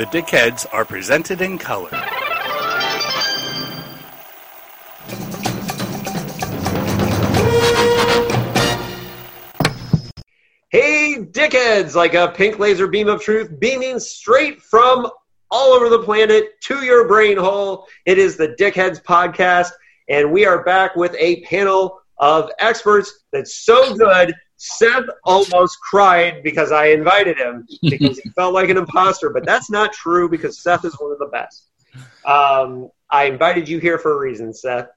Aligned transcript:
The 0.00 0.06
Dickheads 0.06 0.64
are 0.72 0.86
presented 0.86 1.42
in 1.42 1.58
color. 1.58 1.90
Hey, 10.70 11.16
dickheads! 11.18 11.94
Like 11.94 12.14
a 12.14 12.28
pink 12.34 12.58
laser 12.58 12.86
beam 12.86 13.08
of 13.08 13.20
truth 13.20 13.60
beaming 13.60 13.98
straight 13.98 14.62
from 14.62 15.10
all 15.50 15.74
over 15.74 15.90
the 15.90 16.02
planet 16.02 16.58
to 16.62 16.82
your 16.82 17.06
brain 17.06 17.36
hole. 17.36 17.86
It 18.06 18.16
is 18.16 18.38
the 18.38 18.56
Dickheads 18.58 19.02
Podcast, 19.02 19.72
and 20.08 20.32
we 20.32 20.46
are 20.46 20.64
back 20.64 20.96
with 20.96 21.14
a 21.18 21.42
panel 21.42 22.00
of 22.16 22.50
experts 22.58 23.24
that's 23.34 23.66
so 23.66 23.94
good. 23.94 24.32
Seth 24.62 25.06
almost 25.24 25.80
cried 25.80 26.42
because 26.42 26.70
I 26.70 26.88
invited 26.88 27.38
him 27.38 27.66
because 27.80 28.18
he 28.18 28.28
felt 28.36 28.52
like 28.52 28.68
an 28.68 28.76
imposter, 28.76 29.30
but 29.30 29.46
that's 29.46 29.70
not 29.70 29.90
true 29.90 30.28
because 30.28 30.58
Seth 30.58 30.84
is 30.84 30.94
one 31.00 31.12
of 31.12 31.18
the 31.18 31.28
best. 31.32 31.70
Um, 32.26 32.90
I 33.10 33.24
invited 33.24 33.70
you 33.70 33.78
here 33.78 33.98
for 33.98 34.12
a 34.12 34.18
reason, 34.18 34.52
Seth. 34.52 34.88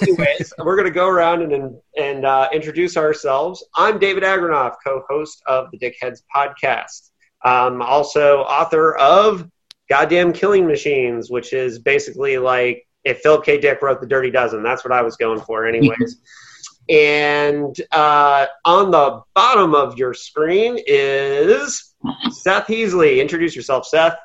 Anyways, 0.00 0.54
we're 0.58 0.74
going 0.74 0.88
to 0.88 0.94
go 0.94 1.06
around 1.06 1.52
and 1.52 1.76
and 1.98 2.24
uh, 2.24 2.48
introduce 2.50 2.96
ourselves. 2.96 3.62
I'm 3.76 3.98
David 3.98 4.22
Agranoff, 4.22 4.76
co-host 4.82 5.42
of 5.46 5.70
the 5.70 5.78
Dickheads 5.78 6.22
podcast. 6.34 7.10
Um, 7.44 7.82
also 7.82 8.38
author 8.38 8.96
of 8.96 9.50
Goddamn 9.90 10.32
Killing 10.32 10.66
Machines, 10.66 11.30
which 11.30 11.52
is 11.52 11.78
basically 11.78 12.38
like 12.38 12.86
if 13.04 13.18
Philip 13.20 13.44
K. 13.44 13.58
Dick 13.58 13.82
wrote 13.82 14.00
The 14.00 14.06
Dirty 14.06 14.30
Dozen. 14.30 14.62
That's 14.62 14.82
what 14.82 14.92
I 14.92 15.02
was 15.02 15.16
going 15.16 15.42
for, 15.42 15.66
anyways. 15.66 16.22
and 16.88 17.76
uh, 17.92 18.46
on 18.64 18.90
the 18.90 19.22
bottom 19.34 19.74
of 19.74 19.96
your 19.98 20.14
screen 20.14 20.78
is 20.86 21.94
Seth 22.30 22.66
Heasley. 22.66 23.20
Introduce 23.20 23.56
yourself, 23.56 23.86
Seth. 23.86 24.16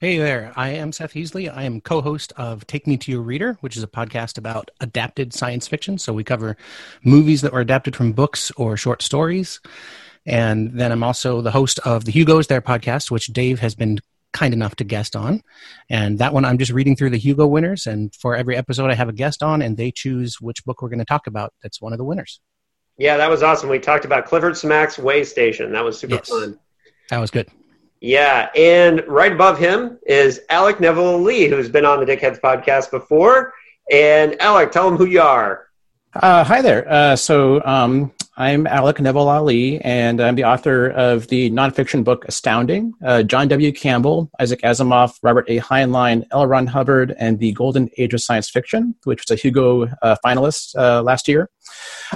Hey 0.00 0.18
there, 0.18 0.52
I 0.56 0.70
am 0.70 0.90
Seth 0.90 1.12
Heasley. 1.12 1.54
I 1.54 1.62
am 1.62 1.80
co 1.80 2.00
host 2.00 2.32
of 2.36 2.66
Take 2.66 2.88
Me 2.88 2.96
to 2.96 3.12
Your 3.12 3.22
Reader, 3.22 3.56
which 3.60 3.76
is 3.76 3.84
a 3.84 3.88
podcast 3.88 4.36
about 4.36 4.70
adapted 4.80 5.32
science 5.32 5.68
fiction. 5.68 5.96
So 5.96 6.12
we 6.12 6.24
cover 6.24 6.56
movies 7.04 7.42
that 7.42 7.52
were 7.52 7.60
adapted 7.60 7.94
from 7.94 8.12
books 8.12 8.50
or 8.56 8.76
short 8.76 9.00
stories. 9.02 9.60
And 10.26 10.72
then 10.72 10.90
I'm 10.90 11.04
also 11.04 11.40
the 11.40 11.52
host 11.52 11.78
of 11.80 12.04
the 12.04 12.10
Hugo's 12.10 12.48
There 12.48 12.60
podcast, 12.60 13.12
which 13.12 13.28
Dave 13.28 13.60
has 13.60 13.76
been 13.76 14.00
kind 14.32 14.54
enough 14.54 14.76
to 14.76 14.84
guest 14.84 15.14
on. 15.16 15.42
And 15.90 16.18
that 16.18 16.32
one, 16.32 16.44
I'm 16.44 16.58
just 16.58 16.72
reading 16.72 16.96
through 16.96 17.10
the 17.10 17.18
Hugo 17.18 17.46
winners. 17.46 17.86
And 17.86 18.14
for 18.14 18.34
every 18.36 18.56
episode, 18.56 18.90
I 18.90 18.94
have 18.94 19.08
a 19.08 19.12
guest 19.12 19.42
on, 19.42 19.62
and 19.62 19.76
they 19.76 19.90
choose 19.90 20.40
which 20.40 20.64
book 20.64 20.82
we're 20.82 20.88
going 20.88 20.98
to 20.98 21.04
talk 21.04 21.26
about. 21.26 21.52
That's 21.62 21.80
one 21.80 21.92
of 21.92 21.98
the 21.98 22.04
winners. 22.04 22.40
Yeah, 22.98 23.16
that 23.16 23.30
was 23.30 23.42
awesome. 23.42 23.68
We 23.68 23.78
talked 23.78 24.04
about 24.04 24.26
Clifford 24.26 24.54
Simak's 24.54 24.98
Way 24.98 25.24
Station. 25.24 25.72
That 25.72 25.84
was 25.84 25.98
super 25.98 26.14
Yes. 26.16 26.28
fun. 26.28 26.58
That 27.10 27.18
was 27.18 27.30
good. 27.30 27.48
Yeah, 28.00 28.48
and 28.56 29.04
right 29.06 29.32
above 29.32 29.58
him 29.58 29.98
is 30.06 30.40
Alec 30.50 30.78
Nevala-Lee, 30.78 31.46
who's 31.46 31.68
been 31.68 31.84
on 31.84 32.04
the 32.04 32.06
Dickheads 32.06 32.40
podcast 32.40 32.90
before. 32.90 33.52
And 33.92 34.40
Alec, 34.40 34.72
tell 34.72 34.88
them 34.88 34.96
who 34.98 35.04
you 35.06 35.20
are. 35.22 35.68
Uh, 36.14 36.42
hi 36.44 36.60
there. 36.62 36.84
Uh, 36.90 37.16
so 37.16 37.64
um, 37.64 38.12
I'm 38.36 38.66
Alec 38.66 38.96
Nevala-Lee, 38.96 39.80
and 39.80 40.18
I'm 40.18 40.36
the 40.36 40.44
author 40.44 40.88
of 40.88 41.28
the 41.28 41.50
nonfiction 41.50 42.02
book 42.02 42.24
Astounding. 42.26 42.94
Uh, 43.04 43.22
John 43.22 43.46
W. 43.48 43.70
Campbell, 43.72 44.30
Isaac 44.40 44.62
Asimov, 44.62 45.18
Robert 45.22 45.44
A. 45.50 45.58
Heinlein, 45.58 46.24
L. 46.30 46.46
Ron 46.46 46.66
Hubbard, 46.66 47.14
and 47.18 47.38
the 47.38 47.52
Golden 47.52 47.90
Age 47.98 48.14
of 48.14 48.22
Science 48.22 48.48
Fiction, 48.48 48.94
which 49.04 49.22
was 49.22 49.30
a 49.30 49.40
Hugo 49.40 49.82
uh, 50.00 50.16
finalist 50.24 50.74
uh, 50.76 51.02
last 51.02 51.28
year. 51.28 51.50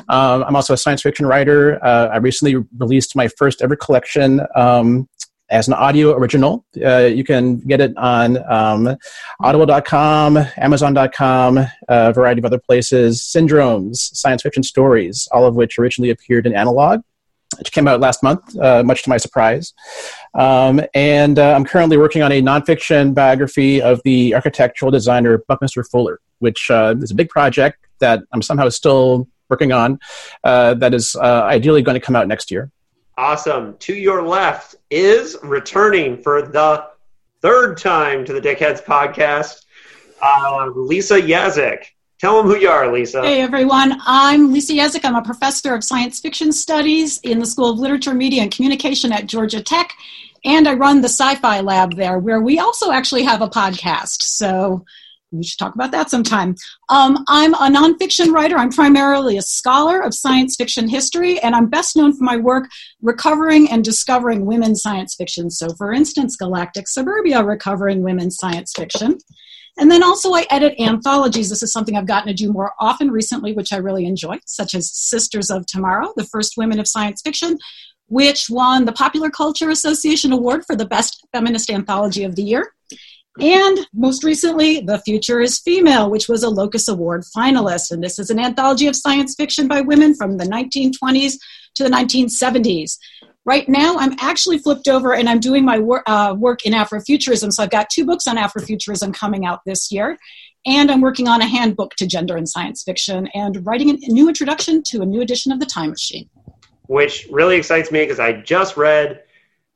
Um, 0.09 0.43
I'm 0.45 0.57
also 0.57 0.73
a 0.73 0.79
science 0.79 1.03
fiction 1.03 1.27
writer. 1.27 1.85
Uh, 1.85 2.09
I 2.09 2.17
recently 2.17 2.65
released 2.79 3.15
my 3.15 3.29
first 3.29 3.61
ever 3.61 3.77
collection. 3.77 4.41
Um, 4.55 5.09
as 5.49 5.69
an 5.69 5.75
audio 5.75 6.13
original. 6.17 6.65
Uh, 6.85 6.99
you 6.99 7.25
can 7.25 7.59
get 7.59 7.81
it 7.81 7.97
on 7.97 8.39
um, 8.51 8.97
audible.com, 9.41 10.39
amazon.com, 10.57 11.59
a 11.89 12.13
variety 12.13 12.41
of 12.41 12.45
other 12.45 12.59
places. 12.59 13.21
Syndromes, 13.21 13.97
science 13.97 14.43
fiction 14.43 14.63
stories, 14.63 15.29
all 15.33 15.47
of 15.47 15.55
which 15.55 15.79
originally 15.79 16.11
appeared 16.11 16.47
in 16.47 16.55
analog, 16.55 17.01
which 17.59 17.73
came 17.73 17.87
out 17.87 18.01
last 18.01 18.23
month, 18.23 18.57
uh, 18.59 18.83
much 18.83 19.05
to 19.05 19.11
my 19.11 19.17
surprise. 19.17 19.73
Um, 20.35 20.81
and 20.95 21.39
uh, 21.39 21.53
I'm 21.55 21.65
currently 21.65 21.97
working 21.97 22.23
on 22.23 22.33
a 22.33 22.43
nonfiction 22.43 23.15
biography 23.15 23.81
of 23.81 24.01
the 24.05 24.35
architectural 24.35 24.91
designer 24.91 25.39
Buckminster 25.49 25.85
Fuller, 25.85 26.21
which 26.41 26.71
uh, 26.71 26.95
is 27.01 27.11
a 27.11 27.15
big 27.15 27.29
project 27.29 27.79
that 28.01 28.23
I'm 28.33 28.43
somehow 28.43 28.69
still 28.69 29.29
working 29.49 29.73
on 29.73 29.99
uh, 30.45 30.75
that 30.75 30.93
is 30.93 31.15
uh, 31.17 31.45
ideally 31.45 31.83
going 31.83 31.95
to 31.95 32.05
come 32.05 32.17
out 32.17 32.27
next 32.27 32.51
year. 32.51 32.71
Awesome. 33.19 33.79
To 33.79 33.95
your 33.95 34.23
left 34.23 34.75
is 34.91 35.39
returning 35.43 36.23
for 36.23 36.43
the 36.43 36.87
third 37.41 37.79
time 37.79 38.27
to 38.27 38.33
the 38.35 38.41
Dickheads 38.43 38.85
podcast, 38.85 39.65
uh, 40.21 40.67
Lisa 40.75 41.19
Yaszek. 41.21 41.85
Tell 42.19 42.37
them 42.37 42.47
who 42.47 42.59
you 42.59 42.69
are, 42.69 42.93
Lisa. 42.93 43.23
Hey 43.23 43.41
everyone, 43.41 43.99
I'm 44.05 44.53
Lisa 44.53 44.75
Yaszek. 44.75 45.03
I'm 45.05 45.15
a 45.15 45.23
professor 45.23 45.75
of 45.75 45.83
science 45.83 46.21
fiction 46.21 46.53
studies 46.53 47.19
in 47.21 47.39
the 47.39 47.47
School 47.47 47.71
of 47.71 47.79
Literature, 47.79 48.13
Media, 48.13 48.43
and 48.43 48.51
Communication 48.51 49.13
at 49.13 49.27
Georgia 49.27 49.63
Tech, 49.63 49.95
and 50.45 50.69
I 50.69 50.75
run 50.75 51.01
the 51.01 51.09
Sci 51.09 51.37
Fi 51.37 51.61
Lab 51.61 51.97
there, 51.97 52.19
where 52.19 52.43
we 52.43 52.59
also 52.59 52.91
actually 52.91 53.23
have 53.23 53.41
a 53.41 53.49
podcast. 53.49 54.21
So 54.21 54.85
we 55.33 55.45
should 55.45 55.59
talk 55.59 55.75
about 55.75 55.91
that 55.91 56.11
sometime. 56.11 56.55
Um, 56.89 57.25
I'm 57.29 57.55
a 57.55 57.69
nonfiction 57.69 58.33
writer. 58.33 58.57
I'm 58.57 58.71
primarily 58.71 59.37
a 59.37 59.43
scholar 59.43 60.01
of 60.01 60.15
science 60.15 60.57
fiction 60.57 60.89
history, 60.89 61.41
and 61.41 61.55
I'm 61.55 61.69
best 61.69 61.97
known 61.97 62.17
for 62.17 62.25
my 62.25 62.37
work 62.37 62.69
recovering 63.03 63.71
and 63.71 63.85
discovering 63.85 64.47
women's 64.47 64.83
science 64.83 65.15
fiction. 65.15 65.51
So, 65.51 65.69
for 65.77 65.93
instance, 65.93 66.37
Galactic 66.37 66.89
Suburbia, 66.89 67.43
recovering 67.43 68.03
women's 68.03 68.37
science 68.39 68.73
fiction. 68.75 69.19
And 69.79 69.91
then 69.91 70.03
also, 70.03 70.33
I 70.33 70.47
edit 70.51 70.79
anthologies. 70.79 71.51
This 71.51 71.63
is 71.63 71.73
something 71.73 71.97
I've 71.97 72.07
gotten 72.07 72.29
to 72.29 72.35
do 72.35 72.51
more 72.51 72.73
often 72.81 73.11
recently, 73.11 73.53
which 73.53 73.73
I 73.73 73.77
really 73.77 74.07
enjoy, 74.07 74.39
such 74.47 74.75
as 74.75 74.91
Sisters 74.91 75.51
of 75.51 75.67
Tomorrow, 75.67 76.15
the 76.17 76.25
first 76.25 76.55
women 76.57 76.81
of 76.81 76.89
science 76.89 77.21
fiction, 77.21 77.59
which 78.07 78.49
won 78.49 78.87
the 78.87 78.93
Popular 78.93 79.29
Culture 79.29 79.69
Association 79.69 80.33
Award 80.33 80.65
for 80.67 80.77
the 80.77 80.87
Best 80.87 81.27
Feminist 81.33 81.69
Anthology 81.69 82.25
of 82.25 82.37
the 82.37 82.43
Year. 82.43 82.73
And 83.41 83.87
most 83.93 84.25
recently, 84.25 84.81
The 84.81 84.99
Future 85.01 85.41
is 85.41 85.59
Female, 85.59 86.11
which 86.11 86.29
was 86.29 86.43
a 86.43 86.49
Locus 86.49 86.89
Award 86.89 87.25
finalist. 87.37 87.91
And 87.91 88.03
this 88.03 88.19
is 88.19 88.31
an 88.31 88.39
anthology 88.39 88.87
of 88.87 88.97
science 88.97 89.35
fiction 89.35 89.69
by 89.69 89.83
women 89.83 90.15
from 90.15 90.39
the 90.39 90.45
1920s 90.45 91.35
to 91.75 91.85
the 91.85 91.91
1970s. 91.91 92.99
Right 93.45 93.69
now, 93.69 93.97
I'm 93.99 94.17
actually 94.19 94.59
flipped 94.59 94.89
over 94.89 95.15
and 95.15 95.29
I'm 95.29 95.39
doing 95.39 95.65
my 95.65 95.79
wor- 95.79 96.09
uh, 96.09 96.35
work 96.35 96.65
in 96.65 96.73
Afrofuturism. 96.73 97.53
So 97.53 97.63
I've 97.63 97.71
got 97.71 97.91
two 97.91 98.07
books 98.07 98.27
on 98.27 98.37
Afrofuturism 98.37 99.15
coming 99.15 99.45
out 99.45 99.61
this 99.67 99.93
year. 99.93 100.19
And 100.65 100.91
I'm 100.91 101.01
working 101.01 101.29
on 101.29 101.43
a 101.43 101.47
handbook 101.47 101.95
to 101.97 102.07
gender 102.07 102.37
and 102.37 102.49
science 102.49 102.83
fiction 102.83 103.29
and 103.35 103.65
writing 103.65 103.91
a 103.91 104.09
new 104.09 104.29
introduction 104.29 104.83
to 104.85 105.03
a 105.03 105.07
new 105.07 105.21
edition 105.21 105.53
of 105.53 105.61
The 105.61 105.67
Time 105.67 105.91
Machine. 105.91 106.29
which 106.87 107.27
really 107.31 107.57
excites 107.57 107.91
me 107.91 108.01
because 108.01 108.21
I 108.21 108.33
just 108.33 108.77
read 108.77 109.23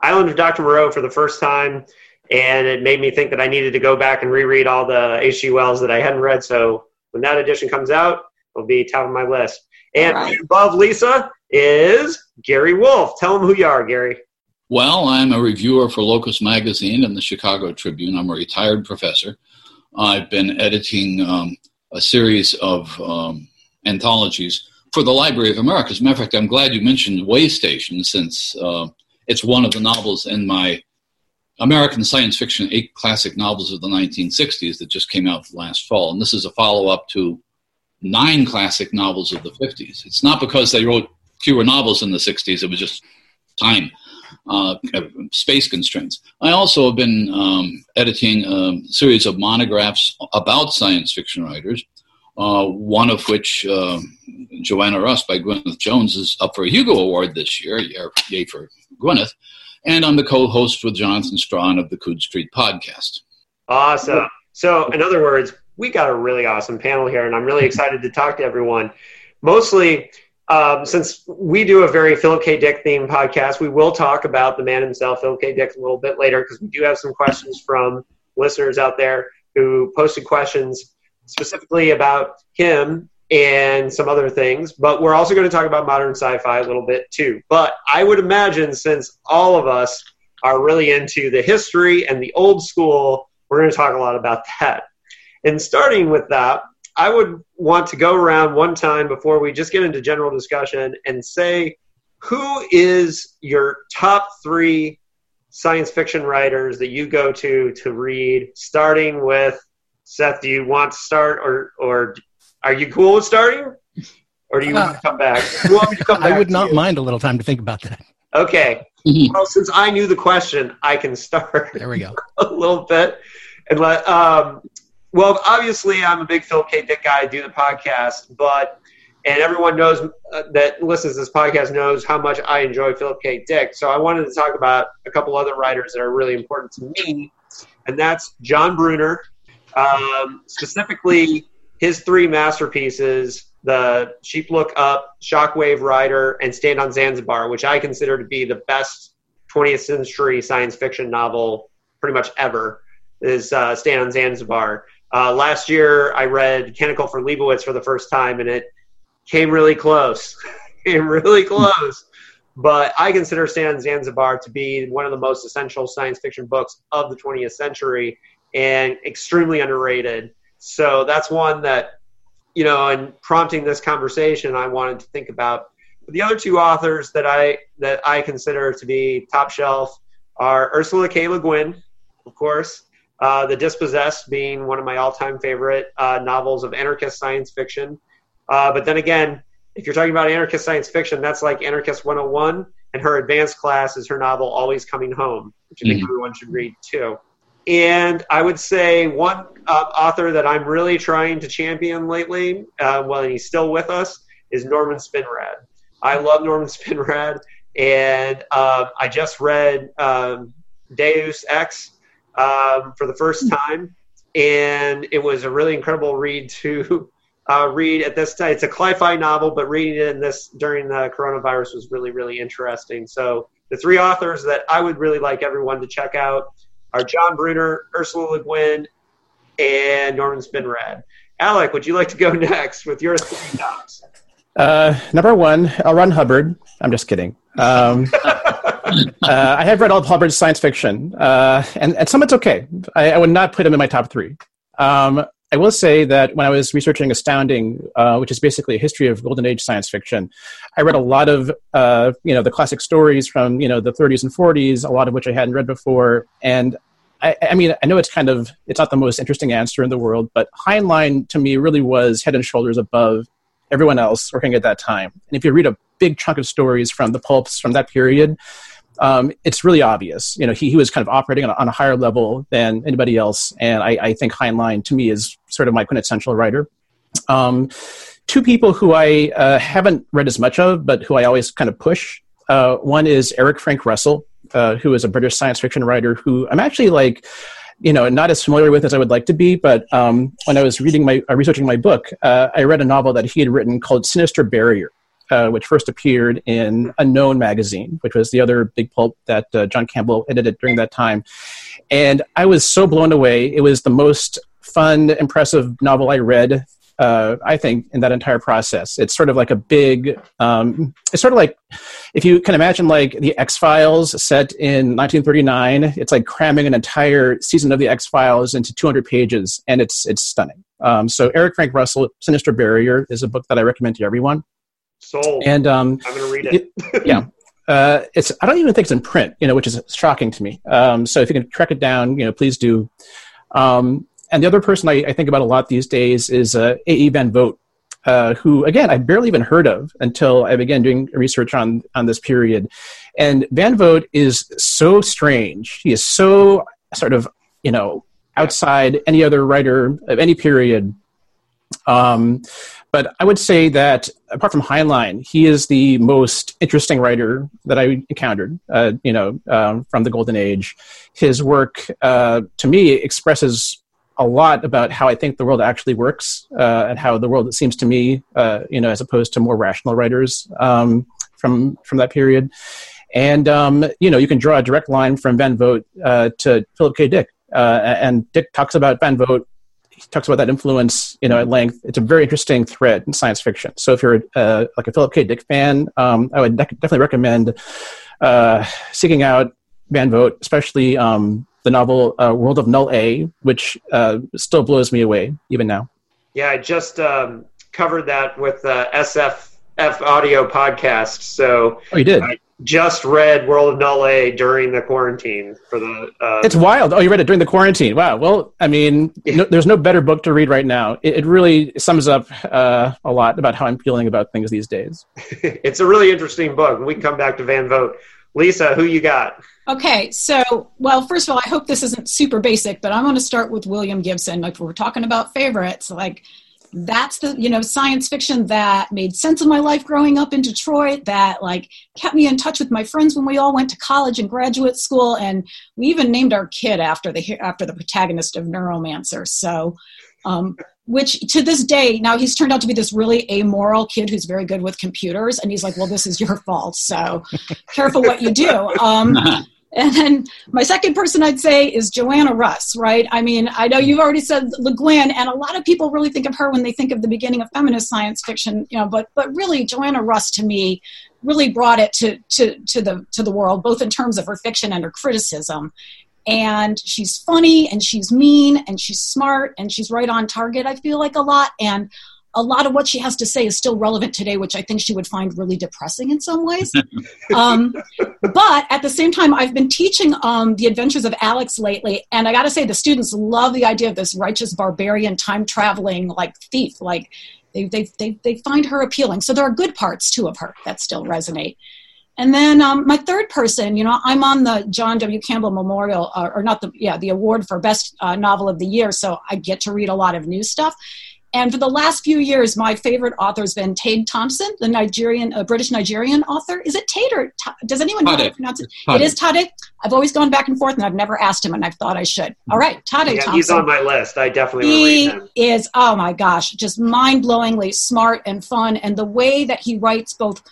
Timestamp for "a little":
75.76-75.96, 86.58-86.86, 116.98-117.20, 122.38-122.84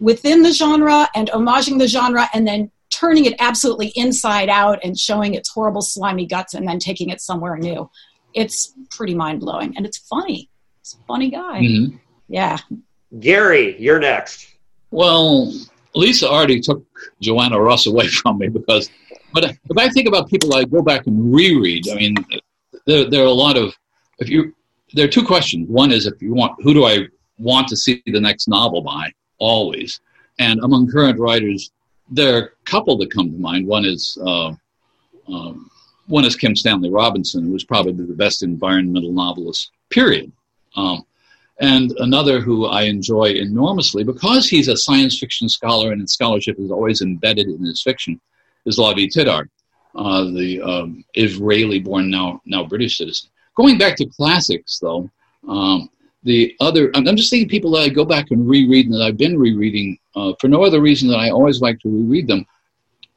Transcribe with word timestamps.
within 0.00 0.42
the 0.42 0.52
genre 0.52 1.08
and 1.14 1.30
homaging 1.30 1.78
the 1.78 1.88
genre, 1.88 2.28
and 2.34 2.46
then 2.46 2.70
turning 2.90 3.24
it 3.24 3.34
absolutely 3.38 3.88
inside 3.96 4.50
out 4.50 4.78
and 4.84 4.98
showing 4.98 5.34
its 5.34 5.48
horrible, 5.48 5.82
slimy 5.82 6.26
guts, 6.26 6.52
and 6.52 6.68
then 6.68 6.78
taking 6.78 7.08
it 7.08 7.20
somewhere 7.20 7.56
new 7.56 7.90
it's 8.36 8.74
pretty 8.90 9.14
mind 9.14 9.40
blowing 9.40 9.76
and 9.76 9.84
it's 9.84 9.98
funny. 9.98 10.48
It's 10.80 10.94
a 10.94 10.98
funny 11.08 11.30
guy. 11.30 11.60
Mm-hmm. 11.62 11.96
Yeah. 12.28 12.58
Gary, 13.18 13.80
you're 13.80 13.98
next. 13.98 14.54
Well, 14.90 15.52
Lisa 15.94 16.28
already 16.28 16.60
took 16.60 16.84
Joanna 17.20 17.60
Russ 17.60 17.86
away 17.86 18.06
from 18.18 18.38
me 18.38 18.48
because, 18.48 18.90
but 19.32 19.44
if 19.44 19.76
I 19.76 19.88
think 19.88 20.06
about 20.06 20.28
people 20.28 20.54
I 20.54 20.64
go 20.64 20.82
back 20.82 21.06
and 21.06 21.34
reread, 21.34 21.88
I 21.88 21.94
mean, 21.94 22.14
there, 22.86 23.08
there 23.10 23.22
are 23.22 23.26
a 23.26 23.40
lot 23.46 23.56
of, 23.56 23.74
if 24.18 24.28
you, 24.28 24.54
there 24.92 25.06
are 25.06 25.10
two 25.10 25.24
questions. 25.24 25.68
One 25.68 25.90
is 25.90 26.06
if 26.06 26.20
you 26.22 26.34
want, 26.34 26.62
who 26.62 26.74
do 26.74 26.84
I 26.84 27.08
want 27.38 27.68
to 27.68 27.76
see 27.76 28.02
the 28.06 28.20
next 28.20 28.48
novel 28.48 28.82
by? 28.82 29.10
Always. 29.38 30.00
And 30.38 30.60
among 30.60 30.90
current 30.90 31.18
writers, 31.18 31.70
there 32.10 32.36
are 32.36 32.42
a 32.42 32.50
couple 32.64 32.96
that 32.98 33.12
come 33.12 33.32
to 33.32 33.38
mind. 33.38 33.66
One 33.66 33.84
is 33.84 34.18
uh, 34.24 34.52
um, 35.28 35.70
one 36.06 36.24
is 36.24 36.36
Kim 36.36 36.54
Stanley 36.54 36.90
Robinson, 36.90 37.44
who 37.44 37.52
was 37.52 37.64
probably 37.64 38.04
the 38.04 38.14
best 38.14 38.42
environmental 38.42 39.12
novelist, 39.12 39.70
period. 39.90 40.32
Um, 40.76 41.04
and 41.58 41.92
another 41.98 42.40
who 42.40 42.66
I 42.66 42.82
enjoy 42.82 43.30
enormously 43.30 44.04
because 44.04 44.48
he's 44.48 44.68
a 44.68 44.76
science 44.76 45.18
fiction 45.18 45.48
scholar 45.48 45.92
and 45.92 46.00
his 46.00 46.12
scholarship 46.12 46.58
is 46.58 46.70
always 46.70 47.00
embedded 47.00 47.48
in 47.48 47.64
his 47.64 47.82
fiction 47.82 48.20
is 48.66 48.78
Lavie 48.78 49.08
Tidhar, 49.08 49.48
uh, 49.94 50.24
the 50.24 50.60
um, 50.60 51.04
Israeli-born 51.14 52.10
now 52.10 52.42
now 52.44 52.64
British 52.64 52.98
citizen. 52.98 53.30
Going 53.56 53.78
back 53.78 53.96
to 53.96 54.06
classics, 54.06 54.78
though, 54.78 55.10
um, 55.48 55.88
the 56.24 56.54
other 56.60 56.90
I'm 56.94 57.16
just 57.16 57.30
thinking 57.30 57.48
people 57.48 57.70
that 57.72 57.82
I 57.82 57.88
go 57.88 58.04
back 58.04 58.30
and 58.32 58.46
reread 58.46 58.86
and 58.86 58.94
that 58.94 59.02
I've 59.02 59.16
been 59.16 59.38
rereading 59.38 59.98
uh, 60.14 60.34
for 60.40 60.48
no 60.48 60.62
other 60.62 60.80
reason 60.80 61.08
than 61.08 61.18
I 61.18 61.30
always 61.30 61.62
like 61.62 61.80
to 61.80 61.88
reread 61.88 62.26
them. 62.26 62.44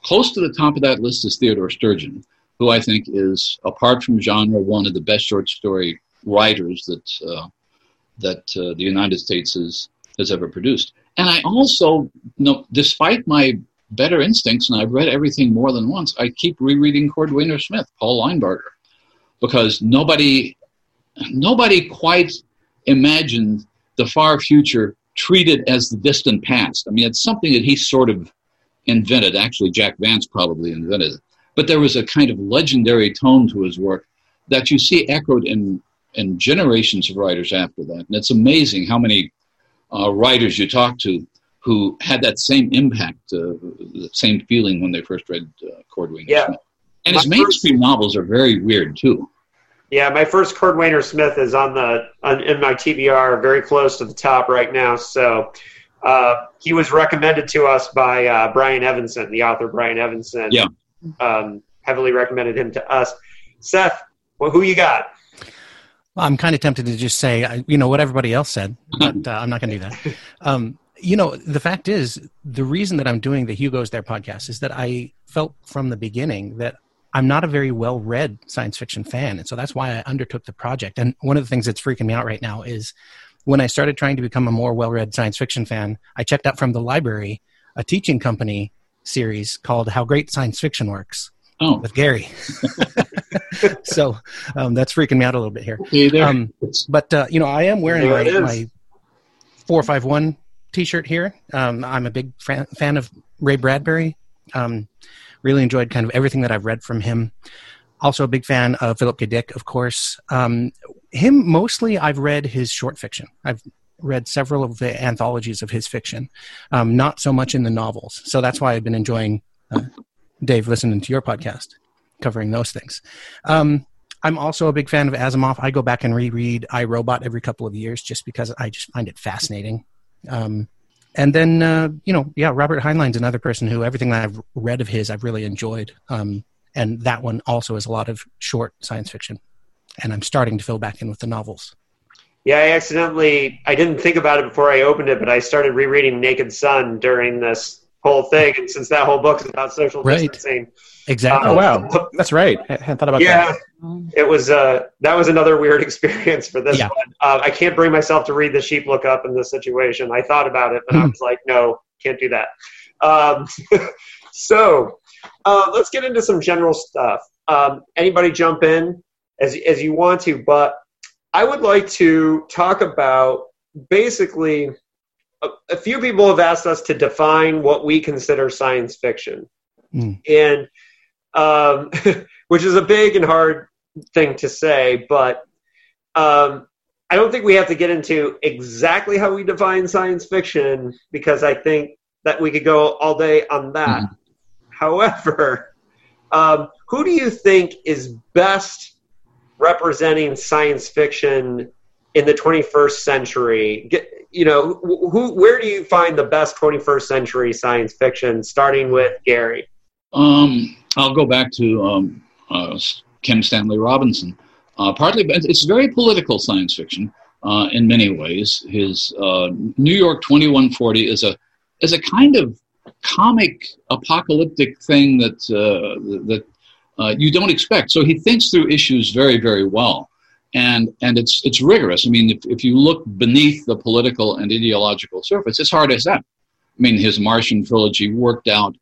Close 0.01 0.31
to 0.31 0.39
the 0.39 0.53
top 0.53 0.77
of 0.77 0.81
that 0.84 1.01
list 1.01 1.25
is 1.25 1.36
Theodore 1.38 1.69
Sturgeon 1.69 2.24
who 2.60 2.70
I 2.70 2.80
think 2.80 3.06
is, 3.08 3.58
apart 3.63 4.04
from 4.04 4.20
genre, 4.20 4.60
one 4.60 4.86
of 4.86 4.94
the 4.94 5.01
best 5.01 5.25
short 5.25 5.50
story 5.50 6.00
writers 6.25 6.84
that 6.86 7.28
uh, 7.28 7.48
that 8.20 8.44
uh, 8.58 8.75
the 8.75 8.84
United 8.84 9.18
States 9.18 9.54
has 9.54 9.89
has 10.18 10.32
ever 10.32 10.50
produced. 10.50 10.94
And 11.18 11.30
I 11.30 11.42
also, 11.44 12.12
know, 12.38 12.66
despite 12.74 13.25
my 13.25 13.58
better 13.92 14.22
instincts, 14.22 14.70
and 14.70 14.80
I've 14.80 14.92
read 14.92 15.08
everything 15.08 15.54
more 15.54 15.72
than 15.72 15.89
once, 15.89 16.13
I 16.20 16.30
keep 16.30 16.58
rereading 16.60 17.10
Cordwainer 17.10 17.62
Smith, 17.62 17.88
Paul 17.98 18.24
Linebarger, 18.24 18.72
because 19.39 19.82
nobody 19.82 20.58
nobody 21.32 21.88
quite 21.88 22.34
imagined 22.86 23.66
the 23.96 24.06
far 24.08 24.39
future 24.39 24.96
treated 25.16 25.68
as 25.68 25.89
the 25.89 25.98
distant 25.98 26.44
past. 26.44 26.88
I 26.88 26.92
mean, 26.92 27.08
it's 27.08 27.24
something 27.24 27.54
that 27.54 27.63
he 27.63 27.75
sort 27.75 28.10
of 28.10 28.32
invented. 28.86 29.36
Actually, 29.36 29.72
Jack 29.72 29.96
Vance 29.98 30.28
probably 30.28 30.72
invented 30.72 31.13
it 31.13 31.22
but 31.60 31.68
there 31.68 31.82
was 31.82 31.98
a 31.98 32.06
kind 32.06 32.32
of 32.32 32.39
legendary 32.39 33.12
tone 33.12 33.46
to 33.46 33.63
his 33.63 33.78
work 33.78 34.08
that 34.48 34.72
you 34.72 34.80
see 34.80 35.06
echoed 35.10 35.46
in, 35.46 35.82
in 36.13 36.39
generations 36.39 37.10
of 37.10 37.18
writers 37.18 37.51
after 37.51 37.84
that. 37.84 38.06
And 38.08 38.16
it's 38.16 38.32
amazing 38.32 38.88
how 38.88 38.98
many 38.98 39.30
uh, 39.94 40.10
writers 40.13 40.58
you 40.58 40.70
talk 40.70 40.98
to 41.00 41.28
who 41.60 41.98
had 42.00 42.22
that 42.22 42.39
same 42.39 42.70
impact, 42.72 43.34
uh, 43.34 43.60
the 43.92 44.10
same 44.13 44.39
feeling 44.46 44.80
when 44.80 44.94
they 44.94 45.01
first 45.01 45.28
read 45.28 45.51
uh, 45.62 45.82
Cordwainer 45.94 46.30
yeah. 46.30 46.46
Smith. 46.46 46.60
And 47.06 47.16
my 47.16 47.22
his 47.24 47.30
mainstream 47.30 47.74
first, 47.74 47.82
novels 47.82 48.16
are 48.16 48.24
very 48.24 48.62
weird 48.62 48.96
too. 48.96 49.30
Yeah, 49.92 50.10
my 50.12 50.24
first 50.24 50.56
Cordwainer 50.56 51.04
Smith 51.04 51.38
is 51.38 51.54
on 51.54 51.74
the 51.74 52.08
on, 52.24 52.42
in 52.42 52.62
my 52.62 52.74
TBR, 52.74 53.42
very 53.42 53.62
close 53.62 53.98
to 53.98 54.06
the 54.06 54.13
top 54.13 54.48
right 54.48 54.72
now. 54.72 54.96
So 54.96 55.51
uh, 56.04 56.46
he 56.62 56.72
was 56.72 56.94
recommended 56.94 57.50
to 57.50 57.66
us 57.66 57.89
by 57.89 58.28
uh, 58.28 58.54
Brian 58.54 58.82
Evenson, 58.82 59.30
the 59.30 59.44
author 59.44 59.68
Brian 59.68 59.98
Evenson. 59.98 60.48
Yeah 60.54 60.68
um, 61.20 61.62
heavily 61.82 62.12
recommended 62.12 62.58
him 62.58 62.72
to 62.72 62.91
us. 62.91 63.13
Seth, 63.60 64.01
well, 64.39 64.51
who 64.51 64.62
you 64.62 64.75
got? 64.75 65.08
Well, 66.15 66.25
I'm 66.25 66.38
kind 66.38 66.56
of 66.56 66.62
tempted 66.62 66.86
to 66.86 66.98
just 66.98 67.20
say, 67.20 67.63
you 67.68 67.77
know, 67.77 67.88
what 67.88 68.00
everybody 68.00 68.34
else 68.34 68.50
said, 68.50 68.75
but 69.00 69.27
uh, 69.27 69.32
I'm 69.32 69.50
not 69.50 69.62
going 69.62 69.72
to 69.72 69.77
do 69.77 69.89
that. 69.89 70.15
Um, 70.41 70.79
you 71.01 71.15
know, 71.15 71.36
the 71.36 71.60
fact 71.60 71.88
is, 71.88 72.29
the 72.44 72.63
reason 72.63 72.98
that 72.98 73.08
I'm 73.08 73.20
doing 73.20 73.46
the 73.46 73.53
Hugo's 73.53 73.89
There 73.89 74.03
podcast 74.03 74.50
is 74.50 74.60
that 74.60 74.72
I 74.74 75.13
felt 75.27 75.56
from 75.65 75.89
the 75.89 75.98
beginning 75.98 76.58
that 76.58 76.75
I'm 77.13 77.27
not 77.27 77.44
a 77.44 77.48
very 77.48 77.72
well 77.72 78.00
read 78.00 78.38
science 78.48 78.77
fiction 78.77 79.03
fan. 79.03 79.39
And 79.39 79.48
so 79.48 79.56
that's 79.56 79.74
why 79.74 79.91
I 79.91 80.03
undertook 80.06 80.46
the 80.46 80.53
project. 80.53 81.00
And 81.00 81.15
one 81.22 81.38
of 81.38 81.44
the 81.44 81.48
things 81.48 81.65
that's 81.65 81.82
freaking 81.82 82.06
me 82.06 82.13
out 82.13 82.25
right 82.25 82.41
now 82.41 82.62
is 82.62 82.94
when 83.46 83.62
I 83.62 83.68
started 83.68 83.98
trying 83.98 84.15
to 84.18 84.22
become 84.22 84.48
a 84.48 84.51
more 84.51 84.74
well 84.74 84.91
read 84.91 85.13
science 85.15 85.38
fiction 85.38 85.65
fan, 85.65 85.98
I 86.15 86.24
checked 86.24 86.46
out 86.46 86.60
from 86.60 86.74
the 86.74 86.82
library 86.82 87.41
a 87.75 87.84
teaching 87.84 88.20
company 88.20 88.72
series 89.10 89.58
called 89.58 89.89
How 89.89 90.06
Great 90.06 90.32
Science 90.32 90.60
Fiction 90.60 90.88
Works 90.88 91.32
Oh, 91.62 91.78
with 91.80 91.94
Gary. 91.94 92.30
so 93.84 94.18
um, 94.56 94.74
that's 94.74 94.94
freaking 94.94 95.18
me 95.18 95.25
out 95.25 95.36
a 95.36 95.38
little 95.38 95.51
bit 95.51 95.63
here. 95.63 95.78
okay. 95.82 96.22
Um, 96.22 96.54
but 96.88 97.13
uh, 97.13 97.25
you 97.30 97.39
know, 97.39 97.46
I 97.48 97.63
am 97.63 97.82
wearing 97.82 98.10
my, 98.10 98.24
my 98.39 98.70
four 99.68 99.84
five 99.84 100.06
one 100.06 100.38
T-shirt 100.72 101.06
here. 101.06 101.34
Um, 101.54 101.84
I'm 101.84 102.06
a 102.06 102.12
big 102.12 102.32
fan, 102.39 102.66
fan 102.78 102.96
of 102.96 103.10
Ray 103.42 103.58
Bradbury. 103.58 104.16
Um, 104.54 104.88
really 105.42 105.63
enjoyed 105.63 105.89
kind 105.89 106.06
of 106.06 106.12
everything 106.12 106.42
that 106.42 106.51
I've 106.51 106.66
read 106.66 106.84
from 106.84 107.01
him. 107.01 107.32
Also, 108.01 108.24
a 108.24 108.28
big 108.28 108.46
fan 108.46 108.75
of 108.75 108.98
Philip 108.98 109.18
K. 109.18 109.25
Dick, 109.25 109.54
of 109.56 109.66
course. 109.66 110.18
Um, 110.30 110.72
him 111.12 111.46
mostly, 111.50 111.98
I've 111.98 112.20
read 112.20 112.46
his 112.46 112.72
short 112.72 112.98
fiction. 112.98 113.28
I've 113.44 113.62
read 114.01 114.27
several 114.27 114.63
of 114.63 114.79
the 114.79 115.01
anthologies 115.01 115.62
of 115.62 115.70
his 115.70 115.88
fiction, 115.88 116.29
um, 116.72 116.96
not 116.96 117.20
so 117.20 117.34
much 117.34 117.56
in 117.56 117.63
the 117.63 117.70
novels. 117.70 118.22
So 118.25 118.41
that's 118.41 118.62
why 118.62 118.74
I've 118.74 118.84
been 118.84 118.96
enjoying 118.96 119.41
uh, 119.72 119.82
Dave 120.44 120.68
listening 120.68 121.01
to 121.01 121.12
your 121.12 121.22
podcast, 121.22 121.70
covering 122.22 122.51
those 122.51 122.72
things. 122.72 123.01
Um, 123.46 123.86
I'm 124.24 124.38
also 124.38 124.68
a 124.68 124.74
big 124.74 124.89
fan 124.89 125.08
of 125.08 125.13
Asimov. 125.13 125.58
I 125.60 125.72
go 125.72 125.82
back 125.82 126.03
and 126.03 126.13
reread 126.13 126.65
I 126.70 126.84
Robot 126.84 127.24
every 127.24 127.41
couple 127.41 127.65
of 127.65 127.75
years 127.75 128.01
just 128.01 128.25
because 128.25 128.53
I 128.58 128.70
just 128.70 128.91
find 128.91 129.08
it 129.08 129.18
fascinating. 129.18 129.86
Um, 130.27 130.68
and 131.15 131.34
then, 131.34 131.63
uh, 131.63 131.89
you 132.06 132.13
know, 132.13 132.32
yeah, 132.36 132.51
Robert 132.53 132.82
Heinlein's 132.82 133.18
another 133.18 133.39
person 133.39 133.68
who 133.68 133.84
everything 133.84 134.10
that 134.10 134.24
I've 134.24 134.41
read 134.56 134.82
of 134.82 134.88
his 134.88 135.10
I've 135.10 135.24
really 135.24 135.46
enjoyed. 135.46 135.94
Um, 136.10 136.44
and 136.75 137.01
that 137.01 137.24
one 137.24 137.41
also 137.46 137.75
is 137.75 137.86
a 137.86 137.91
lot 137.91 138.10
of 138.10 138.25
short 138.39 138.74
science 138.82 139.10
fiction. 139.10 139.39
And 140.03 140.13
I'm 140.13 140.22
starting 140.22 140.58
to 140.58 140.63
fill 140.63 140.79
back 140.79 141.01
in 141.01 141.10
with 141.10 141.20
the 141.20 141.27
novels. 141.27 141.75
Yeah, 142.46 142.58
I 142.58 142.69
accidentally 142.72 143.62
I 143.65 143.75
didn't 143.75 144.00
think 144.00 144.15
about 144.15 144.39
it 144.39 144.46
before 144.50 144.72
I 144.72 144.81
opened 144.81 145.10
it, 145.10 145.19
but 145.19 145.29
I 145.29 145.39
started 145.39 145.74
rereading 145.74 146.19
Naked 146.19 146.51
Sun 146.53 147.00
during 147.00 147.39
this 147.39 147.86
whole 148.03 148.24
thing, 148.24 148.53
and 148.58 148.69
since 148.69 148.88
that 148.89 149.05
whole 149.05 149.19
book 149.19 149.41
is 149.41 149.48
about 149.50 149.74
social 149.74 150.01
Right. 150.03 150.19
distancing, 150.31 150.67
Exactly. 151.08 151.50
Oh 151.50 151.55
wow, 151.55 152.08
that's 152.13 152.31
right. 152.31 152.60
I 152.69 152.74
hadn't 152.74 152.98
thought 153.00 153.10
about 153.10 153.22
yeah, 153.22 153.51
that. 153.81 154.12
it 154.15 154.27
was 154.27 154.50
uh 154.51 154.84
that 155.01 155.15
was 155.15 155.27
another 155.27 155.58
weird 155.58 155.81
experience 155.88 156.48
for 156.48 156.62
this 156.62 156.77
Yeah. 156.77 156.88
one. 156.88 157.13
Uh, 157.19 157.39
I 157.43 157.50
can't 157.50 157.75
bring 157.75 157.91
myself 157.91 158.25
to 158.27 158.34
read 158.34 158.53
the 158.53 158.62
sheep 158.62 158.86
look 158.86 159.05
up 159.05 159.25
in 159.25 159.34
this 159.36 159.50
situation. 159.50 160.12
I 160.12 160.22
thought 160.22 160.48
about 160.48 160.74
it, 160.75 160.84
but 160.88 160.96
I 160.98 161.05
was 161.05 161.19
like, 161.19 161.39
no, 161.48 161.79
can't 162.01 162.19
do 162.19 162.29
that. 162.29 162.50
Um, 163.01 163.48
so 164.31 165.00
uh, 165.46 165.72
let's 165.74 165.89
get 165.89 166.03
into 166.03 166.22
some 166.22 166.39
general 166.39 166.74
stuff. 166.74 167.22
Um, 167.48 167.81
anybody 167.96 168.31
jump 168.31 168.63
in 168.63 169.03
as 169.41 169.58
as 169.67 169.81
you 169.81 169.93
want 169.93 170.22
to, 170.22 170.43
but 170.43 170.75
I 171.33 171.43
would 171.43 171.62
like 171.62 171.89
to 171.91 172.45
talk 172.50 172.81
about 172.81 173.43
basically. 173.89 174.69
A, 175.41 175.48
a 175.71 175.77
few 175.77 176.01
people 176.01 176.27
have 176.27 176.39
asked 176.39 176.65
us 176.65 176.81
to 176.81 176.93
define 176.93 177.63
what 177.63 177.86
we 177.86 178.01
consider 178.01 178.50
science 178.50 178.98
fiction, 178.98 179.48
Mm. 179.93 180.21
and 180.27 180.67
um, 181.33 181.89
which 182.48 182.63
is 182.63 182.75
a 182.75 182.81
big 182.81 183.15
and 183.15 183.25
hard 183.25 183.67
thing 184.13 184.36
to 184.36 184.50
say, 184.50 185.05
but 185.09 185.43
um, 186.15 186.67
I 187.09 187.15
don't 187.15 187.31
think 187.31 187.45
we 187.45 187.55
have 187.55 187.67
to 187.67 187.75
get 187.75 187.89
into 187.89 188.38
exactly 188.43 189.17
how 189.17 189.33
we 189.33 189.43
define 189.43 189.88
science 189.88 190.25
fiction 190.25 190.93
because 191.12 191.43
I 191.43 191.55
think 191.55 191.91
that 192.24 192.39
we 192.39 192.51
could 192.51 192.63
go 192.65 192.93
all 192.98 193.17
day 193.17 193.48
on 193.48 193.74
that. 193.74 194.03
However, 194.69 195.74
um, 196.31 196.69
who 196.88 197.03
do 197.03 197.12
you 197.12 197.29
think 197.29 197.74
is 197.86 198.13
best 198.33 198.99
representing 199.60 200.36
science 200.36 200.89
fiction 200.89 201.72
in 202.16 202.25
the 202.25 202.34
21st 202.34 202.92
century? 202.92 203.88
Get, 203.89 204.10
you 204.32 204.46
know, 204.46 204.80
who, 204.84 205.34
where 205.34 205.60
do 205.62 205.68
you 205.68 205.84
find 205.84 206.18
the 206.18 206.24
best 206.24 206.56
21st 206.56 207.01
century 207.04 207.54
science 207.54 207.94
fiction? 207.94 208.44
Starting 208.44 208.92
with 208.92 209.13
Gary. 209.25 209.68
Um, 210.13 210.75
I'll 210.98 211.13
go 211.13 211.25
back 211.25 211.51
to 211.54 211.84
um, 211.84 212.24
uh, 212.50 212.79
Kim 213.22 213.44
Stanley 213.44 213.77
Robinson. 213.77 214.38
Uh, 214.77 214.94
partly, 214.94 215.25
it's 215.27 215.66
very 215.66 215.90
political 215.90 216.40
science 216.40 216.75
fiction 216.75 217.14
uh, 217.44 217.68
in 217.72 217.86
many 217.86 218.10
ways. 218.10 218.64
His 218.68 219.14
uh, 219.22 219.50
New 219.77 219.94
York 219.94 220.22
2140 220.22 221.10
is 221.10 221.24
a 221.24 221.38
is 221.81 221.94
a 221.94 222.01
kind 222.01 222.36
of 222.36 222.60
comic 223.03 223.66
apocalyptic 223.90 224.81
thing 224.81 225.18
that 225.18 225.40
uh, 225.50 226.00
that 226.27 226.44
uh, 227.00 227.16
you 227.18 227.31
don't 227.31 227.50
expect. 227.50 227.92
So 227.92 228.03
he 228.03 228.20
thinks 228.20 228.50
through 228.50 228.68
issues 228.70 229.12
very 229.12 229.40
very 229.40 229.66
well, 229.66 230.09
and 230.53 230.94
and 231.01 231.18
it's 231.18 231.42
it's 231.46 231.62
rigorous. 231.62 232.05
I 232.05 232.09
mean, 232.09 232.29
if, 232.29 232.46
if 232.46 232.64
you 232.64 232.77
look 232.77 233.03
beneath 233.18 233.66
the 233.66 233.77
political 233.77 234.38
and 234.38 234.51
ideological 234.51 235.24
surface, 235.24 235.59
it's 235.59 235.72
hard 235.72 235.92
as 235.92 236.03
that. 236.03 236.20
I 236.20 236.81
mean, 236.81 236.98
his 236.98 237.20
Martian 237.20 237.66
trilogy 237.66 238.12
worked 238.12 238.48
out 238.48 238.75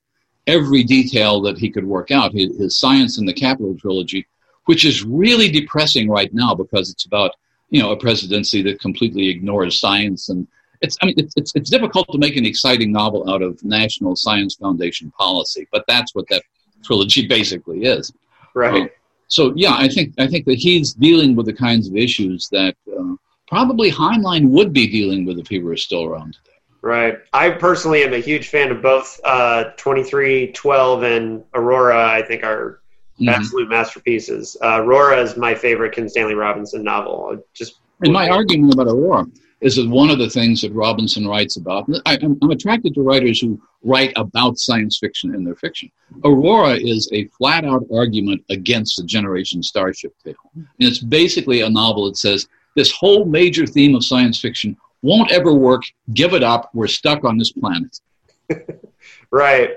every 0.48 0.84
detail 0.84 1.42
that 1.42 1.58
he 1.58 1.70
could 1.70 1.86
work 1.86 2.10
out. 2.12 2.32
His, 2.34 2.58
his 2.58 2.78
Science 2.78 3.18
in 3.18 3.26
the 3.26 3.34
Capital 3.34 3.76
trilogy, 3.78 4.26
which 4.66 4.86
is 4.86 5.04
really 5.04 5.50
depressing 5.50 6.10
right 6.10 6.34
now 6.34 6.56
because 6.56 6.90
it's 6.90 7.06
about 7.06 7.32
you 7.70 7.82
know 7.82 7.92
a 7.92 7.98
presidency 7.98 8.62
that 8.64 8.80
completely 8.80 9.30
ignores 9.30 9.80
science 9.80 10.30
and 10.30 10.48
it's 10.82 10.98
I 11.02 11.08
mean 11.08 11.16
it's 11.18 11.34
it's, 11.36 11.52
it's 11.56 11.70
difficult 11.70 12.08
to 12.12 12.18
make 12.18 12.38
an 12.38 12.46
exciting 12.46 12.92
novel 12.92 13.30
out 13.30 13.42
of 13.42 13.64
National 13.64 14.16
Science 14.16 14.56
Foundation 14.56 15.12
policy, 15.12 15.68
but 15.72 15.84
that's 15.88 16.14
what 16.16 16.28
that 16.30 16.44
trilogy 16.88 17.28
basically 17.28 17.84
is. 17.84 18.12
Right. 18.56 18.90
So 19.28 19.54
yeah, 19.56 19.76
I 19.78 19.88
think 19.90 20.14
I 20.18 20.28
think 20.28 20.46
that 20.46 20.56
he's 20.58 20.94
dealing 20.94 21.36
with 21.36 21.46
the 21.46 21.54
kinds 21.54 21.88
of 21.88 21.96
issues 21.96 22.48
that 22.50 22.76
uh, 22.98 23.16
probably 23.48 23.92
Heinlein 23.92 24.50
would 24.50 24.72
be 24.74 24.88
dealing 24.88 25.26
with 25.26 25.38
if 25.38 25.48
he 25.48 25.60
were 25.60 25.76
still 25.78 26.06
around 26.06 26.34
today. 26.34 26.56
Right. 26.82 27.18
I 27.34 27.50
personally 27.50 28.04
am 28.04 28.14
a 28.14 28.20
huge 28.20 28.48
fan 28.48 28.72
of 28.72 28.82
both 28.82 29.20
uh, 29.26 29.66
2312 29.78 31.04
and 31.04 31.44
Aurora, 31.54 32.08
I 32.08 32.22
think 32.22 32.44
are 32.44 32.80
Mhm. 33.20 33.30
absolute 33.30 33.68
masterpieces. 33.68 34.56
Uh, 34.64 34.82
Aurora 34.84 35.20
is 35.22 35.36
my 35.38 35.56
favorite 35.56 35.92
Kim 35.96 36.08
Stanley 36.08 36.36
Robinson 36.36 36.84
novel. 36.84 37.44
Just 37.54 37.78
And 38.04 38.14
my 38.14 38.30
argument 38.30 38.74
about 38.76 38.88
Aurora 38.88 39.26
is 39.62 39.76
that 39.76 39.90
one 39.90 40.10
of 40.10 40.20
the 40.20 40.30
things 40.30 40.62
that 40.62 40.72
Robinson 40.74 41.28
writes 41.28 41.58
about, 41.58 41.90
I, 42.06 42.18
I'm, 42.22 42.38
I'm 42.42 42.52
attracted 42.52 42.94
to 42.94 43.02
writers 43.02 43.42
who 43.42 43.60
write 43.84 44.14
about 44.16 44.60
science 44.60 44.98
fiction 45.00 45.34
in 45.34 45.44
their 45.44 45.56
fiction. 45.56 45.92
Aurora 46.24 46.76
is 46.76 47.10
a 47.12 47.26
flat 47.30 47.66
out 47.66 47.86
argument 47.94 48.44
against 48.50 48.98
the 48.98 49.04
Generation 49.04 49.64
Starship 49.64 50.14
tale. 50.24 50.36
And 50.56 50.68
it's 50.78 51.00
basically 51.00 51.62
a 51.62 51.70
novel 51.70 52.06
that 52.06 52.18
says 52.18 52.48
this 52.76 52.92
whole 52.92 53.26
major 53.26 53.66
theme 53.66 53.96
of 53.96 54.06
science 54.06 54.40
fiction 54.40 54.78
won't 55.02 55.32
ever 55.32 55.54
work, 55.54 55.84
give 56.14 56.34
it 56.34 56.44
up, 56.44 56.70
we're 56.74 56.88
stuck 56.88 57.24
on 57.24 57.38
this 57.38 57.52
planet. 57.52 58.00
Right. 59.32 59.72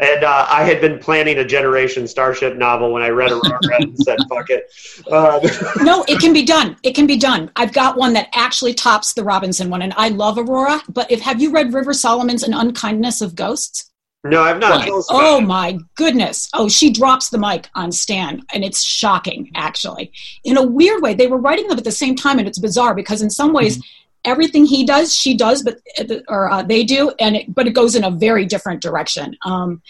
And 0.00 0.24
uh, 0.24 0.46
I 0.48 0.64
had 0.64 0.80
been 0.80 0.98
planning 0.98 1.38
a 1.38 1.44
Generation 1.44 2.08
Starship 2.08 2.56
novel 2.56 2.92
when 2.92 3.02
I 3.02 3.10
read 3.10 3.30
Aurora 3.30 3.60
and 3.78 3.96
said, 3.98 4.18
fuck 4.28 4.50
it. 4.50 4.70
Uh, 5.10 5.40
No, 5.84 6.04
it 6.08 6.20
can 6.20 6.32
be 6.32 6.44
done. 6.44 6.76
It 6.82 6.94
can 6.94 7.06
be 7.06 7.16
done. 7.16 7.50
I've 7.56 7.72
got 7.72 7.96
one 7.96 8.12
that 8.14 8.28
actually 8.34 8.74
tops 8.74 9.12
the 9.12 9.22
Robinson 9.22 9.70
one, 9.70 9.82
and 9.82 9.92
I 9.96 10.08
love 10.08 10.38
Aurora. 10.38 10.80
But 10.88 11.10
if 11.10 11.20
have 11.20 11.40
you 11.40 11.52
read 11.52 11.72
Rivers 11.72 12.00
Solomon's 12.00 12.42
An 12.42 12.54
Unkindness 12.54 13.20
of 13.20 13.34
Ghosts? 13.34 13.90
no, 14.24 14.42
I've 14.42 14.58
not. 14.58 14.70
Right. 14.70 14.84
Tell 14.86 14.98
us 14.98 15.10
about 15.10 15.22
Oh 15.22 15.40
my 15.40 15.78
goodness. 15.96 16.48
Oh, 16.54 16.68
she 16.68 16.90
drops 16.90 17.28
the 17.28 17.38
mic 17.38 17.68
on 17.74 17.92
Stan, 17.92 18.42
and 18.52 18.64
it's 18.64 18.82
shocking, 18.82 19.50
actually. 19.54 20.12
In 20.44 20.56
a 20.56 20.62
weird 20.62 21.02
way, 21.02 21.12
they 21.14 21.26
were 21.26 21.38
writing 21.38 21.68
them 21.68 21.76
at 21.76 21.84
the 21.84 21.92
same 21.92 22.16
time, 22.16 22.38
and 22.38 22.48
it's 22.48 22.58
bizarre 22.58 22.94
because 22.94 23.20
in 23.20 23.28
some 23.28 23.52
ways, 23.52 23.82
everything 24.24 24.64
he 24.64 24.84
does, 24.84 25.14
she 25.14 25.36
does, 25.36 25.62
but 25.62 25.78
or 26.28 26.50
uh, 26.50 26.62
they 26.62 26.84
do, 26.84 27.12
and 27.20 27.36
it, 27.36 27.54
but 27.54 27.66
it 27.66 27.72
goes 27.72 27.94
in 27.94 28.04
a 28.04 28.10
very 28.10 28.44
different 28.46 28.80
direction. 28.82 29.36
Um, 29.44 29.82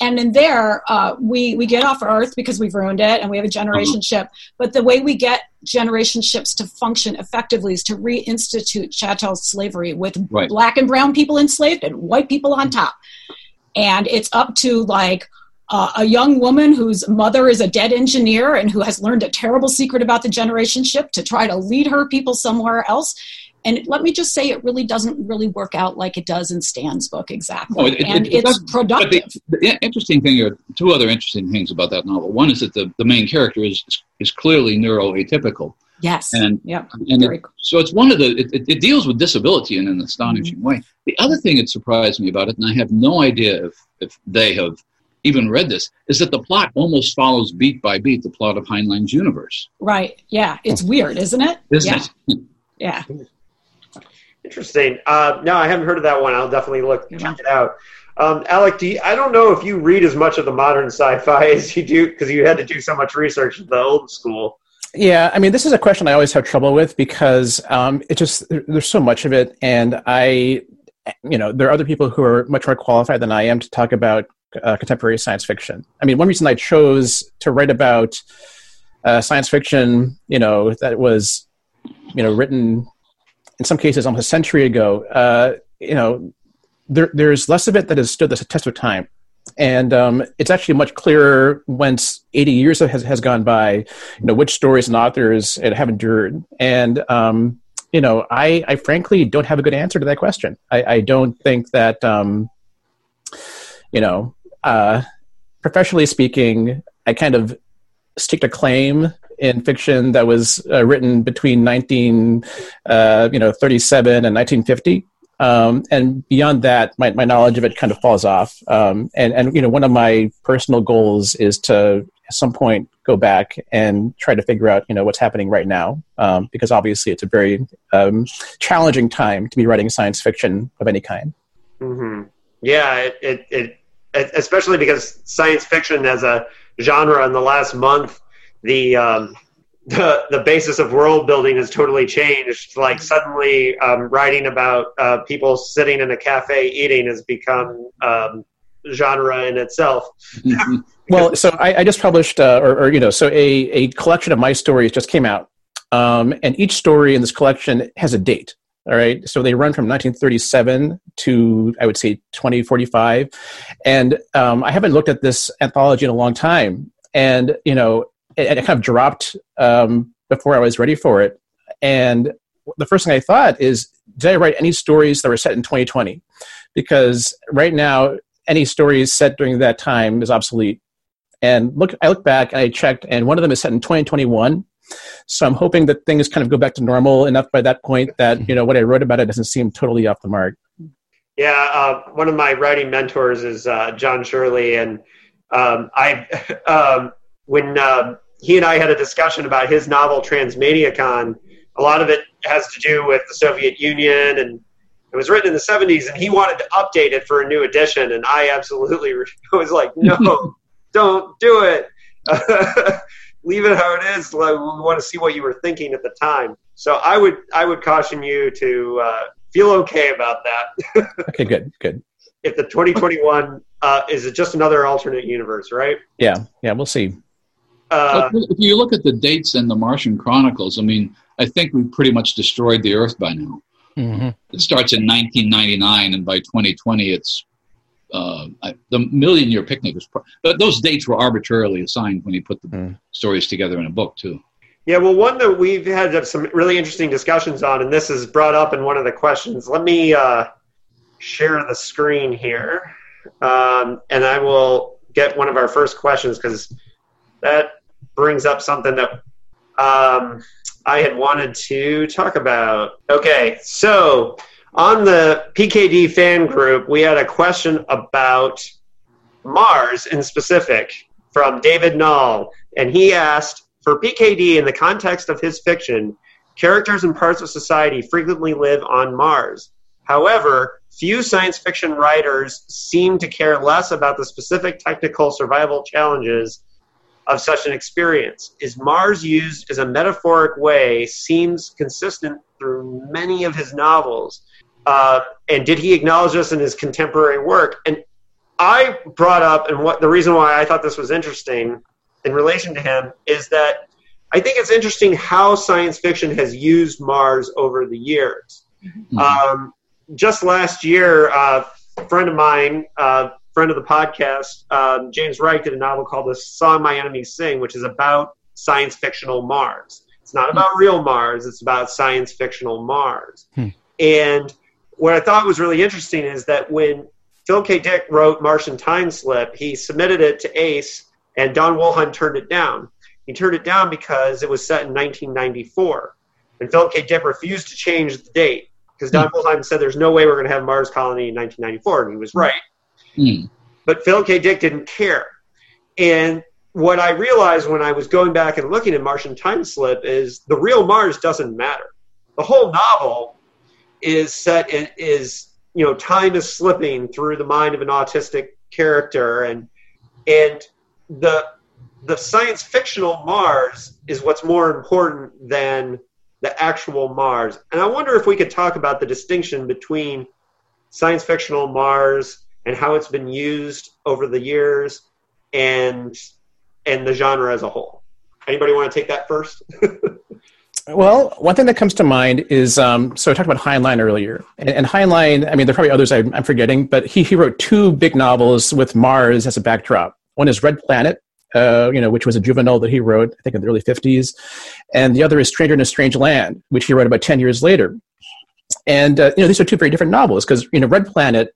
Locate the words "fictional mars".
318.96-320.02, 322.32-323.46, 362.62-363.98, 371.22-372.46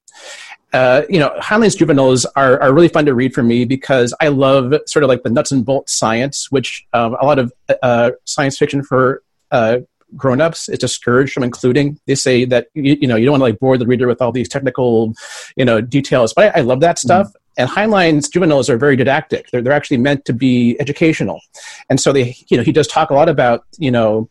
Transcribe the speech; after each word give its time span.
uh, 0.77 1.07
you 1.09 1.19
know, 1.19 1.33
Heinlein's 1.41 1.75
juveniles 1.75 2.27
are, 2.37 2.61
are 2.61 2.71
really 2.71 2.89
fun 2.89 3.07
to 3.07 3.15
read 3.15 3.33
for 3.33 3.43
me 3.43 3.65
because 3.65 4.13
I 4.21 4.29
love 4.29 4.75
sort 4.87 5.05
of 5.05 5.09
like 5.09 5.23
the 5.23 5.31
nuts 5.31 5.51
and 5.51 5.65
bolts 5.65 5.95
science, 5.95 6.53
which 6.53 6.87
um, 6.93 7.17
a 7.19 7.25
lot 7.25 7.39
of 7.39 7.51
uh, 7.83 8.11
science 8.25 8.59
fiction 8.59 8.83
for 8.83 9.23
uh, 9.51 9.79
grown-ups 10.17 10.69
is 10.69 10.79
discouraged 10.79 11.33
from 11.33 11.45
including. 11.45 11.99
They 12.07 12.15
say 12.15 12.45
that 12.45 12.69
you, 12.75 12.99
you 13.01 13.09
know 13.09 13.17
you 13.17 13.25
don't 13.25 13.33
want 13.33 13.41
to 13.41 13.45
like 13.45 13.59
bore 13.59 13.79
the 13.79 13.87
reader 13.87 14.07
with 14.07 14.21
all 14.21 14.33
these 14.33 14.51
technical, 14.51 15.15
you 15.57 15.65
know, 15.65 15.81
details. 15.81 16.35
But 16.35 16.55
I, 16.55 16.61
I 16.61 16.63
love 16.63 16.81
that 16.81 16.99
stuff. 16.99 17.29
Mm-hmm. 17.29 17.43
And 17.59 17.71
Heinlein's 17.71 18.29
juveniles 18.29 18.69
are 18.69 18.77
very 18.77 18.97
didactic. 18.97 19.49
They're 19.51 19.63
they're 19.63 19.73
actually 19.73 19.97
meant 19.97 20.27
to 20.27 20.35
be 20.35 20.77
educational, 20.79 21.41
and 21.89 21.99
so 21.99 22.13
they 22.13 22.37
you 22.49 22.59
know 22.59 22.63
he 22.63 22.73
does 22.73 22.87
talk 22.87 23.09
a 23.09 23.15
lot 23.15 23.31
about 23.31 23.65
you 23.79 23.91
know 23.91 24.29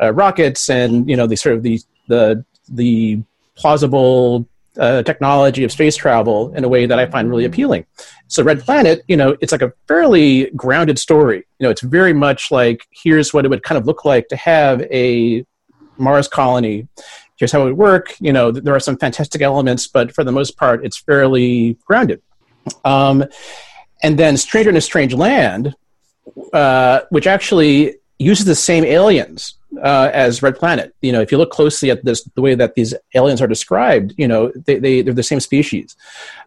uh, 0.00 0.14
rockets 0.14 0.70
and 0.70 1.10
you 1.10 1.16
know 1.16 1.26
the 1.26 1.34
sort 1.36 1.56
of 1.56 1.64
the 1.64 1.80
the 2.06 2.44
the 2.68 3.20
plausible 3.56 4.46
uh, 4.78 5.02
technology 5.02 5.64
of 5.64 5.72
space 5.72 5.96
travel 5.96 6.54
in 6.54 6.64
a 6.64 6.68
way 6.68 6.86
that 6.86 6.98
I 6.98 7.06
find 7.06 7.28
really 7.28 7.44
appealing. 7.44 7.84
So 8.28 8.42
Red 8.42 8.60
Planet, 8.60 9.02
you 9.08 9.16
know, 9.16 9.36
it's 9.40 9.52
like 9.52 9.62
a 9.62 9.72
fairly 9.86 10.50
grounded 10.50 10.98
story. 10.98 11.38
You 11.58 11.64
know, 11.64 11.70
it's 11.70 11.82
very 11.82 12.12
much 12.12 12.50
like 12.50 12.86
here's 12.90 13.34
what 13.34 13.44
it 13.44 13.48
would 13.48 13.62
kind 13.62 13.78
of 13.78 13.86
look 13.86 14.04
like 14.04 14.28
to 14.28 14.36
have 14.36 14.82
a 14.82 15.44
Mars 15.96 16.28
colony. 16.28 16.88
Here's 17.36 17.52
how 17.52 17.62
it 17.62 17.64
would 17.64 17.78
work. 17.78 18.14
You 18.20 18.32
know, 18.32 18.50
there 18.50 18.74
are 18.74 18.80
some 18.80 18.96
fantastic 18.96 19.42
elements, 19.42 19.86
but 19.88 20.14
for 20.14 20.24
the 20.24 20.32
most 20.32 20.56
part, 20.56 20.84
it's 20.84 20.96
fairly 20.96 21.76
grounded. 21.84 22.22
Um, 22.84 23.24
and 24.02 24.18
then 24.18 24.36
Stranger 24.36 24.70
in 24.70 24.76
a 24.76 24.80
Strange 24.80 25.14
Land, 25.14 25.74
uh, 26.52 27.00
which 27.10 27.26
actually 27.26 27.96
uses 28.18 28.44
the 28.44 28.54
same 28.54 28.84
aliens 28.84 29.57
uh, 29.82 30.10
as 30.12 30.42
Red 30.42 30.56
Planet. 30.56 30.94
You 31.02 31.12
know, 31.12 31.20
if 31.20 31.32
you 31.32 31.38
look 31.38 31.50
closely 31.50 31.90
at 31.90 32.04
this, 32.04 32.22
the 32.34 32.40
way 32.42 32.54
that 32.54 32.74
these 32.74 32.94
aliens 33.14 33.40
are 33.42 33.46
described, 33.46 34.14
you 34.16 34.28
know, 34.28 34.52
they, 34.66 34.78
they 34.78 35.02
they're 35.02 35.14
the 35.14 35.22
same 35.22 35.40
species. 35.40 35.96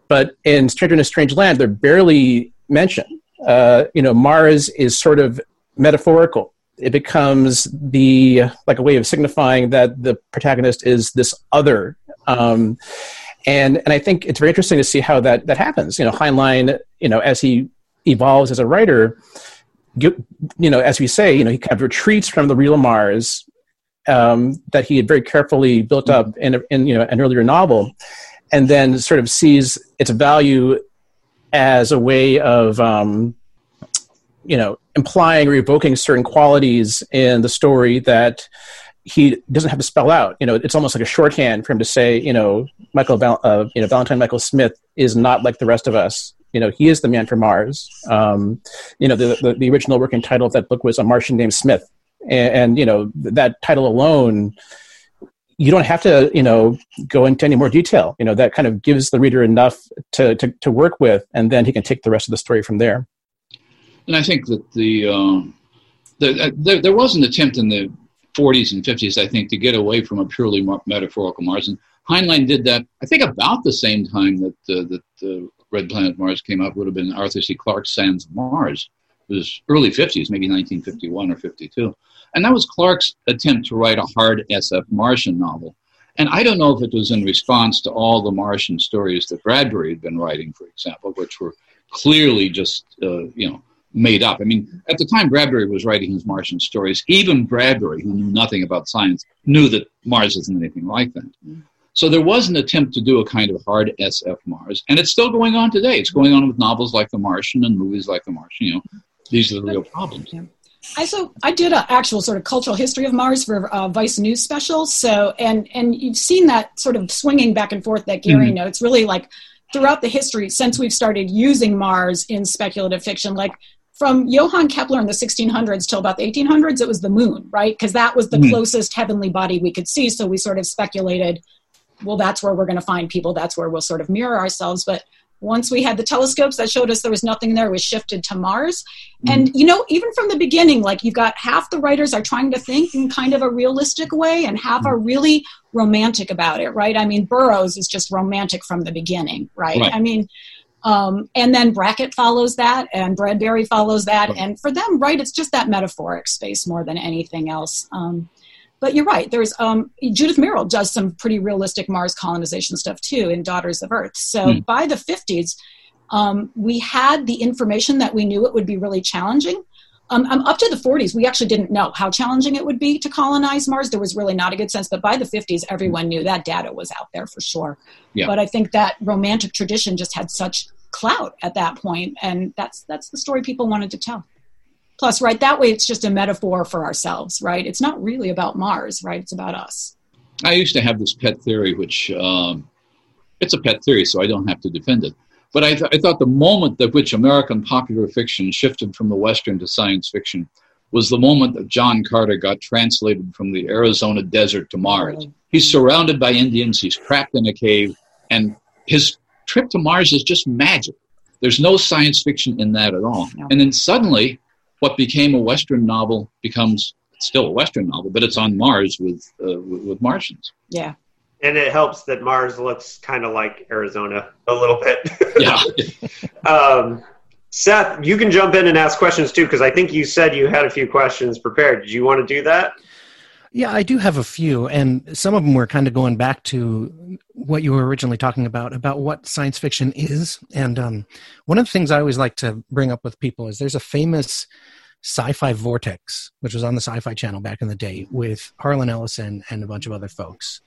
But 0.07 0.35
in 0.43 0.69
Stranger 0.69 0.93
in 0.93 0.99
a 0.99 1.03
Strange 1.03 1.33
Land, 1.33 1.57
they're 1.57 1.67
barely 1.67 2.51
mentioned. 2.69 3.19
Uh, 3.45 3.85
you 3.93 4.01
know, 4.01 4.13
Mars 4.13 4.69
is 4.69 4.99
sort 4.99 5.19
of 5.19 5.39
metaphorical. 5.77 6.53
It 6.77 6.91
becomes 6.91 7.67
the 7.71 8.43
like 8.67 8.79
a 8.79 8.81
way 8.81 8.95
of 8.95 9.07
signifying 9.07 9.69
that 9.69 10.01
the 10.01 10.15
protagonist 10.31 10.85
is 10.85 11.11
this 11.11 11.33
other. 11.51 11.97
Um, 12.27 12.77
and 13.45 13.77
and 13.77 13.89
I 13.93 13.99
think 13.99 14.25
it's 14.25 14.39
very 14.39 14.49
interesting 14.49 14.77
to 14.77 14.83
see 14.83 14.99
how 14.99 15.19
that 15.21 15.47
that 15.47 15.57
happens. 15.57 15.97
You 15.97 16.05
know, 16.05 16.11
Heinlein, 16.11 16.79
you 16.99 17.09
know, 17.09 17.19
as 17.19 17.41
he 17.41 17.69
evolves 18.05 18.51
as 18.51 18.59
a 18.59 18.65
writer, 18.65 19.17
you, 19.95 20.25
know, 20.57 20.79
as 20.79 20.99
we 20.99 21.07
say, 21.07 21.35
you 21.35 21.43
know, 21.43 21.51
he 21.51 21.57
kind 21.57 21.73
of 21.73 21.81
retreats 21.81 22.27
from 22.27 22.47
the 22.47 22.55
real 22.55 22.77
Mars 22.77 23.45
um, 24.07 24.61
that 24.71 24.85
he 24.85 24.97
had 24.97 25.07
very 25.07 25.21
carefully 25.21 25.81
built 25.81 26.09
up 26.09 26.35
in, 26.37 26.61
in 26.69 26.87
you 26.87 26.95
know 26.95 27.03
an 27.03 27.21
earlier 27.21 27.43
novel, 27.43 27.91
and 28.51 28.67
then 28.67 28.97
sort 28.99 29.19
of 29.19 29.29
sees 29.29 29.77
its 29.99 30.09
value 30.09 30.79
as 31.53 31.91
a 31.91 31.99
way 31.99 32.39
of 32.39 32.79
um, 32.79 33.35
you 34.45 34.57
know 34.57 34.79
implying 34.95 35.47
or 35.47 35.53
evoking 35.53 35.95
certain 35.95 36.23
qualities 36.23 37.03
in 37.11 37.41
the 37.41 37.49
story 37.49 37.99
that 37.99 38.47
he 39.03 39.41
doesn't 39.51 39.69
have 39.69 39.79
to 39.79 39.85
spell 39.85 40.11
out. 40.11 40.37
You 40.39 40.47
know, 40.47 40.55
it's 40.55 40.75
almost 40.75 40.95
like 40.95 41.01
a 41.01 41.05
shorthand 41.05 41.65
for 41.65 41.71
him 41.71 41.79
to 41.79 41.85
say, 41.85 42.19
you 42.19 42.33
know, 42.33 42.67
Michael, 42.93 43.17
Val- 43.17 43.39
uh, 43.43 43.65
you 43.73 43.81
know, 43.81 43.87
Valentine 43.87 44.19
Michael 44.19 44.39
Smith 44.39 44.73
is 44.95 45.15
not 45.15 45.43
like 45.43 45.57
the 45.57 45.65
rest 45.65 45.87
of 45.87 45.95
us 45.95 46.33
you 46.53 46.59
know, 46.59 46.69
he 46.69 46.87
is 46.87 47.01
the 47.01 47.07
man 47.07 47.25
from 47.25 47.39
Mars. 47.39 47.89
Um, 48.09 48.61
you 48.99 49.07
know, 49.07 49.15
the, 49.15 49.37
the, 49.41 49.53
the, 49.53 49.69
original 49.69 49.99
working 49.99 50.21
title 50.21 50.47
of 50.47 50.53
that 50.53 50.69
book 50.69 50.83
was 50.83 50.99
A 50.99 51.03
Martian 51.03 51.37
Named 51.37 51.53
Smith. 51.53 51.89
And, 52.29 52.53
and, 52.53 52.77
you 52.77 52.85
know, 52.85 53.11
that 53.15 53.61
title 53.61 53.87
alone, 53.87 54.53
you 55.57 55.71
don't 55.71 55.85
have 55.85 56.01
to, 56.03 56.31
you 56.33 56.43
know, 56.43 56.77
go 57.07 57.25
into 57.25 57.45
any 57.45 57.55
more 57.55 57.69
detail. 57.69 58.15
You 58.19 58.25
know, 58.25 58.35
that 58.35 58.53
kind 58.53 58.67
of 58.67 58.81
gives 58.81 59.09
the 59.09 59.19
reader 59.19 59.43
enough 59.43 59.77
to, 60.13 60.35
to, 60.35 60.51
to 60.61 60.71
work 60.71 60.99
with, 60.99 61.23
and 61.33 61.51
then 61.51 61.65
he 61.65 61.71
can 61.71 61.83
take 61.83 62.03
the 62.03 62.11
rest 62.11 62.27
of 62.27 62.31
the 62.31 62.37
story 62.37 62.63
from 62.63 62.77
there. 62.77 63.07
And 64.07 64.15
I 64.15 64.23
think 64.23 64.47
that 64.47 64.63
the, 64.73 65.07
um, 65.07 65.53
the 66.19 66.45
uh, 66.45 66.51
there, 66.55 66.81
there 66.81 66.95
was 66.95 67.15
an 67.15 67.23
attempt 67.23 67.57
in 67.57 67.69
the 67.69 67.91
40s 68.35 68.73
and 68.73 68.83
50s, 68.83 69.17
I 69.17 69.27
think, 69.27 69.49
to 69.49 69.57
get 69.57 69.75
away 69.75 70.03
from 70.03 70.19
a 70.19 70.25
purely 70.25 70.65
metaphorical 70.85 71.43
Mars. 71.43 71.67
And 71.67 71.77
Heinlein 72.09 72.47
did 72.47 72.63
that, 72.65 72.85
I 73.01 73.05
think, 73.05 73.23
about 73.23 73.63
the 73.63 73.73
same 73.73 74.05
time 74.05 74.37
that 74.37 74.55
uh, 74.69 74.83
that 74.89 75.03
uh, 75.23 75.60
Red 75.71 75.89
Planet 75.89 76.17
Mars 76.17 76.41
came 76.41 76.61
out 76.61 76.75
would 76.75 76.87
have 76.87 76.93
been 76.93 77.13
Arthur 77.13 77.41
C. 77.41 77.55
Clarke's 77.55 77.95
Sands 77.95 78.25
of 78.25 78.35
Mars. 78.35 78.89
It 79.29 79.35
was 79.35 79.61
early 79.69 79.89
50s, 79.89 80.29
maybe 80.29 80.49
1951 80.49 81.31
or 81.31 81.35
52. 81.37 81.95
And 82.35 82.43
that 82.43 82.53
was 82.53 82.65
Clarke's 82.65 83.15
attempt 83.27 83.67
to 83.67 83.75
write 83.75 83.97
a 83.97 84.07
hard 84.15 84.45
SF 84.49 84.85
Martian 84.89 85.39
novel. 85.39 85.75
And 86.17 86.27
I 86.29 86.43
don't 86.43 86.57
know 86.57 86.75
if 86.75 86.83
it 86.83 86.93
was 86.93 87.11
in 87.11 87.23
response 87.23 87.81
to 87.81 87.91
all 87.91 88.21
the 88.21 88.31
Martian 88.31 88.77
stories 88.77 89.27
that 89.27 89.43
Bradbury 89.43 89.89
had 89.89 90.01
been 90.01 90.17
writing, 90.17 90.51
for 90.53 90.67
example, 90.67 91.13
which 91.13 91.39
were 91.39 91.53
clearly 91.89 92.49
just, 92.49 92.85
uh, 93.01 93.23
you 93.35 93.49
know, 93.49 93.61
made 93.93 94.23
up. 94.23 94.39
I 94.41 94.45
mean, 94.45 94.81
at 94.89 94.97
the 94.97 95.05
time 95.05 95.29
Bradbury 95.29 95.67
was 95.67 95.85
writing 95.85 96.11
his 96.11 96.25
Martian 96.25 96.59
stories, 96.59 97.03
even 97.07 97.45
Bradbury, 97.45 98.01
who 98.01 98.13
knew 98.13 98.31
nothing 98.31 98.63
about 98.63 98.87
science, 98.87 99.25
knew 99.45 99.69
that 99.69 99.87
Mars 100.05 100.37
isn't 100.37 100.57
anything 100.57 100.85
like 100.85 101.13
that. 101.13 101.29
So 101.93 102.07
there 102.07 102.21
was 102.21 102.47
an 102.47 102.55
attempt 102.55 102.93
to 102.93 103.01
do 103.01 103.19
a 103.19 103.25
kind 103.25 103.51
of 103.51 103.61
hard 103.65 103.93
SF 103.99 104.37
Mars, 104.45 104.83
and 104.87 104.97
it's 104.97 105.11
still 105.11 105.29
going 105.29 105.55
on 105.55 105.71
today. 105.71 105.99
It's 105.99 106.09
going 106.09 106.33
on 106.33 106.47
with 106.47 106.57
novels 106.57 106.93
like 106.93 107.09
The 107.09 107.17
Martian 107.17 107.65
and 107.65 107.77
movies 107.77 108.07
like 108.07 108.23
The 108.23 108.31
Martian. 108.31 108.67
You 108.67 108.73
know, 108.75 108.81
these 109.29 109.51
are 109.51 109.61
the 109.61 109.67
real 109.67 109.83
problems. 109.83 110.29
Yeah. 110.31 110.43
I 110.97 111.05
so 111.05 111.33
I 111.43 111.51
did 111.51 111.73
an 111.73 111.85
actual 111.89 112.21
sort 112.21 112.37
of 112.37 112.43
cultural 112.43 112.75
history 112.75 113.05
of 113.05 113.13
Mars 113.13 113.43
for 113.43 113.71
uh, 113.73 113.87
Vice 113.87 114.17
News 114.17 114.41
special. 114.41 114.85
So 114.85 115.33
and 115.37 115.67
and 115.73 115.95
you've 115.95 116.17
seen 116.17 116.47
that 116.47 116.79
sort 116.79 116.95
of 116.95 117.11
swinging 117.11 117.53
back 117.53 117.71
and 117.71 117.83
forth 117.83 118.05
that 118.05 118.23
Gary 118.23 118.47
mm-hmm. 118.47 118.55
notes. 118.55 118.81
Really 118.81 119.05
like 119.05 119.29
throughout 119.73 120.01
the 120.01 120.07
history 120.07 120.49
since 120.49 120.79
we've 120.79 120.93
started 120.93 121.29
using 121.29 121.77
Mars 121.77 122.25
in 122.29 122.45
speculative 122.45 123.03
fiction, 123.03 123.35
like 123.35 123.53
from 123.93 124.27
Johann 124.27 124.67
Kepler 124.67 124.99
in 124.99 125.05
the 125.05 125.13
1600s 125.13 125.85
till 125.87 125.99
about 125.99 126.17
the 126.17 126.29
1800s, 126.29 126.81
it 126.81 126.87
was 126.87 127.01
the 127.01 127.09
moon, 127.09 127.47
right? 127.51 127.73
Because 127.73 127.93
that 127.93 128.15
was 128.15 128.29
the 128.29 128.37
mm-hmm. 128.37 128.49
closest 128.49 128.95
heavenly 128.95 129.29
body 129.29 129.59
we 129.59 129.71
could 129.71 129.87
see. 129.87 130.09
So 130.09 130.25
we 130.25 130.37
sort 130.37 130.57
of 130.57 130.65
speculated 130.65 131.43
well, 132.03 132.17
that's 132.17 132.41
where 132.41 132.53
we're 132.53 132.65
going 132.65 132.79
to 132.79 132.81
find 132.81 133.09
people. 133.09 133.33
That's 133.33 133.57
where 133.57 133.69
we'll 133.69 133.81
sort 133.81 134.01
of 134.01 134.09
mirror 134.09 134.37
ourselves. 134.37 134.83
But 134.83 135.03
once 135.41 135.71
we 135.71 135.81
had 135.81 135.97
the 135.97 136.03
telescopes 136.03 136.57
that 136.57 136.69
showed 136.69 136.91
us 136.91 137.01
there 137.01 137.11
was 137.11 137.23
nothing 137.23 137.55
there, 137.55 137.71
we 137.71 137.79
shifted 137.79 138.23
to 138.23 138.35
Mars. 138.35 138.83
Mm-hmm. 139.25 139.33
And, 139.33 139.55
you 139.55 139.65
know, 139.65 139.83
even 139.89 140.13
from 140.13 140.29
the 140.29 140.37
beginning, 140.37 140.81
like 140.81 141.03
you've 141.03 141.15
got 141.15 141.33
half 141.35 141.69
the 141.71 141.79
writers 141.79 142.13
are 142.13 142.21
trying 142.21 142.51
to 142.51 142.59
think 142.59 142.93
in 142.93 143.09
kind 143.09 143.33
of 143.33 143.41
a 143.41 143.49
realistic 143.49 144.11
way 144.11 144.45
and 144.45 144.59
half 144.59 144.85
are 144.85 144.97
really 144.97 145.43
romantic 145.73 146.29
about 146.29 146.61
it, 146.61 146.69
right? 146.69 146.95
I 146.95 147.05
mean, 147.05 147.25
Burroughs 147.25 147.75
is 147.75 147.87
just 147.87 148.11
romantic 148.11 148.63
from 148.63 148.81
the 148.81 148.91
beginning, 148.91 149.49
right? 149.55 149.79
right. 149.79 149.93
I 149.93 149.99
mean, 149.99 150.29
um, 150.83 151.29
and 151.35 151.53
then 151.53 151.73
Brackett 151.73 152.13
follows 152.13 152.55
that, 152.55 152.87
and 152.93 153.15
Bradbury 153.15 153.65
follows 153.65 154.05
that. 154.05 154.29
Right. 154.29 154.37
And 154.37 154.59
for 154.59 154.71
them, 154.71 154.99
right, 154.99 155.19
it's 155.19 155.31
just 155.31 155.51
that 155.51 155.69
metaphoric 155.69 156.27
space 156.27 156.65
more 156.65 156.83
than 156.83 156.97
anything 156.97 157.49
else. 157.49 157.87
Um, 157.91 158.29
but 158.81 158.95
you're 158.95 159.05
right. 159.05 159.29
There's 159.31 159.53
um, 159.59 159.91
Judith 160.11 160.37
Merril 160.37 160.67
does 160.67 160.91
some 160.91 161.11
pretty 161.11 161.39
realistic 161.39 161.87
Mars 161.87 162.13
colonization 162.13 162.75
stuff 162.75 162.99
too 162.99 163.29
in 163.29 163.43
Daughters 163.43 163.81
of 163.81 163.91
Earth. 163.91 164.17
So 164.17 164.47
mm. 164.47 164.65
by 164.65 164.87
the 164.87 164.95
50s, 164.95 165.55
um, 166.09 166.51
we 166.55 166.79
had 166.79 167.27
the 167.27 167.35
information 167.35 167.99
that 167.99 168.13
we 168.13 168.25
knew 168.25 168.45
it 168.45 168.53
would 168.53 168.65
be 168.65 168.77
really 168.77 168.99
challenging. 168.99 169.63
Um, 170.09 170.25
um, 170.25 170.41
up 170.41 170.57
to 170.57 170.67
the 170.69 170.75
40s, 170.75 171.15
we 171.15 171.25
actually 171.25 171.47
didn't 171.47 171.71
know 171.71 171.93
how 171.95 172.09
challenging 172.09 172.55
it 172.55 172.65
would 172.65 172.79
be 172.79 172.99
to 172.99 173.07
colonize 173.07 173.67
Mars. 173.69 173.91
There 173.91 173.99
was 173.99 174.13
really 174.13 174.33
not 174.33 174.51
a 174.51 174.57
good 174.57 174.69
sense. 174.69 174.89
But 174.89 175.01
by 175.01 175.15
the 175.15 175.23
50s, 175.23 175.63
everyone 175.69 176.09
knew 176.09 176.23
that 176.23 176.43
data 176.43 176.73
was 176.73 176.91
out 176.99 177.07
there 177.13 177.27
for 177.27 177.39
sure. 177.39 177.77
Yeah. 178.13 178.27
But 178.27 178.39
I 178.39 178.45
think 178.45 178.71
that 178.71 178.95
romantic 178.99 179.53
tradition 179.53 179.95
just 179.95 180.13
had 180.13 180.29
such 180.29 180.67
clout 180.91 181.35
at 181.43 181.53
that 181.53 181.77
point, 181.77 182.17
and 182.21 182.53
that's 182.57 182.83
that's 182.89 183.09
the 183.09 183.17
story 183.17 183.41
people 183.41 183.67
wanted 183.67 183.91
to 183.91 183.97
tell. 183.97 184.25
Plus, 185.01 185.19
right, 185.19 185.39
that 185.39 185.59
way 185.59 185.71
it's 185.71 185.87
just 185.87 186.05
a 186.05 186.11
metaphor 186.11 186.63
for 186.63 186.85
ourselves, 186.85 187.41
right? 187.41 187.65
It's 187.65 187.81
not 187.81 188.01
really 188.03 188.29
about 188.29 188.55
Mars, 188.55 189.01
right? 189.03 189.19
It's 189.19 189.31
about 189.31 189.55
us. 189.55 189.95
I 190.43 190.53
used 190.53 190.75
to 190.75 190.81
have 190.81 190.99
this 190.99 191.15
pet 191.15 191.41
theory, 191.41 191.73
which 191.73 192.11
um, 192.11 192.69
it's 193.39 193.55
a 193.55 193.59
pet 193.59 193.83
theory, 193.83 194.05
so 194.05 194.21
I 194.21 194.27
don't 194.27 194.47
have 194.47 194.61
to 194.61 194.69
defend 194.69 195.03
it. 195.03 195.15
But 195.53 195.63
I, 195.63 195.73
th- 195.73 195.89
I 195.91 195.97
thought 195.97 196.19
the 196.19 196.27
moment 196.27 196.79
at 196.79 196.93
which 196.93 197.13
American 197.13 197.63
popular 197.63 198.07
fiction 198.09 198.51
shifted 198.51 198.95
from 198.95 199.09
the 199.09 199.15
Western 199.15 199.57
to 199.57 199.67
science 199.67 200.07
fiction 200.07 200.47
was 200.91 201.09
the 201.09 201.17
moment 201.17 201.55
that 201.55 201.67
John 201.67 202.03
Carter 202.03 202.37
got 202.37 202.61
translated 202.61 203.33
from 203.35 203.51
the 203.51 203.69
Arizona 203.69 204.21
desert 204.21 204.69
to 204.69 204.77
Mars. 204.77 205.25
He's 205.49 205.67
surrounded 205.67 206.19
by 206.19 206.33
Indians, 206.33 206.79
he's 206.79 206.95
trapped 206.95 207.33
in 207.33 207.47
a 207.47 207.53
cave, 207.53 207.95
and 208.29 208.55
his 208.85 209.17
trip 209.47 209.67
to 209.71 209.79
Mars 209.79 210.13
is 210.13 210.21
just 210.21 210.45
magic. 210.45 210.93
There's 211.41 211.59
no 211.59 211.75
science 211.75 212.21
fiction 212.21 212.61
in 212.61 212.71
that 212.73 212.93
at 212.93 213.03
all. 213.03 213.29
No. 213.35 213.47
And 213.49 213.59
then 213.59 213.71
suddenly, 213.71 214.39
what 214.81 214.97
became 214.97 215.33
a 215.35 215.39
Western 215.39 215.85
novel 215.85 216.29
becomes 216.41 216.95
still 217.19 217.45
a 217.45 217.51
Western 217.51 217.87
novel, 217.87 218.09
but 218.09 218.23
it's 218.23 218.35
on 218.35 218.57
Mars 218.57 218.97
with, 218.99 219.31
uh, 219.39 219.59
with, 219.61 219.83
with 219.83 220.01
Martians. 220.01 220.51
Yeah. 220.69 220.95
And 221.43 221.55
it 221.55 221.71
helps 221.71 222.03
that 222.03 222.23
Mars 222.23 222.59
looks 222.59 222.97
kind 222.97 223.23
of 223.23 223.31
like 223.33 223.67
Arizona 223.71 224.29
a 224.47 224.53
little 224.53 224.79
bit. 224.79 225.09
Yeah. 225.39 225.63
um, 226.51 227.03
Seth, 227.49 228.05
you 228.05 228.15
can 228.15 228.29
jump 228.29 228.53
in 228.53 228.67
and 228.67 228.77
ask 228.77 228.99
questions 228.99 229.31
too, 229.31 229.45
because 229.45 229.61
I 229.61 229.71
think 229.71 229.91
you 229.91 230.05
said 230.05 230.35
you 230.35 230.47
had 230.47 230.65
a 230.65 230.69
few 230.69 230.87
questions 230.87 231.39
prepared. 231.39 231.81
Did 231.81 231.91
you 231.91 232.03
want 232.03 232.19
to 232.19 232.25
do 232.25 232.43
that? 232.43 232.73
Yeah, 233.53 233.71
I 233.71 233.83
do 233.83 233.97
have 233.97 234.17
a 234.17 234.23
few, 234.23 234.67
and 234.69 235.17
some 235.17 235.33
of 235.33 235.43
them 235.43 235.53
were 235.53 235.67
kind 235.67 235.85
of 235.85 235.93
going 235.93 236.15
back 236.15 236.43
to 236.43 237.17
what 237.33 237.63
you 237.63 237.73
were 237.73 237.85
originally 237.85 238.17
talking 238.17 238.45
about 238.45 238.71
about 238.71 238.99
what 238.99 239.27
science 239.27 239.59
fiction 239.59 239.91
is. 239.93 240.39
And 240.53 240.79
um, 240.79 241.05
one 241.47 241.57
of 241.57 241.65
the 241.65 241.71
things 241.71 241.91
I 241.91 241.99
always 241.99 242.17
like 242.17 242.37
to 242.37 242.63
bring 242.71 242.93
up 242.93 243.03
with 243.03 243.19
people 243.19 243.49
is 243.49 243.59
there's 243.59 243.75
a 243.75 243.79
famous 243.81 244.47
sci-fi 245.03 245.51
vortex, 245.51 246.31
which 246.39 246.53
was 246.53 246.63
on 246.63 246.75
the 246.75 246.81
Sci-Fi 246.81 247.13
Channel 247.13 247.41
back 247.41 247.61
in 247.61 247.67
the 247.67 247.75
day, 247.75 248.07
with 248.09 248.53
Harlan 248.57 248.89
Ellison 248.89 249.43
and 249.49 249.63
a 249.63 249.67
bunch 249.67 249.85
of 249.85 249.91
other 249.91 250.07
folks, 250.07 250.61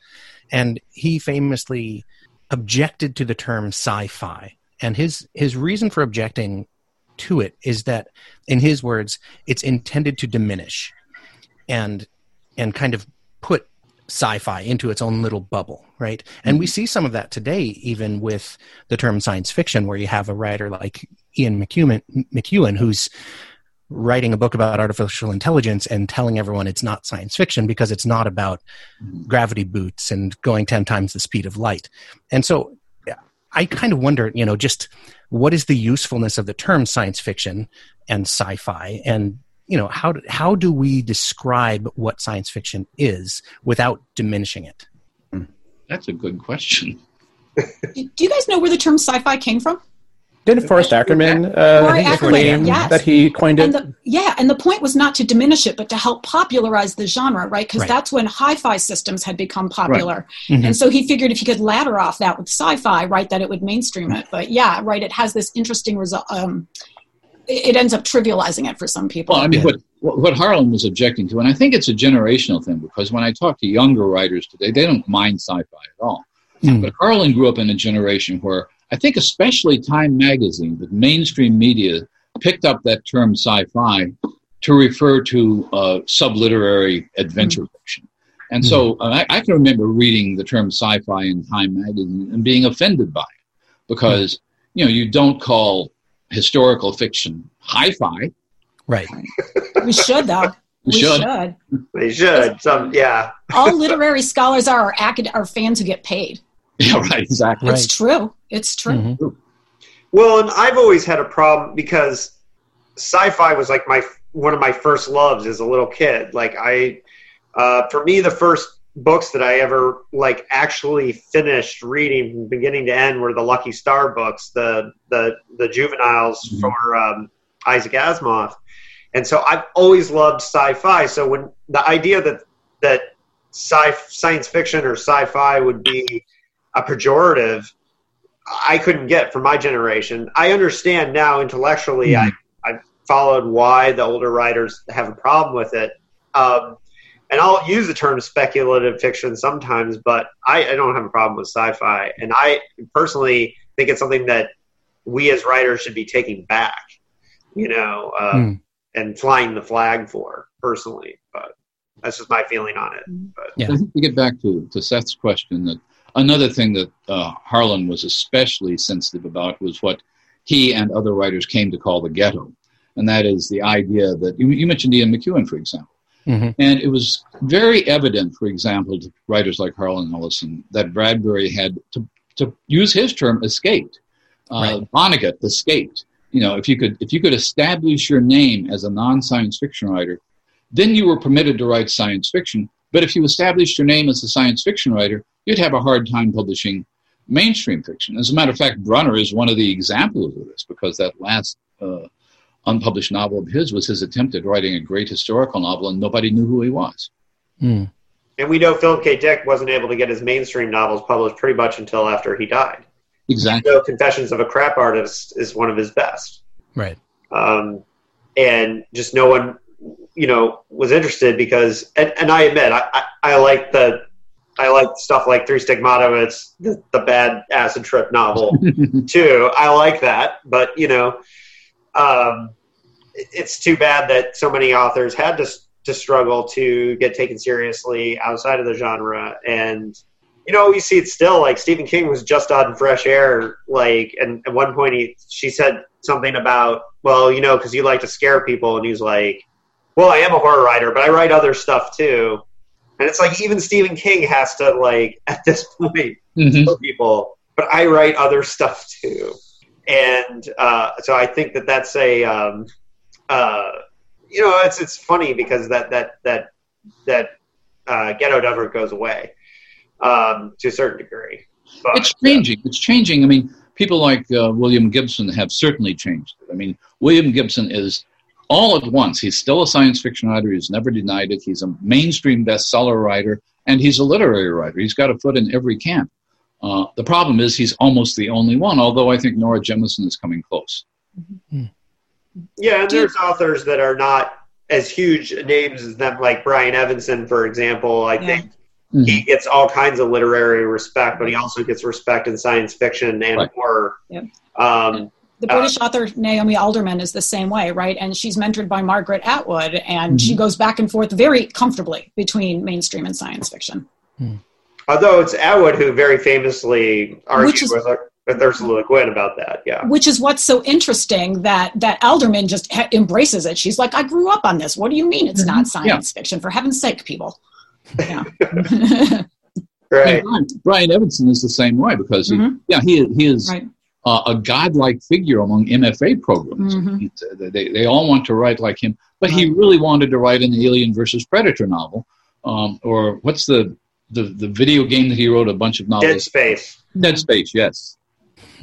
and 0.53 0.79
he 0.91 1.19
famously 1.19 2.05
objected 2.51 3.17
to 3.17 3.25
the 3.25 3.35
term 3.35 3.69
sci-fi, 3.69 4.57
and 4.83 4.95
his 4.95 5.27
his 5.33 5.57
reason 5.57 5.89
for 5.89 6.03
objecting 6.03 6.67
to 7.17 7.41
it 7.41 7.57
is 7.63 7.85
that, 7.85 8.09
in 8.47 8.61
his 8.61 8.83
words, 8.83 9.19
it's 9.47 9.63
intended 9.63 10.19
to 10.19 10.27
diminish, 10.27 10.93
and 11.67 12.07
and 12.57 12.75
kind 12.75 12.95
of 12.95 13.07
put 13.41 13.67
sci-fi 14.09 14.61
into 14.61 14.91
its 14.91 15.01
own 15.01 15.23
little 15.23 15.41
bubble, 15.41 15.85
right? 15.99 16.23
And 16.45 16.59
we 16.59 16.67
mm-hmm. 16.67 16.71
see 16.71 16.87
some 16.87 17.07
of 17.07 17.13
that 17.13 17.31
today, 17.31 17.63
even 17.63 18.21
with 18.21 18.59
the 18.89 18.97
term 18.97 19.21
science 19.21 19.51
fiction, 19.51 19.87
where 19.87 19.97
you 19.97 20.07
have 20.07 20.29
a 20.29 20.35
writer 20.35 20.69
like 20.69 21.09
Ian 21.39 21.65
McEwan, 21.65 22.03
McEwan 22.35 22.77
who's 22.77 23.09
writing 23.91 24.33
a 24.33 24.37
book 24.37 24.55
about 24.55 24.81
artificial 24.81 25.31
intelligence 25.31 25.87
and 25.87 26.09
telling 26.09 26.39
everyone 26.39 26.67
it's 26.67 26.83
not 26.83 27.07
science 27.07 27.37
fiction 27.37 27.67
because 27.67 27.93
it's 27.93 28.07
not 28.07 28.27
about 28.27 28.63
mm-hmm. 29.03 29.23
gravity 29.23 29.65
boots 29.65 30.11
and 30.11 30.41
going 30.43 30.67
10 30.67 30.85
times 30.85 31.13
the 31.13 31.21
speed 31.21 31.47
of 31.47 31.57
light. 31.57 31.89
And 32.31 32.45
so 32.45 32.77
I 33.55 33.67
kind 33.67 33.93
of 33.93 34.01
wonder, 34.01 34.33
you 34.35 34.45
know, 34.45 34.57
just 34.57 34.89
what 35.29 35.55
is 35.55 35.67
the 35.67 35.77
usefulness 35.77 36.39
of 36.39 36.47
the 36.47 36.55
term 36.55 36.87
science 36.87 37.21
fiction 37.21 37.69
and 38.09 38.23
sci-fi 38.23 39.01
and 39.05 39.39
you 39.67 39.77
know 39.79 39.89
how 39.89 40.13
do, 40.13 40.21
how 40.29 40.55
do 40.55 40.73
we 40.73 41.03
describe 41.03 41.89
what 41.95 42.21
science 42.21 42.51
fiction 42.51 42.87
is 42.99 43.43
without 43.65 44.03
diminishing 44.15 44.65
it 44.65 44.87
That's 45.89 46.09
a 46.09 46.13
good 46.13 46.39
question. 46.39 46.99
Do 47.57 48.09
do 48.17 48.25
you 48.25 48.31
guys 48.31 48.49
know 48.49 48.59
where 48.59 48.71
the 48.71 48.77
term 48.77 48.95
sci-fi 48.95 49.37
came 49.37 49.61
from? 49.61 49.81
Didn't 50.47 50.69
Forrest 50.69 50.93
Ackerman 50.93 51.47
uh, 51.47 51.89
Ackerman, 51.97 52.17
claim 52.19 52.65
yes. 52.67 52.91
that 52.91 53.01
he 53.01 53.31
coined 53.31 53.59
And 53.61 53.75
it? 53.75 53.79
the, 53.87 53.95
yeah, 54.05 54.35
and 54.37 54.51
the 54.51 54.55
point 54.55 54.83
was 54.83 54.95
not 54.95 55.15
to 55.15 55.25
diminish 55.25 55.67
it, 55.67 55.75
but 55.75 55.89
to 55.89 55.97
help 55.97 56.23
popularize 56.23 56.97
the 56.97 57.07
genre, 57.07 57.47
right? 57.47 57.67
Because 57.67 57.81
Right. 57.81 57.89
that's 57.89 58.13
when 58.13 58.27
hi-fi 58.27 58.77
systems 58.77 59.25
had 59.25 59.39
become 59.39 59.71
popular, 59.71 60.27
Mhm. 60.51 60.65
and 60.67 60.77
so 60.77 60.91
he 60.91 61.09
figured 61.09 61.33
if 61.33 61.39
he 61.39 61.47
could 61.47 61.61
ladder 61.61 61.99
off 61.99 62.19
that 62.19 62.39
with 62.39 62.49
sci-fi, 62.49 63.07
right, 63.07 63.31
that 63.31 63.41
it 63.41 63.49
would 63.49 63.63
mainstream 63.63 64.13
it. 64.13 64.27
But 64.31 64.51
yeah, 64.51 64.81
right, 64.83 65.03
it 65.03 65.13
has 65.13 65.33
this 65.33 65.51
interesting 65.55 65.97
result. 65.97 66.25
Um, 66.31 66.69
it 67.47 67.67
it 67.69 67.77
ends 67.77 67.93
up 67.93 68.05
trivializing 68.05 68.69
it 68.71 68.79
for 68.79 68.87
some 68.87 69.09
people. 69.09 69.35
Well, 69.35 69.45
I 69.45 69.49
mean, 69.49 69.61
Yeah. 69.61 69.65
what, 69.67 69.77
what 70.01 70.19
what 70.19 70.35
Harlan 70.35 70.71
was 70.71 70.85
objecting 70.85 71.29
to, 71.29 71.41
and 71.41 71.49
I 71.49 71.53
think 71.53 71.75
it's 71.75 71.89
a 71.89 71.95
generational 71.95 72.65
thing 72.65 72.79
because 72.79 73.13
when 73.13 73.25
I 73.25 73.33
talk 73.33 73.59
to 73.61 73.67
younger 73.67 74.07
writers 74.07 74.47
today, 74.47 74.71
they 74.71 74.87
don't 74.87 75.07
mind 75.09 75.37
sci-fi 75.41 75.61
at 75.63 76.05
all. 76.05 76.25
Mm. 76.63 76.83
But 76.83 76.95
Harlan 76.99 77.33
grew 77.33 77.49
up 77.49 77.59
in 77.59 77.71
a 77.71 77.75
generation 77.75 78.39
where 78.41 78.69
I 78.93 78.97
think, 78.97 79.17
especially 79.17 79.79
Time 79.79 80.17
magazine, 80.17 80.79
the 80.79 80.89
mainstream 80.89 81.59
media 81.59 82.03
picked 82.41 82.65
up 82.65 82.83
that 82.85 83.05
term 83.07 83.35
sci-fi 83.35 84.13
to 84.63 84.75
refer 84.75 85.23
to 85.23 85.69
uh, 85.73 86.01
subliterary 86.07 87.09
adventure 87.19 87.67
fiction. 87.67 88.09
And 88.51 88.65
so 88.65 88.97
uh, 89.01 89.25
I, 89.29 89.37
I 89.37 89.41
can 89.41 89.55
remember 89.55 89.87
reading 89.87 90.37
the 90.37 90.45
term 90.45 90.69
sci-fi 90.69 91.25
in 91.25 91.45
Time 91.45 91.81
magazine 91.81 92.31
and 92.33 92.45
being 92.45 92.67
offended 92.67 93.13
by 93.13 93.23
it 93.23 93.45
because 93.89 94.41
you 94.75 94.85
know 94.85 94.91
you 94.91 95.11
don't 95.11 95.41
call 95.41 95.91
historical 96.35 96.93
fiction 96.93 97.49
hi-fi. 97.59 98.31
right 98.87 99.09
we 99.85 99.93
should 99.93 100.27
though. 100.27 100.53
You 100.87 100.93
we 100.93 101.01
should. 101.01 101.23
should. 101.23 101.87
They 101.95 102.13
should. 102.13 102.61
Some, 102.61 102.93
yeah. 102.93 103.31
All 103.55 103.75
literary 103.75 104.21
scholars 104.21 104.69
are 104.69 104.83
are, 104.83 104.95
acad- 104.99 105.31
are 105.33 105.47
fans 105.47 105.79
who 105.79 105.87
get 105.87 106.03
paid. 106.03 106.41
Yeah, 106.79 106.99
right. 106.99 107.23
Exactly. 107.23 107.71
Right. 107.71 107.79
It's 107.79 107.97
true. 107.97 108.35
It's 108.51 108.77
true. 108.77 108.93
Mhm. 108.93 109.37
Well, 110.13 110.41
and 110.41 110.51
I've 110.51 110.77
always 110.77 111.05
had 111.07 111.21
a 111.21 111.25
problem 111.25 111.75
because 111.75 112.33
sci-fi 112.97 113.55
was 113.55 113.71
like 113.71 113.89
my 113.89 114.03
one 114.33 114.53
of 114.53 114.61
my 114.61 114.73
first 114.73 115.09
loves 115.09 115.47
as 115.47 115.61
a 115.61 115.65
little 115.65 115.87
kid. 115.87 116.35
Like 116.35 116.55
I, 116.59 117.01
uh, 117.55 117.89
for 117.89 118.05
me, 118.05 118.21
the 118.21 118.31
first 118.31 118.81
books 118.97 119.31
that 119.33 119.43
I 119.43 119.57
ever 119.57 120.05
like 120.13 120.47
actually 120.51 121.13
finished 121.13 121.83
reading 121.83 122.33
from 122.33 122.49
beginning 122.49 122.87
to 122.87 122.95
end 122.95 123.21
were 123.21 123.35
the 123.35 123.43
Lucky 123.43 123.73
Star 123.73 124.15
books, 124.15 124.51
the 124.51 124.93
the 125.11 125.37
the 125.59 125.69
juveniles 125.69 126.41
Mhm. 126.53 126.61
for 126.61 126.97
um, 126.97 127.31
Isaac 127.67 127.93
Asimov, 127.93 128.55
and 129.15 129.27
so 129.27 129.43
I've 129.47 129.65
always 129.75 130.11
loved 130.11 130.43
sci-fi. 130.43 131.07
So 131.07 131.29
when 131.29 131.51
the 131.69 131.87
idea 131.89 132.21
that 132.23 132.43
that 132.83 133.01
sci 133.53 133.93
science 134.09 134.47
fiction 134.49 134.85
or 134.85 134.93
sci-fi 134.97 135.61
would 135.61 135.83
be 135.83 136.25
a 136.75 136.83
pejorative 136.83 137.71
I 138.69 138.77
couldn't 138.77 139.07
get 139.07 139.33
for 139.33 139.41
my 139.41 139.57
generation. 139.57 140.29
I 140.37 140.53
understand 140.53 141.15
now 141.15 141.41
intellectually. 141.41 142.09
Mhm. 142.11 142.31
I 142.65 142.71
I 142.71 142.79
followed 143.09 143.45
why 143.47 143.93
the 143.93 144.03
older 144.03 144.31
writers 144.31 144.83
have 144.91 145.09
a 145.09 145.13
problem 145.13 145.55
with 145.55 145.73
it. 145.75 145.93
Um, 146.35 146.77
and 147.31 147.41
I'll 147.41 147.67
use 147.69 147.87
the 147.87 147.95
term 147.95 148.21
speculative 148.21 149.01
fiction 149.01 149.37
sometimes, 149.37 149.99
but 149.99 150.29
I, 150.47 150.71
I 150.71 150.77
don't 150.77 150.95
have 150.95 151.05
a 151.05 151.09
problem 151.09 151.37
with 151.37 151.49
sci-fi. 151.49 152.13
And 152.19 152.33
I 152.35 152.61
personally 152.95 153.57
think 153.77 153.89
it's 153.89 153.99
something 153.99 154.27
that 154.27 154.51
we 155.05 155.31
as 155.31 155.45
writers 155.45 155.81
should 155.83 155.95
be 155.95 156.05
taking 156.05 156.45
back, 156.47 156.83
you 157.55 157.69
know, 157.69 158.13
uh, 158.19 158.33
Hmm. 158.33 158.53
and 158.95 159.19
flying 159.19 159.55
the 159.55 159.63
flag 159.63 160.09
for 160.09 160.49
personally. 160.61 161.19
But 161.33 161.53
that's 162.03 162.19
just 162.19 162.31
my 162.31 162.45
feeling 162.49 162.77
on 162.77 162.95
it. 162.97 163.03
But 163.35 163.51
Yeah. 163.57 163.67
I 163.73 163.77
think 163.77 163.93
to 163.93 164.01
get 164.01 164.15
back 164.15 164.41
to, 164.43 164.69
to 164.73 164.81
Seth's 164.83 165.15
question, 165.15 165.65
that 165.65 165.81
another 166.15 166.49
thing 166.49 166.73
that 166.75 166.91
uh, 167.09 167.33
Harlan 167.45 167.89
was 167.89 168.05
especially 168.05 168.77
sensitive 168.79 169.25
about 169.25 169.61
was 169.61 169.83
what 169.83 170.03
he 170.45 170.75
and 170.75 170.91
other 170.93 171.15
writers 171.15 171.47
came 171.47 171.71
to 171.71 171.79
call 171.79 172.01
the 172.03 172.11
ghetto, 172.11 172.53
and 172.97 173.09
that 173.09 173.25
is 173.25 173.49
the 173.49 173.63
idea 173.63 174.15
that 174.17 174.39
you, 174.39 174.51
you 174.51 174.67
mentioned 174.67 174.93
Ian 174.95 175.11
McEwan, 175.11 175.49
for 175.49 175.57
example, 175.57 175.94
Mhm. 176.27 176.55
and 176.59 176.81
it 176.81 176.89
was 176.89 177.25
very 177.43 177.87
evident, 177.87 178.35
for 178.35 178.47
example, 178.47 178.99
to 178.99 179.13
writers 179.29 179.59
like 179.59 179.75
Harlan 179.75 180.13
Ellison 180.15 180.65
that 180.71 180.93
Bradbury 180.95 181.51
had 181.51 181.79
to 181.93 182.07
to 182.37 182.53
use 182.67 182.93
his 182.93 183.13
term 183.13 183.45
escaped. 183.45 184.01
Uh, 184.51 184.81
Vonnegut 184.93 185.43
escaped. 185.45 186.05
You 186.33 186.41
know, 186.41 186.57
if 186.57 186.69
you 186.69 186.77
could 186.77 186.97
if 187.01 187.13
you 187.13 187.21
could 187.21 187.35
establish 187.35 188.11
your 188.11 188.21
name 188.21 188.71
as 188.71 188.85
a 188.85 188.91
non-science 188.91 189.59
fiction 189.59 189.89
writer, 189.89 190.19
then 190.73 190.95
you 190.95 191.07
were 191.07 191.19
permitted 191.19 191.59
to 191.59 191.67
write 191.67 191.91
science 191.91 192.31
fiction. 192.31 192.69
But 192.93 193.05
if 193.05 193.15
you 193.15 193.23
established 193.25 193.79
your 193.79 193.87
name 193.87 194.09
as 194.09 194.23
a 194.25 194.29
science 194.29 194.63
fiction 194.63 194.93
writer, 194.93 195.25
you'd 195.47 195.59
have 195.59 195.75
a 195.75 195.81
hard 195.81 196.09
time 196.11 196.33
publishing 196.33 196.85
mainstream 197.29 197.83
fiction. 197.83 198.19
As 198.19 198.31
a 198.31 198.35
matter 198.35 198.51
of 198.51 198.59
fact, 198.59 198.83
Brunner 198.83 199.17
is 199.17 199.33
one 199.33 199.49
of 199.49 199.57
the 199.57 199.71
examples 199.71 200.37
of 200.37 200.47
this 200.47 200.65
because 200.65 200.97
that 200.97 201.19
last 201.21 201.57
uh, 201.81 202.07
unpublished 202.67 203.13
novel 203.13 203.39
of 203.39 203.49
his 203.49 203.73
was 203.73 203.87
his 203.87 204.03
attempt 204.03 204.35
at 204.35 204.45
writing 204.45 204.75
a 204.75 204.81
great 204.81 205.09
historical 205.09 205.61
novel, 205.61 205.89
and 205.89 206.01
nobody 206.01 206.31
knew 206.31 206.47
who 206.47 206.63
he 206.63 206.71
was. 206.71 207.11
Mm. 207.63 207.89
and 208.39 208.49
we 208.49 208.59
know 208.59 208.75
Philip 208.75 209.05
K. 209.05 209.17
Dick 209.17 209.43
wasn't 209.47 209.71
able 209.71 209.89
to 209.89 209.95
get 209.95 210.09
his 210.09 210.21
mainstream 210.21 210.71
novels 210.71 211.03
published 211.07 211.37
pretty 211.37 211.55
much 211.55 211.79
until 211.79 212.09
after 212.09 212.37
he 212.37 212.47
died. 212.47 212.85
Exactly. 213.29 213.71
So 213.71 213.81
Confessions 213.83 214.33
of 214.33 214.41
a 214.41 214.45
Crap 214.45 214.77
Artist 214.77 215.39
is 215.39 215.55
one 215.55 215.71
of 215.71 215.77
his 215.77 215.93
best. 215.93 216.43
right 216.75 216.99
um, 217.35 217.85
and 218.37 218.85
just 218.95 219.15
no 219.15 219.29
one, 219.29 219.59
you 220.15 220.27
know, 220.27 220.63
was 220.71 220.93
interested 220.93 221.37
because, 221.37 221.93
and, 221.97 222.13
and 222.17 222.31
I 222.31 222.43
admit, 222.43 222.73
I, 222.73 222.89
I, 222.93 223.05
I 223.23 223.37
like 223.37 223.73
the 223.73 224.07
I 224.57 224.69
like 224.71 224.89
stuff 224.95 225.27
like 225.27 225.49
Three 225.49 225.59
Stigmata. 225.59 226.15
It's 226.23 226.55
the, 226.61 226.81
the 226.93 227.01
bad 227.01 227.43
acid 227.51 227.83
trip 227.83 228.13
novel 228.13 228.57
too. 229.07 229.51
I 229.57 229.75
like 229.75 230.01
that, 230.03 230.39
but 230.45 230.79
you 230.79 230.87
know, 230.87 231.21
um, 231.95 232.51
it's 233.15 233.61
too 233.61 233.77
bad 233.77 234.09
that 234.11 234.37
so 234.37 234.51
many 234.51 234.75
authors 234.75 235.15
had 235.15 235.37
to 235.37 235.47
to 235.85 235.93
struggle 235.95 236.45
to 236.45 236.97
get 236.97 237.15
taken 237.15 237.39
seriously 237.39 238.19
outside 238.21 238.59
of 238.59 238.65
the 238.67 238.73
genre. 238.75 239.37
And 239.47 239.95
you 240.47 240.53
know, 240.53 240.73
you 240.73 240.81
see 240.81 240.99
it 240.99 241.09
still. 241.09 241.41
Like 241.41 241.59
Stephen 241.59 241.87
King 241.87 242.09
was 242.09 242.23
just 242.23 242.51
on 242.51 242.75
Fresh 242.75 243.07
Air. 243.07 243.57
Like, 243.69 244.15
and 244.19 244.43
at 244.47 244.53
one 244.53 244.75
point, 244.75 244.95
he 244.95 245.17
she 245.29 245.51
said 245.51 245.85
something 246.03 246.37
about, 246.37 246.83
well, 247.03 247.33
you 247.33 247.41
know, 247.41 247.57
because 247.57 247.75
you 247.75 247.83
like 247.83 248.01
to 248.01 248.07
scare 248.07 248.45
people, 248.45 248.77
and 248.77 248.85
he's 248.87 249.01
like, 249.01 249.43
well, 249.97 250.11
I 250.11 250.19
am 250.19 250.35
a 250.35 250.39
horror 250.39 250.63
writer, 250.65 250.91
but 250.91 251.03
I 251.03 251.09
write 251.11 251.33
other 251.33 251.55
stuff 251.55 251.97
too. 251.97 252.41
And 252.99 253.09
it's 253.09 253.21
like 253.21 253.41
even 253.41 253.59
Stephen 253.61 253.97
King 253.97 254.23
has 254.29 254.55
to 254.57 254.71
like 254.75 255.21
at 255.27 255.41
this 255.45 255.65
point 255.81 256.19
Mhm. 256.37 256.65
tell 256.65 256.79
people, 256.79 257.39
but 257.57 257.67
I 257.73 257.87
write 257.87 258.17
other 258.17 258.43
stuff 258.43 258.87
too. 259.01 259.35
And 259.87 260.49
uh, 260.59 260.93
so 261.01 261.15
I 261.15 261.27
think 261.27 261.53
that 261.55 261.67
that's 261.67 261.95
a, 261.97 262.25
um, 262.25 262.67
uh, 263.29 263.71
you 264.29 264.41
know, 264.41 264.61
it's 264.65 264.81
it's 264.81 264.97
funny 264.97 265.35
because 265.35 265.69
that 265.69 265.91
that 265.91 266.19
that 266.23 266.53
that 267.07 267.39
uh, 267.87 268.15
ghetto 268.15 268.41
never 268.41 268.69
goes 268.69 268.93
away 268.93 269.33
um, 270.01 270.55
to 270.59 270.69
a 270.69 270.73
certain 270.73 270.99
degree. 270.99 271.47
But, 271.83 271.99
It's 271.99 272.15
changing. 272.23 272.63
It's 272.65 272.79
changing. 272.79 273.25
I 273.25 273.27
mean, 273.27 273.55
people 273.75 273.99
like 273.99 274.27
uh, 274.33 274.53
William 274.53 274.91
Gibson 274.91 275.29
have 275.31 275.53
certainly 275.53 275.95
changed 275.95 276.35
it. 276.43 276.53
I 276.53 276.55
mean, 276.55 276.77
William 277.01 277.33
Gibson 277.33 277.71
is 277.71 278.05
all 278.49 278.77
at 278.77 278.91
once. 278.91 279.21
He's 279.21 279.39
still 279.39 279.63
a 279.63 279.67
science 279.67 280.01
fiction 280.01 280.29
writer. 280.29 280.51
He's 280.53 280.71
never 280.71 280.91
denied 280.91 281.33
it. 281.33 281.43
He's 281.43 281.63
a 281.63 281.75
mainstream 281.81 282.45
bestseller 282.45 283.03
writer, 283.03 283.41
and 283.67 283.81
he's 283.81 283.99
a 283.99 284.05
literary 284.05 284.51
writer. 284.51 284.81
He's 284.81 284.95
got 284.95 285.11
a 285.11 285.19
foot 285.19 285.37
in 285.37 285.55
every 285.55 285.77
camp. 285.77 286.11
Uh, 286.65 286.87
the 286.97 287.05
problem 287.05 287.41
is 287.41 287.55
he's 287.57 287.75
almost 287.75 288.17
the 288.17 288.31
only 288.31 288.57
one. 288.57 288.79
Although 288.79 289.11
I 289.11 289.19
think 289.19 289.37
Nora 289.37 289.61
Jemisin 289.61 290.07
is 290.07 290.17
coming 290.17 290.41
close. 290.41 290.87
Hmm. 291.51 291.65
Yeah, 292.57 292.81
and 292.81 292.89
Do 292.89 292.97
you- 292.97 293.03
there's 293.03 293.17
authors 293.17 293.65
that 293.67 293.81
are 293.81 293.95
not 293.95 294.33
as 294.71 294.89
huge 294.89 295.35
names 295.45 295.83
as 295.83 295.97
them, 295.97 296.19
like 296.21 296.43
Brian 296.43 296.75
Evenson, 296.75 297.27
for 297.27 297.47
example. 297.47 298.05
I 298.07 298.15
Yeah. 298.15 298.27
think 298.27 298.47
mm-hmm. 298.47 299.05
he 299.05 299.23
gets 299.23 299.47
all 299.47 299.69
kinds 299.69 300.01
of 300.01 300.09
literary 300.09 300.65
respect, 300.65 301.19
but 301.19 301.29
he 301.29 301.35
also 301.35 301.63
gets 301.63 301.85
respect 301.85 302.29
in 302.29 302.39
science 302.39 302.73
fiction 302.73 303.23
and 303.23 303.37
Right. 303.37 303.51
horror. 303.55 303.97
Yep. 304.09 304.25
Um, 304.57 305.13
The 305.41 305.49
British 305.49 305.79
uh, 305.79 305.85
author 305.85 306.09
Naomi 306.17 306.57
Alderman 306.57 306.99
is 307.01 307.13
the 307.13 307.21
same 307.21 307.51
way, 307.51 307.73
right? 307.73 307.99
And 308.01 308.17
she's 308.17 308.39
mentored 308.39 308.69
by 308.69 308.81
Margaret 308.81 309.21
Atwood, 309.25 309.75
and 309.75 310.19
she 310.19 310.31
mm-hmm. 310.31 310.39
goes 310.39 310.57
back 310.57 310.79
and 310.79 310.91
forth 310.91 311.13
very 311.13 311.45
comfortably 311.47 312.11
between 312.17 312.65
mainstream 312.65 313.05
and 313.05 313.15
science 313.15 313.51
fiction. 313.51 313.87
Hmm. 314.17 314.37
Although 314.89 315.21
it's 315.21 315.35
Atwood 315.35 315.77
who 315.77 315.93
very 315.93 316.19
famously 316.19 317.21
argued 317.27 317.53
Which 317.55 317.63
is- 317.63 317.73
with, 317.73 317.87
with 318.27 318.43
Ursula 318.43 318.75
Le 318.75 318.85
Guin 318.85 319.09
about 319.11 319.37
that. 319.37 319.63
Yeah. 319.67 319.85
Which 319.87 320.07
is 320.07 320.21
what's 320.21 320.43
so 320.45 320.63
interesting 320.65 321.43
that 321.43 321.73
that 321.81 322.03
Alderman 322.03 322.49
just 322.49 322.73
ha- 322.73 322.89
embraces 322.93 323.45
it. 323.47 323.57
She's 323.59 323.79
like, 323.79 323.95
"I 323.95 324.03
grew 324.03 324.31
up 324.31 324.43
on 324.45 324.59
this. 324.59 324.77
What 324.77 324.91
do 324.91 324.97
you 324.97 325.07
mean 325.09 325.27
it's 325.29 325.45
not 325.45 325.67
science 325.67 326.13
fiction? 326.13 326.41
For 326.41 326.51
heaven's 326.51 326.81
sake, 326.81 327.05
people!" 327.05 327.39
Yeah. 327.99 328.25
Right. 329.91 330.17
And 330.17 330.25
Brian, 330.25 330.47
Brian 330.65 330.91
Evenson 330.91 331.29
is 331.29 331.41
the 331.41 331.49
same 331.49 331.77
way 331.77 331.95
because 331.95 332.29
he, 332.29 332.37
Mhm. 332.37 332.59
yeah, 332.67 332.81
he 332.83 333.07
he 333.15 333.27
is 333.27 333.49
right. 333.49 333.69
uh, 334.05 334.23
a 334.27 334.35
godlike 334.35 335.01
figure 335.03 335.39
among 335.41 335.67
MFA 335.67 336.21
programs. 336.21 336.75
Mhm. 336.75 336.99
He- 337.01 337.11
They, 337.51 337.69
they 337.69 337.85
all 337.87 338.09
want 338.09 338.25
to 338.27 338.35
write 338.35 338.59
like 338.59 338.83
him, 338.83 338.97
but 339.21 339.31
he 339.31 339.51
really 339.51 339.79
wanted 339.79 340.11
to 340.11 340.19
write 340.19 340.43
an 340.43 340.53
Alien 340.55 340.93
versus 340.95 341.25
Predator 341.27 341.67
novel, 341.69 342.07
um, 342.45 342.81
or 342.83 343.17
what's 343.23 343.47
the, 343.47 343.77
the 344.11 344.25
the 344.25 344.49
video 344.49 344.85
game 344.85 345.09
that 345.09 345.19
he 345.19 345.29
wrote 345.29 345.49
a 345.49 345.55
bunch 345.55 345.81
of 345.81 345.89
novels. 345.89 346.13
Dead? 346.13 346.23
Space. 346.23 346.83
Dead 346.99 347.19
Space, 347.19 347.53
yes, 347.55 347.97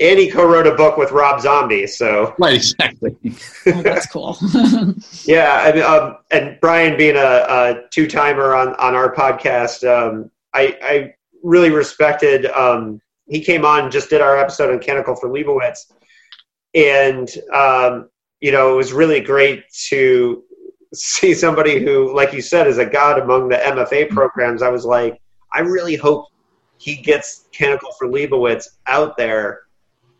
And 0.00 0.18
he 0.18 0.30
co-wrote 0.30 0.66
a 0.66 0.74
book 0.74 0.96
with 0.96 1.12
Rob 1.12 1.42
Zombie, 1.42 1.86
so 1.86 2.34
right, 2.38 2.54
exactly. 2.54 3.14
Oh, 3.66 3.82
that's 3.82 4.06
cool. 4.06 4.38
yeah. 5.24 5.60
I 5.62 5.72
mean, 5.72 5.82
um, 5.82 6.16
and 6.30 6.58
Brian 6.62 6.96
being 6.96 7.16
a, 7.16 7.20
a 7.20 7.82
two-timer 7.90 8.54
on 8.54 8.68
on 8.76 8.94
our 8.94 9.14
podcast, 9.14 9.86
um, 9.86 10.30
I, 10.54 10.78
I 10.82 11.14
really 11.42 11.70
respected. 11.70 12.46
Um, 12.46 13.02
he 13.28 13.44
came 13.44 13.66
on, 13.66 13.84
and 13.84 13.92
just 13.92 14.08
did 14.08 14.22
our 14.22 14.38
episode 14.38 14.72
on 14.72 14.78
Canticle 14.78 15.16
for 15.16 15.28
Leibowitz, 15.28 15.92
and 16.74 17.28
um, 17.52 18.08
you 18.40 18.52
know, 18.52 18.72
it 18.72 18.76
was 18.76 18.94
really 18.94 19.20
great 19.20 19.64
to 19.88 20.42
see 20.94 21.34
somebody 21.34 21.82
who, 21.82 22.14
like 22.14 22.32
you 22.32 22.42
said, 22.42 22.66
is 22.66 22.78
a 22.78 22.86
god 22.86 23.18
among 23.18 23.48
the 23.48 23.56
MFA 23.56 24.08
programs. 24.10 24.62
I 24.62 24.68
was 24.68 24.84
like, 24.84 25.20
I 25.52 25.60
really 25.60 25.96
hope 25.96 26.26
he 26.78 26.96
gets 26.96 27.48
Canticle 27.52 27.92
for 27.98 28.08
Leibowitz 28.08 28.78
out 28.86 29.16
there 29.16 29.62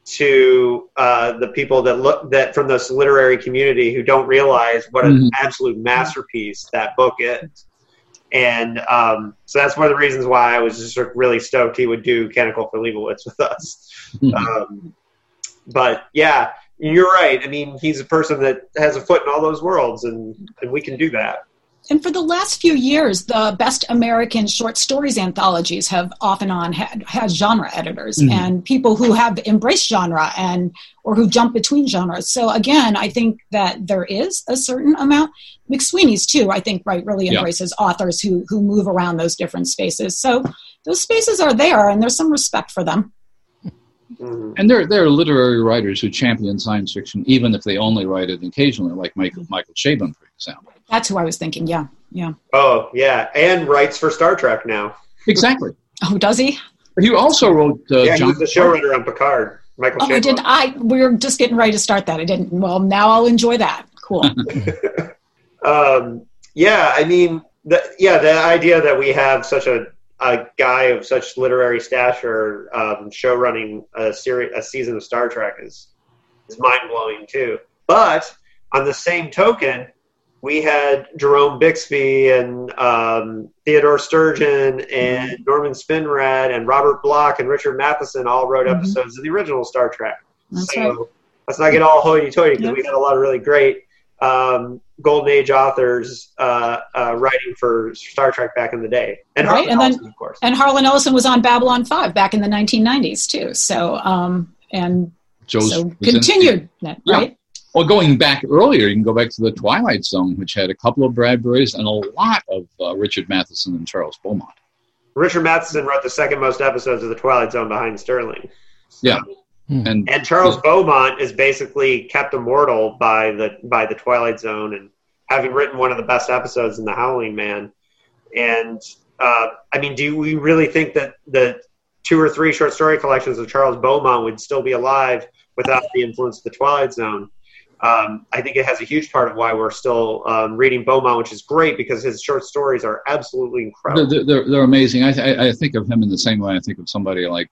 to 0.04 0.88
uh, 0.96 1.32
the 1.38 1.48
people 1.48 1.82
that 1.82 2.00
look 2.00 2.30
that 2.30 2.54
from 2.54 2.66
this 2.66 2.90
literary 2.90 3.38
community 3.38 3.94
who 3.94 4.02
don't 4.02 4.26
realize 4.26 4.86
what 4.90 5.04
an 5.04 5.12
Mhm. 5.22 5.30
absolute 5.38 5.78
masterpiece 5.78 6.68
that 6.72 6.96
book 6.96 7.14
is. 7.18 7.66
And 8.32 8.78
um, 8.88 9.34
so 9.46 9.58
that's 9.58 9.76
one 9.76 9.86
of 9.86 9.90
the 9.90 9.96
reasons 9.96 10.24
why 10.24 10.54
I 10.54 10.60
was 10.60 10.78
just 10.78 10.96
really 11.14 11.40
stoked 11.40 11.76
he 11.76 11.86
would 11.86 12.02
do 12.02 12.28
Canticle 12.28 12.68
for 12.70 12.78
Leibowitz 12.80 13.24
with 13.24 13.38
us. 13.40 13.88
Um, 14.36 14.94
but 15.68 16.04
yeah, 16.12 16.50
you're 16.80 17.10
right. 17.12 17.40
I 17.44 17.48
mean, 17.48 17.78
he's 17.80 18.00
a 18.00 18.04
person 18.04 18.40
that 18.42 18.68
has 18.76 18.96
a 18.96 19.00
foot 19.00 19.22
in 19.22 19.28
all 19.28 19.40
those 19.40 19.62
worlds, 19.62 20.04
and, 20.04 20.34
and 20.62 20.70
we 20.72 20.80
can 20.80 20.96
do 20.96 21.10
that. 21.10 21.44
And 21.88 22.02
for 22.02 22.10
the 22.10 22.20
last 22.20 22.60
few 22.60 22.74
years, 22.74 23.24
the 23.24 23.56
best 23.58 23.86
American 23.88 24.46
short 24.46 24.76
stories 24.76 25.16
anthologies 25.16 25.88
have 25.88 26.12
off 26.20 26.42
and 26.42 26.52
on 26.52 26.74
had, 26.74 27.02
had 27.06 27.30
genre 27.30 27.70
editors 27.74 28.18
Mhm. 28.18 28.30
and 28.30 28.64
people 28.64 28.96
who 28.96 29.12
have 29.14 29.38
embraced 29.46 29.88
genre 29.88 30.30
and 30.36 30.72
or 31.04 31.14
who 31.14 31.26
jump 31.28 31.54
between 31.54 31.88
genres. 31.88 32.28
So 32.28 32.50
again, 32.50 32.96
I 32.96 33.08
think 33.08 33.40
that 33.50 33.86
there 33.86 34.04
is 34.04 34.44
a 34.46 34.56
certain 34.56 34.94
amount. 34.96 35.30
McSweeney's 35.72 36.26
too, 36.26 36.50
I 36.50 36.60
think, 36.60 36.82
right, 36.84 37.04
really 37.04 37.26
Yeah. 37.26 37.38
embraces 37.38 37.72
authors 37.78 38.20
who 38.20 38.44
who 38.48 38.60
move 38.60 38.86
around 38.86 39.16
those 39.16 39.34
different 39.34 39.66
spaces. 39.66 40.18
So 40.18 40.44
those 40.84 41.00
spaces 41.00 41.40
are 41.40 41.54
there, 41.54 41.88
and 41.88 42.02
there's 42.02 42.16
some 42.16 42.30
respect 42.30 42.70
for 42.70 42.84
them. 42.84 43.12
Mhm. 44.20 44.54
And 44.58 44.68
there 44.68 44.86
there 44.86 45.02
are 45.04 45.08
literary 45.08 45.62
writers 45.62 46.00
who 46.00 46.10
champion 46.10 46.58
science 46.58 46.92
fiction, 46.92 47.24
even 47.26 47.54
if 47.54 47.62
they 47.62 47.78
only 47.78 48.04
write 48.06 48.28
it 48.30 48.42
occasionally, 48.42 48.92
like 48.92 49.16
Michael 49.16 49.46
Michael 49.48 49.74
Chabon, 49.74 50.14
for 50.14 50.26
example. 50.36 50.72
That's 50.90 51.08
who 51.08 51.16
I 51.16 51.24
was 51.24 51.38
thinking. 51.38 51.66
Yeah, 51.66 51.86
yeah. 52.12 52.32
Oh 52.52 52.90
yeah, 52.92 53.28
and 53.34 53.66
writes 53.66 53.96
for 53.96 54.10
Star 54.10 54.36
Trek 54.36 54.66
now. 54.66 54.96
Exactly. 55.26 55.70
Oh, 56.02 56.16
does 56.16 56.38
he? 56.38 56.58
He 56.98 57.14
also 57.14 57.50
wrote 57.50 57.78
uh, 57.90 57.98
yeah, 57.98 58.14
he 58.14 58.20
John. 58.20 58.28
was 58.28 58.38
the 58.38 58.46
showrunner 58.46 58.94
on 58.94 59.04
Picard. 59.04 59.58
Michael. 59.76 59.98
Oh, 60.00 60.06
I 60.06 60.18
Chabon. 60.18 60.22
did. 60.22 60.40
I 60.44 60.74
we 60.78 61.00
were 61.00 61.12
just 61.12 61.38
getting 61.38 61.56
ready 61.56 61.72
to 61.72 61.78
start 61.78 62.06
that. 62.06 62.20
I 62.20 62.24
didn't. 62.24 62.50
Well, 62.50 62.80
now 62.80 63.10
I'll 63.10 63.26
enjoy 63.26 63.58
that. 63.58 63.86
Cool. 64.00 64.24
um, 65.64 66.26
yeah, 66.54 66.94
I 66.96 67.04
mean, 67.04 67.42
the, 67.66 67.82
yeah, 67.98 68.16
the 68.16 68.32
idea 68.32 68.80
that 68.80 68.98
we 68.98 69.10
have 69.10 69.44
such 69.44 69.66
a, 69.66 69.86
a 70.20 70.46
guy 70.58 70.84
of 70.84 71.04
such 71.06 71.36
literary 71.36 71.80
stature 71.80 72.68
um, 72.76 73.10
show 73.10 73.34
running 73.34 73.84
a 73.94 74.12
series, 74.12 74.52
a 74.54 74.62
season 74.62 74.96
of 74.96 75.02
Star 75.02 75.28
Trek 75.28 75.54
is 75.62 75.88
is 76.48 76.58
mind 76.58 76.80
blowing 76.90 77.26
too. 77.28 77.58
But 77.86 78.34
on 78.72 78.84
the 78.84 78.94
same 78.94 79.30
token, 79.30 79.86
we 80.42 80.62
had 80.62 81.08
Jerome 81.16 81.58
Bixby 81.58 82.30
and 82.30 82.72
um, 82.78 83.48
Theodore 83.64 83.98
Sturgeon 83.98 84.80
and 84.92 85.36
Norman 85.46 85.72
Spinrad 85.72 86.54
and 86.54 86.66
Robert 86.66 87.02
Bloch 87.02 87.40
and 87.40 87.48
Richard 87.48 87.76
Matheson 87.76 88.26
all 88.26 88.46
wrote 88.48 88.66
Mhm. 88.66 88.76
episodes 88.78 89.18
of 89.18 89.24
the 89.24 89.30
original 89.30 89.64
Star 89.64 89.88
Trek. 89.88 90.22
That's 90.50 90.72
so 90.74 90.80
right. 90.80 91.08
let's 91.46 91.60
not 91.60 91.70
get 91.72 91.82
all 91.82 92.00
hoity-toity 92.00 92.56
because 92.56 92.66
Yep. 92.68 92.76
we 92.76 92.84
had 92.84 92.94
a 92.94 92.98
lot 92.98 93.14
of 93.14 93.20
really 93.20 93.38
great 93.38 93.84
um, 94.22 94.80
golden 95.02 95.30
age 95.30 95.50
authors 95.50 96.32
uh, 96.38 96.78
uh, 96.96 97.14
writing 97.16 97.54
for 97.58 97.92
Star 97.94 98.30
Trek 98.32 98.54
back 98.54 98.72
in 98.72 98.82
the 98.82 98.88
day, 98.88 99.18
and 99.36 99.46
Right, 99.46 99.52
Harlan 99.68 99.70
and 99.72 99.80
then- 99.80 99.90
Ellison, 99.92 100.06
of 100.08 100.16
course. 100.16 100.38
And 100.42 100.54
Harlan 100.54 100.84
Ellison 100.86 101.12
was 101.14 101.26
on 101.26 101.40
Babylon 101.42 101.84
5 101.84 102.14
back 102.14 102.34
in 102.34 102.40
the 102.40 102.48
1990s, 102.48 103.26
too. 103.28 103.54
So, 103.54 103.96
um, 103.96 104.54
and 104.72 105.12
Joe's 105.46 105.70
so 105.70 105.90
continued, 106.02 106.68
that, 106.82 107.00
Yeah. 107.04 107.14
right? 107.16 107.36
Well, 107.74 107.86
going 107.86 108.18
back 108.18 108.44
earlier, 108.48 108.88
you 108.88 108.94
can 108.94 109.02
go 109.04 109.12
back 109.14 109.30
to 109.30 109.42
the 109.42 109.52
Twilight 109.52 110.04
Zone, 110.04 110.36
which 110.36 110.54
had 110.54 110.70
a 110.70 110.74
couple 110.74 111.04
of 111.04 111.12
Bradburys 111.12 111.74
and 111.76 111.86
a 111.86 111.90
lot 111.90 112.42
of 112.48 112.66
uh, 112.80 112.96
Richard 112.96 113.28
Matheson 113.28 113.76
and 113.76 113.86
Charles 113.86 114.18
Beaumont. 114.24 114.50
Richard 115.14 115.42
Matheson 115.42 115.84
wrote 115.86 116.02
the 116.02 116.10
second 116.10 116.40
most 116.40 116.60
episodes 116.60 117.02
of 117.02 117.08
the 117.10 117.14
Twilight 117.14 117.52
Zone 117.52 117.68
behind 117.68 117.96
Serling. 117.96 118.48
Yeah. 119.02 119.20
And 119.70 120.08
And 120.10 120.24
Charles 120.24 120.56
Beaumont 120.58 121.20
is 121.20 121.32
basically 121.32 122.04
kept 122.04 122.34
immortal 122.34 122.96
by 122.98 123.30
the 123.30 123.58
by 123.64 123.86
the 123.86 123.94
Twilight 123.94 124.40
Zone 124.40 124.74
and 124.74 124.90
having 125.28 125.52
written 125.52 125.78
one 125.78 125.90
of 125.90 125.96
the 125.96 126.02
best 126.02 126.28
episodes 126.28 126.78
in 126.78 126.84
The 126.84 126.92
Howling 126.92 127.34
Man. 127.34 127.72
And 128.36 128.80
uh, 129.18 129.48
I 129.72 129.78
mean, 129.78 129.94
do 129.94 130.16
we 130.16 130.34
really 130.34 130.66
think 130.66 130.94
that 130.94 131.14
the 131.26 131.60
two 132.02 132.20
or 132.20 132.28
three 132.28 132.52
short 132.52 132.72
story 132.72 132.98
collections 132.98 133.38
of 133.38 133.48
Charles 133.48 133.76
Beaumont 133.76 134.24
would 134.24 134.40
still 134.40 134.62
be 134.62 134.72
alive 134.72 135.26
without 135.56 135.84
the 135.94 136.02
influence 136.02 136.38
of 136.38 136.44
the 136.44 136.50
Twilight 136.50 136.92
Zone? 136.92 137.30
um, 137.82 138.26
I 138.32 138.42
think 138.42 138.56
it 138.56 138.66
has 138.66 138.80
a 138.80 138.84
huge 138.84 139.10
part 139.10 139.30
of 139.30 139.36
why 139.36 139.54
we're 139.54 139.70
still 139.70 140.26
um, 140.28 140.56
reading 140.56 140.84
Beaumont, 140.84 141.16
which 141.16 141.32
is 141.32 141.42
great 141.42 141.78
because 141.78 142.02
his 142.02 142.22
short 142.22 142.44
stories 142.44 142.84
are 142.84 143.02
absolutely 143.06 143.64
incredible. 143.64 144.06
They're, 144.06 144.24
they're, 144.24 144.48
they're 144.48 144.62
amazing. 144.62 145.02
I, 145.02 145.12
th- 145.12 145.38
I 145.38 145.52
think 145.52 145.74
of 145.74 145.90
him 145.90 146.02
in 146.02 146.10
the 146.10 146.18
same 146.18 146.40
way 146.40 146.54
I 146.54 146.60
think 146.60 146.78
of 146.78 146.88
somebody 146.88 147.26
like 147.26 147.50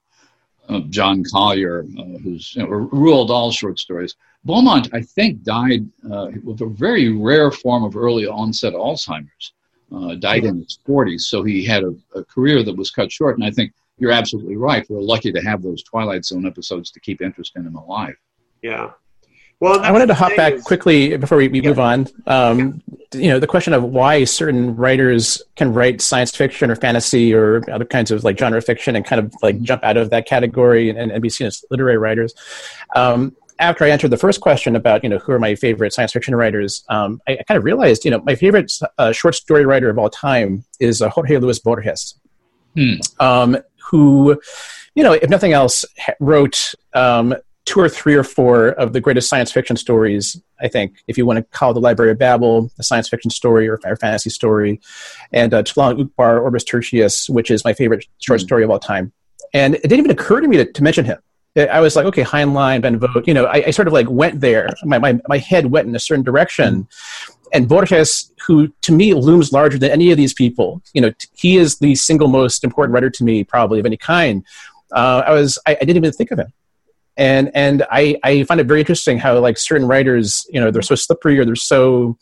uh, 0.69 0.81
John 0.91 1.25
Collier, 1.25 1.85
uh, 1.99 2.03
who's 2.23 2.55
you 2.55 2.63
know, 2.63 2.69
Roald 2.69 3.29
Dahl 3.29 3.51
short 3.51 3.79
stories. 3.79 4.15
Beaumont, 4.45 4.89
I 4.93 5.03
think, 5.03 5.43
died 5.43 5.89
uh, 6.11 6.29
with 6.45 6.61
a 6.61 6.67
very 6.67 7.11
rare 7.11 7.51
form 7.51 7.85
of 7.85 7.97
early 7.97 8.27
onset 8.27 8.75
Alzheimer's. 8.75 9.53
Uh, 9.91 10.15
died 10.17 10.45
in 10.45 10.59
his 10.59 10.79
40s, 10.87 11.23
so 11.23 11.43
he 11.43 11.65
had 11.65 11.83
a, 11.83 11.95
a 12.15 12.23
career 12.25 12.63
that 12.63 12.77
was 12.77 12.91
cut 12.91 13.11
short. 13.11 13.39
And 13.39 13.45
I 13.45 13.51
think 13.51 13.73
you're 13.97 14.13
absolutely 14.13 14.57
right. 14.57 14.85
We're 14.91 15.01
lucky 15.01 15.33
to 15.33 15.41
have 15.41 15.63
those 15.63 15.83
Twilight 15.83 16.27
Zone 16.27 16.47
episodes 16.47 16.91
to 16.91 17.01
keep 17.01 17.23
interest 17.23 17.57
in 17.57 17.67
him 17.67 17.75
alive. 17.75 18.15
Yeah. 18.61 18.91
Well, 19.61 19.81
I 19.81 19.91
wanted 19.91 20.07
to 20.07 20.15
hop 20.15 20.37
back 20.37 20.55
is, 20.55 20.63
quickly 20.63 21.17
before 21.17 21.37
we, 21.37 21.49
we 21.49 21.61
yeah. 21.61 21.69
move 21.69 21.81
on. 21.81 22.07
Um, 22.27 22.83
yeah. 23.13 23.21
You 23.21 23.29
know, 23.31 23.39
the 23.41 23.47
question 23.47 23.73
of 23.73 23.83
why 23.83 24.25
certain 24.25 24.77
writers 24.77 25.43
can 25.57 25.73
write 25.73 26.01
science 26.01 26.37
fiction 26.37 26.71
or 26.71 26.77
fantasy 26.77 27.35
or 27.35 27.69
other 27.71 27.85
kinds 27.85 28.11
of 28.11 28.23
like 28.23 28.39
genre 28.39 28.61
fiction 28.63 28.95
and 28.95 29.05
kind 29.05 29.19
of 29.19 29.35
like 29.43 29.61
jump 29.63 29.83
out 29.83 29.97
of 29.97 30.11
that 30.11 30.27
category 30.27 30.91
and, 30.91 31.11
and 31.11 31.23
be 31.23 31.29
seen 31.29 31.47
as 31.47 31.65
literary 31.71 31.97
writers. 31.97 32.35
Um, 32.95 33.35
after 33.59 33.85
I 33.85 33.89
answered 33.89 34.11
the 34.11 34.17
first 34.17 34.41
question 34.41 34.77
about 34.77 35.03
you 35.03 35.11
know 35.11 35.19
who 35.19 35.33
are 35.33 35.39
my 35.39 35.55
favorite 35.55 35.93
science 35.93 36.13
fiction 36.13 36.35
writers, 36.37 36.85
um, 36.89 37.21
I, 37.27 37.33
I, 37.33 37.43
kind 37.43 37.59
of 37.59 37.65
realized 37.65 38.05
you 38.05 38.11
know 38.11 38.21
my 38.21 38.35
favorite 38.35 38.73
uh, 38.99 39.13
short 39.13 39.35
story 39.35 39.67
writer 39.67 39.91
of 39.91 39.99
all 39.99 40.11
time 40.11 40.65
is 40.79 41.03
uh, 41.03 41.09
Jorge 41.09 41.39
Luis 41.39 41.59
Borges, 41.59 42.15
hmm. 42.77 42.95
um, 43.19 43.57
who 43.91 44.41
you 44.95 45.03
know 45.03 45.13
if 45.13 45.29
nothing 45.29 45.53
else 45.53 45.85
wrote 46.21 46.75
um, 46.95 47.35
two 47.69 47.81
or 47.81 47.89
three 47.89 48.15
or 48.15 48.25
four 48.25 48.69
of 48.69 48.95
the 48.95 49.01
greatest 49.01 49.29
science 49.29 49.53
fiction 49.53 49.77
stories. 49.77 50.41
I 50.59 50.69
think, 50.69 51.05
if 51.07 51.19
you 51.19 51.27
want 51.27 51.37
to 51.37 51.43
call 51.59 51.75
the 51.75 51.81
Library 51.81 52.11
of 52.11 52.19
Babel 52.19 52.71
a 52.79 52.83
science 52.83 53.11
fiction 53.11 53.31
story 53.31 53.69
or 53.69 53.79
a 53.85 53.97
fantasy 53.97 54.31
story, 54.31 54.81
and 55.35 55.53
uh, 55.53 55.63
Tlön 55.63 56.03
Uqbar 56.03 56.41
Orbis 56.41 56.65
Tertius, 56.65 57.29
which 57.29 57.51
is 57.51 57.67
my 57.67 57.75
favorite 57.75 58.07
short 58.21 58.41
hmm. 58.41 58.47
story 58.47 58.65
of 58.65 58.71
all 58.71 58.79
time. 58.79 59.13
And 59.53 59.75
it 59.75 59.83
didn't 59.83 59.99
even 59.99 60.11
occur 60.11 60.41
to 60.41 60.49
me 60.49 60.57
to, 60.57 60.73
to 60.73 60.83
mention 60.83 61.05
him. 61.05 61.19
I 61.57 61.81
was 61.81 61.95
like, 61.95 62.07
okay, 62.07 62.23
Heinlein, 62.23 62.81
Van 62.83 62.99
Vogt, 62.99 63.27
you 63.27 63.35
know, 63.35 63.45
I, 63.45 63.65
I, 63.67 63.71
sort 63.71 63.89
of 63.89 63.93
like 63.93 64.09
went 64.09 64.41
there. 64.41 64.69
My, 64.85 64.99
my, 64.99 65.19
my 65.27 65.39
head 65.39 65.67
went 65.67 65.89
in 65.89 65.97
a 65.97 65.99
certain 65.99 66.23
direction. 66.23 66.87
And 67.53 67.69
Borges, 67.69 68.33
who 68.47 68.69
to 68.83 68.93
me 68.93 69.13
looms 69.13 69.53
larger 69.53 69.77
than 69.77 69.91
any 69.91 70.11
of 70.13 70.17
these 70.17 70.33
people, 70.33 70.81
you 70.95 71.01
know, 71.01 71.13
he 71.35 71.57
is 71.57 71.79
the 71.79 71.97
single 71.97 72.29
most 72.29 72.63
important 72.63 72.95
writer 72.95 73.11
to 73.11 73.25
me, 73.25 73.43
probably 73.43 73.81
of 73.81 73.87
any 73.87 73.97
kind. 73.97 74.45
Uh, 74.93 75.23
I 75.27 75.33
was, 75.33 75.59
I, 75.67 75.73
I 75.73 75.81
didn't 75.81 75.97
even 75.97 76.13
think 76.13 76.31
of 76.31 76.39
him 76.39 76.53
and 77.19 77.51
and 77.55 77.85
I, 77.91 78.17
I 78.23 78.45
find 78.45 78.61
it 78.61 78.67
very 78.67 78.81
interesting 78.81 79.19
how 79.19 79.39
like 79.41 79.59
certain 79.59 79.87
writers 79.87 80.47
you 80.51 80.61
know 80.61 80.71
they're 80.71 80.83
so 80.83 80.95
slippery 80.95 81.39
or 81.39 81.45
they're 81.45 81.57
so 81.57 82.17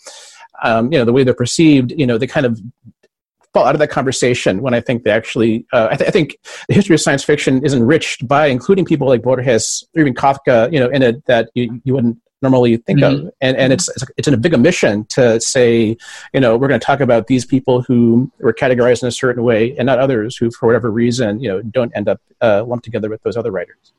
um, 0.65 0.91
you 0.93 0.99
know 0.99 1.05
the 1.05 1.13
way 1.13 1.23
they're 1.23 1.35
perceived 1.35 1.93
you 1.97 2.07
know 2.07 2.19
they 2.19 2.27
kind 2.27 2.47
of 2.47 2.61
fall 3.53 3.65
out 3.65 3.75
of 3.75 3.79
that 3.79 3.89
conversation 3.89 4.61
when 4.63 4.75
I 4.75 4.81
think 4.81 5.05
they 5.05 5.11
actually 5.11 5.67
uh, 5.73 5.89
I, 5.91 5.97
th- 5.97 6.09
I, 6.09 6.11
think 6.11 6.39
the 6.69 6.75
history 6.75 6.95
of 6.95 7.01
science 7.01 7.23
fiction 7.23 7.65
is 7.65 7.75
enriched 7.75 8.27
by 8.27 8.47
including 8.47 8.85
people 8.85 9.07
like 9.07 9.23
Borges 9.23 9.87
or 9.95 10.01
even 10.01 10.15
Kafka 10.15 10.73
you 10.73 10.81
know 10.81 10.89
in 10.89 11.03
it 11.03 11.25
that 11.27 11.51
you, 11.55 11.81
you 11.85 11.95
wouldn't 11.95 12.19
normally 12.43 12.77
think 12.79 13.01
mm-hmm. 13.01 13.27
of 13.27 13.33
and 13.41 13.57
and 13.57 13.73
it's 13.73 13.89
it's 13.91 14.05
it's 14.17 14.29
a 14.29 14.37
big 14.37 14.55
omission 14.55 15.05
to 15.07 15.41
say 15.41 15.97
you 16.33 16.41
know 16.41 16.57
we're 16.57 16.69
going 16.69 16.81
to 16.81 16.85
talk 16.85 17.01
about 17.01 17.27
these 17.27 17.45
people 17.45 17.83
who 17.83 18.31
were 18.41 18.53
categorized 18.53 19.03
in 19.03 19.09
a 19.09 19.13
certain 19.13 19.43
way 19.43 19.77
and 19.77 19.87
not 19.87 19.99
others 19.99 20.37
who 20.37 20.51
for 20.51 20.67
whatever 20.67 20.91
reason 20.91 21.41
you 21.41 21.49
know 21.49 21.63
don't 21.63 21.93
end 21.95 22.09
up 22.09 22.21
uh, 22.43 22.65
lumped 22.65 22.85
together 22.85 23.09
with 23.09 23.23
those 23.23 23.37
other 23.37 23.51
writers 23.51 23.93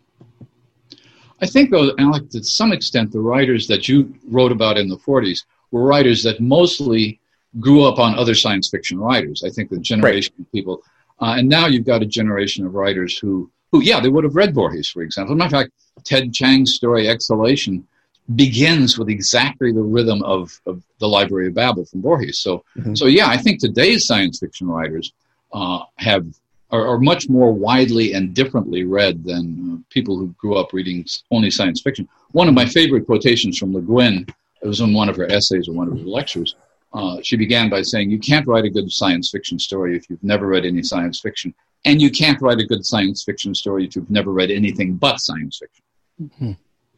I 1.42 1.46
think, 1.46 1.70
though, 1.70 1.92
Alec, 2.00 2.30
to 2.32 2.44
some 2.44 2.72
extent, 2.72 3.12
the 3.12 3.20
writers 3.20 3.68
that 3.68 3.88
you 3.88 4.14
wrote 4.28 4.52
about 4.52 4.78
in 4.78 4.88
the 4.88 4.98
40s 4.98 5.44
were 5.72 5.84
writers 5.84 6.24
that 6.24 6.40
mostly 6.40 7.20
grew 7.60 7.84
up 7.84 8.00
on 8.00 8.18
other 8.18 8.36
science 8.36 8.70
fiction 8.70 9.00
writers. 9.00 9.44
I 9.46 9.50
think 9.50 9.70
the 9.70 9.80
generation 9.80 10.34
right. 10.38 10.46
of 10.46 10.52
people, 10.52 10.84
uh, 11.20 11.36
and 11.38 11.48
now 11.48 11.68
you've 11.68 11.86
got 11.86 12.02
a 12.02 12.06
generation 12.06 12.66
of 12.66 12.76
writers 12.76 13.18
who, 13.18 13.52
who, 13.72 13.82
yeah, 13.82 14.00
they 14.00 14.10
would 14.10 14.24
have 14.24 14.36
read 14.36 14.54
Borges, 14.54 14.90
for 14.90 15.02
example. 15.02 15.34
As 15.34 15.36
a 15.36 15.38
matter 15.38 15.56
of 15.56 15.62
fact, 15.64 15.72
Ted 16.04 16.34
Chiang's 16.34 16.74
story 16.74 17.08
Exhalation 17.08 17.88
begins 18.36 18.98
with 18.98 19.10
exactly 19.10 19.72
the 19.72 19.82
rhythm 19.82 20.22
of, 20.24 20.60
of 20.66 20.84
the 21.00 21.08
Library 21.08 21.48
of 21.48 21.54
Babel 21.54 21.86
from 21.86 22.02
Borges. 22.02 22.40
So, 22.40 22.64
mm-hmm. 22.78 22.96
so 22.96 23.06
yeah, 23.06 23.28
I 23.28 23.38
think 23.38 23.60
today's 23.60 24.06
science 24.06 24.40
fiction 24.40 24.68
writers 24.68 25.14
uh, 25.54 25.80
have 25.96 26.26
are, 26.72 26.88
are, 26.88 27.00
much 27.00 27.30
more 27.30 27.54
widely 27.54 28.14
and 28.14 28.34
differently 28.34 28.84
read 28.84 29.24
than 29.24 29.74
uh, 29.74 29.84
people 29.90 30.18
who 30.18 30.28
grew 30.38 30.56
up 30.56 30.74
reading 30.74 31.06
only 31.32 31.50
science 31.50 31.82
fiction. 31.82 32.08
One 32.32 32.48
of 32.48 32.54
my 32.54 32.66
favorite 32.66 33.06
quotations 33.06 33.58
from 33.58 33.74
Le 33.74 33.82
Guin, 33.82 34.26
it 34.62 34.68
was 34.68 34.82
in 34.82 34.94
one 34.94 35.10
of 35.10 35.16
her 35.16 35.32
essays 35.32 35.68
or 35.68 35.74
one 35.74 35.88
of 35.88 35.98
her 35.98 36.06
lectures. 36.06 36.56
Uh, 36.94 37.20
she 37.22 37.38
began 37.38 37.70
by 37.70 37.82
saying, 37.82 38.10
You 38.10 38.20
can't 38.20 38.48
write 38.48 38.66
a 38.66 38.70
good 38.70 38.92
science 38.92 39.30
fiction 39.30 39.60
story 39.60 39.96
if 39.96 40.10
you've 40.10 40.24
never 40.24 40.48
read 40.48 40.66
any 40.66 40.84
science 40.84 41.20
fiction. 41.20 41.54
And 41.86 42.02
you 42.02 42.10
can't 42.10 42.42
write 42.42 42.60
a 42.60 42.66
good 42.66 42.86
science 42.86 43.24
fiction 43.24 43.54
story 43.54 43.86
if 43.86 43.96
you've 43.96 44.10
never 44.10 44.32
read 44.32 44.52
anything 44.52 44.96
but 44.96 45.20
science 45.20 45.60
fiction. 45.60 45.84
Mm-hmm. 46.22 46.52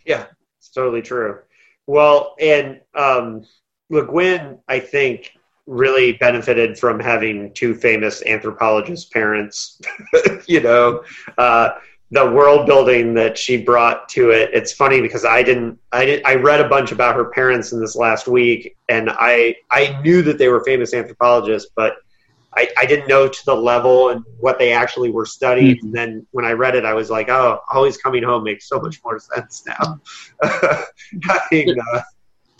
Yeah, 0.05 0.25
it's 0.57 0.69
totally 0.69 1.01
true. 1.01 1.39
Well, 1.85 2.35
and 2.39 2.81
um, 2.95 3.45
Le 3.89 4.05
Guin, 4.05 4.59
I 4.67 4.79
think, 4.79 5.33
really 5.69 6.13
benefited 6.13 6.77
from 6.77 6.99
having 6.99 7.53
two 7.53 7.75
famous 7.75 8.23
anthropologist 8.25 9.13
parents. 9.13 9.79
you 10.47 10.59
know, 10.59 11.03
uh, 11.37 11.69
the 12.11 12.25
world 12.31 12.65
building 12.65 13.13
that 13.13 13.37
she 13.37 13.55
brought 13.55 14.09
to 14.09 14.31
it. 14.31 14.49
It's 14.51 14.73
funny 14.73 14.99
because 14.99 15.25
I 15.25 15.43
didn't, 15.43 15.77
I 15.91 16.05
did, 16.05 16.25
I 16.25 16.35
read 16.35 16.59
a 16.59 16.67
bunch 16.67 16.91
about 16.91 17.15
her 17.15 17.25
parents 17.25 17.71
in 17.71 17.79
this 17.79 17.95
last 17.95 18.27
week, 18.27 18.75
and 18.89 19.11
I 19.11 19.55
I 19.69 19.99
knew 20.01 20.23
that 20.23 20.39
they 20.39 20.49
were 20.49 20.63
famous 20.65 20.93
anthropologists, 20.93 21.71
but. 21.75 21.95
I, 22.51 22.67
I 22.79 22.87
didn't 22.87 23.07
know 23.07 23.27
to 23.27 23.45
the 23.45 23.53
level 23.53 24.09
and 24.09 24.25
what 24.39 24.57
they 24.57 24.73
actually 24.73 25.11
were 25.11 25.27
studying. 25.27 25.75
Mm-hmm. 25.75 25.85
And 25.85 25.95
then 25.95 26.27
when 26.31 26.45
I 26.45 26.53
read 26.53 26.75
it, 26.75 26.83
I 26.83 26.95
was 26.95 27.11
like, 27.11 27.29
"Oh, 27.29 27.59
always 27.71 27.95
coming 27.97 28.23
home 28.23 28.43
makes 28.43 28.67
so 28.67 28.79
much 28.79 28.99
more 29.05 29.19
sense 29.19 29.63
now." 29.67 30.01
Having, 31.27 31.75
uh, 31.93 32.01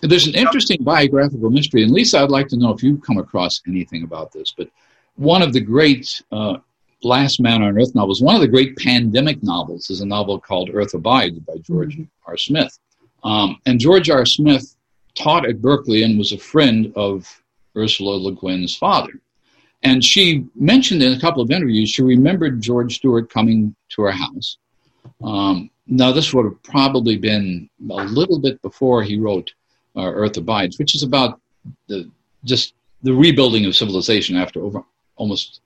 there's 0.02 0.28
an 0.28 0.36
interesting 0.36 0.84
biographical 0.84 1.50
mystery, 1.50 1.84
and 1.84 1.92
Lisa, 1.92 2.20
I'd 2.20 2.30
like 2.30 2.48
to 2.50 2.58
know 2.58 2.72
if 2.72 2.82
you've 2.84 3.02
come 3.02 3.18
across 3.18 3.62
anything 3.68 4.04
about 4.04 4.32
this. 4.32 4.54
But 4.56 4.70
one 5.16 5.42
of 5.42 5.52
the 5.52 5.60
great 5.60 6.22
uh, 6.32 6.58
Last 7.04 7.40
Man 7.40 7.62
on 7.62 7.78
Earth 7.78 7.96
novels, 7.96 8.22
one 8.22 8.36
of 8.36 8.42
the 8.42 8.48
great 8.48 8.78
pandemic 8.78 9.42
novels, 9.44 9.90
is 9.90 10.02
a 10.02 10.06
novel 10.06 10.40
called 10.40 10.70
Earth 10.74 10.94
Abides 10.94 11.40
by 11.40 11.58
George 11.58 11.96
mm-hmm. 11.96 12.04
R. 12.26 12.38
Smith. 12.38 12.78
Um, 13.24 13.60
and 13.66 13.80
George 13.80 14.10
R. 14.10 14.26
Smith 14.26 14.76
taught 15.16 15.46
at 15.46 15.62
Berkeley 15.62 16.04
and 16.04 16.18
was 16.18 16.32
a 16.32 16.38
friend 16.38 16.94
of 16.96 17.28
Ursula 17.76 18.16
Le 18.16 18.34
Guin's 18.36 18.76
father. 18.76 19.20
And 19.84 20.04
she 20.04 20.46
mentioned 20.56 21.02
in 21.02 21.14
a 21.14 21.20
couple 21.20 21.42
of 21.42 21.52
interviews, 21.52 21.90
she 21.90 22.04
remembered 22.04 22.62
George 22.62 22.96
Stewart 22.96 23.30
coming 23.30 23.76
to 23.90 24.02
her 24.04 24.12
house. 24.12 24.58
Um, 25.24 25.70
now, 25.88 26.12
this 26.12 26.34
would 26.34 26.46
have 26.46 26.62
probably 26.64 27.18
been 27.18 27.70
a 27.90 28.04
little 28.04 28.40
bit 28.40 28.62
before 28.62 29.04
he 29.04 29.18
wrote 29.18 29.52
uh, 29.96 30.12
Earth 30.12 30.38
Abides, 30.38 30.80
which 30.80 30.96
is 30.96 31.04
about 31.04 31.40
the 31.88 32.10
just 32.44 32.74
the 33.04 33.14
rebuilding 33.14 33.66
of 33.66 33.76
civilization 33.76 34.36
after 34.36 34.62
over, 34.62 34.84
almost 35.16 35.62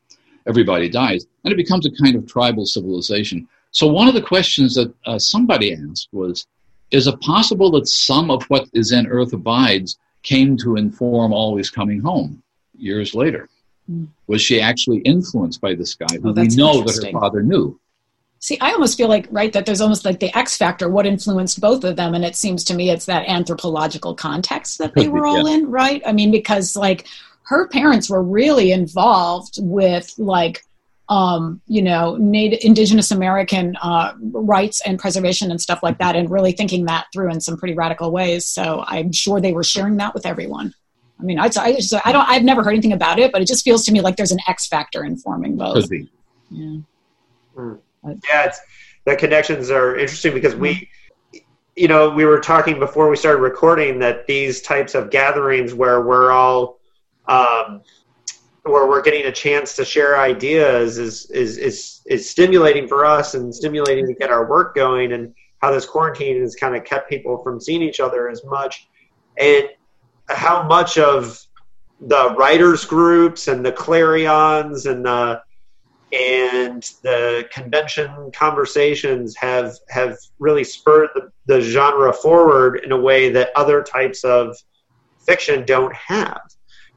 everybody 0.48 0.90
dies, 0.90 1.26
and 1.44 1.52
it 1.52 1.58
becomes 1.58 1.86
a 1.86 2.04
kind 2.04 2.16
of 2.16 2.28
tribal 2.28 2.66
civilization. 2.66 3.48
So 3.72 3.88
one 3.88 4.08
of 4.08 4.14
the 4.14 4.22
questions 4.22 4.76
that 4.76 4.94
uh, 5.06 5.18
somebody 5.18 5.76
asked 5.76 6.10
was, 6.12 6.46
is 6.92 7.08
it 7.08 7.20
possible 7.22 7.72
that 7.72 7.88
some 7.88 8.30
of 8.30 8.44
what 8.44 8.70
is 8.74 8.92
in 8.92 9.08
Earth 9.08 9.34
Abides 9.34 9.98
came 10.22 10.58
to 10.58 10.76
inform 10.76 11.34
Always 11.34 11.72
Coming 11.72 12.00
Home 12.02 12.44
years 12.78 13.16
later? 13.16 13.50
Mm. 13.90 14.08
Was 14.28 14.42
she 14.42 14.62
actually 14.62 15.00
influenced 15.00 15.60
by 15.60 15.74
this 15.74 15.96
guy 15.96 16.18
who 16.22 16.30
oh, 16.30 16.34
we 16.34 16.48
know 16.50 16.84
that 16.84 17.04
her 17.04 17.12
father 17.12 17.42
knew? 17.42 17.80
See, 18.44 18.60
I 18.60 18.74
almost 18.74 18.98
feel 18.98 19.08
like, 19.08 19.26
right, 19.32 19.54
that 19.54 19.66
there's 19.66 19.80
almost 19.80 20.04
like 20.04 20.20
the 20.20 20.38
X 20.38 20.58
factor, 20.58 20.90
what 20.90 21.06
influenced 21.06 21.62
both 21.62 21.86
of 21.86 21.96
them. 21.96 22.14
And 22.14 22.26
it 22.26 22.36
seems 22.36 22.66
to 22.66 22.74
me 22.74 22.90
it's 22.90 23.06
that 23.06 23.26
anthropological 23.30 24.16
context 24.16 24.80
that 24.80 24.94
they 24.96 25.08
were 25.08 25.26
all 25.26 25.48
yeah. 25.48 25.56
in, 25.56 25.72
right? 25.72 26.02
I 26.06 26.12
mean, 26.12 26.30
because 26.30 26.76
like 26.76 27.08
her 27.44 27.70
parents 27.70 28.10
were 28.10 28.22
really 28.22 28.74
involved 28.74 29.60
with 29.60 30.14
like, 30.18 30.66
um, 31.08 31.62
you 31.68 31.82
know, 31.82 32.18
Native 32.18 32.60
Indigenous 32.64 33.12
American 33.12 33.78
uh, 33.82 34.12
rights 34.20 34.82
and 34.82 35.00
preservation 35.00 35.50
and 35.50 35.62
stuff 35.62 35.82
like 35.82 36.00
that, 36.00 36.18
and 36.18 36.30
really 36.30 36.52
thinking 36.52 36.84
that 36.88 37.06
through 37.14 37.32
in 37.32 37.40
some 37.40 37.56
pretty 37.56 37.76
radical 37.76 38.12
ways. 38.12 38.46
So 38.46 38.84
I'm 38.86 39.14
sure 39.14 39.40
they 39.40 39.54
were 39.54 39.64
sharing 39.64 39.96
that 39.98 40.14
with 40.14 40.26
everyone. 40.26 40.74
I 41.18 41.24
mean, 41.24 41.40
I, 41.40 41.46
I, 41.46 41.76
just, 41.76 41.94
I 42.06 42.12
don't, 42.12 42.28
I've 42.28 42.44
never 42.44 42.62
heard 42.62 42.72
anything 42.72 42.92
about 42.92 43.20
it, 43.20 43.32
but 43.32 43.42
it 43.42 43.48
just 43.48 43.64
feels 43.64 43.86
to 43.86 43.94
me 43.94 44.02
like 44.02 44.18
there's 44.18 44.34
an 44.34 44.40
X 44.50 44.68
factor 44.68 45.06
informing 45.06 45.56
both. 45.56 45.76
Could 45.84 45.90
be. 45.90 46.10
Yeah. 46.50 46.80
Mm 47.56 47.80
yeah, 48.06 48.52
the 49.06 49.16
connections 49.16 49.72
are 49.72 49.98
interesting 49.98 50.34
because 50.34 50.56
we, 50.56 50.90
you 51.76 51.88
know, 51.88 52.10
we 52.10 52.26
were 52.26 52.40
talking 52.40 52.80
before 52.80 53.10
we 53.10 53.16
started 53.16 53.42
recording 53.42 54.00
that 54.00 54.28
these 54.28 54.62
types 54.62 54.96
of 54.96 55.10
gatherings 55.10 55.74
where 55.74 56.02
we're 56.02 56.32
all, 56.32 56.80
um, 57.28 57.82
where 58.64 58.88
we're 58.88 59.02
getting 59.02 59.26
a 59.26 59.32
chance 59.32 59.76
to 59.76 59.84
share 59.84 60.20
ideas 60.20 60.98
is, 60.98 61.30
is, 61.32 61.58
is, 61.58 62.02
is 62.06 62.30
stimulating 62.30 62.88
for 62.88 63.06
us 63.06 63.34
and 63.34 63.54
stimulating 63.54 64.08
to 64.08 64.14
get 64.14 64.30
our 64.30 64.50
work 64.50 64.76
going. 64.76 65.14
And 65.14 65.34
how 65.64 65.72
this 65.72 65.86
quarantine 65.86 66.42
has 66.42 66.56
kind 66.56 66.76
of 66.76 66.84
kept 66.84 67.10
people 67.10 67.42
from 67.42 67.58
seeing 67.58 67.82
each 67.82 68.02
other 68.02 68.30
as 68.30 68.44
much, 68.44 68.90
and 69.38 69.70
how 70.28 70.62
much 70.62 70.98
of 70.98 71.40
the 72.02 72.36
writers 72.36 72.84
groups 72.84 73.48
and 73.48 73.66
the 73.66 73.72
clarions 73.72 74.88
and 74.88 75.06
the 75.06 75.42
and 76.14 76.84
the 77.02 77.48
convention 77.52 78.32
conversations 78.34 79.36
have 79.38 79.78
have 79.90 80.18
really 80.40 80.64
spurred 80.64 81.10
the, 81.16 81.32
the 81.48 81.60
genre 81.62 82.14
forward 82.14 82.82
in 82.84 82.92
a 82.92 82.98
way 82.98 83.30
that 83.32 83.50
other 83.56 83.82
types 83.82 84.24
of 84.24 84.56
fiction 85.26 85.66
don't 85.66 85.94
have. 85.96 86.42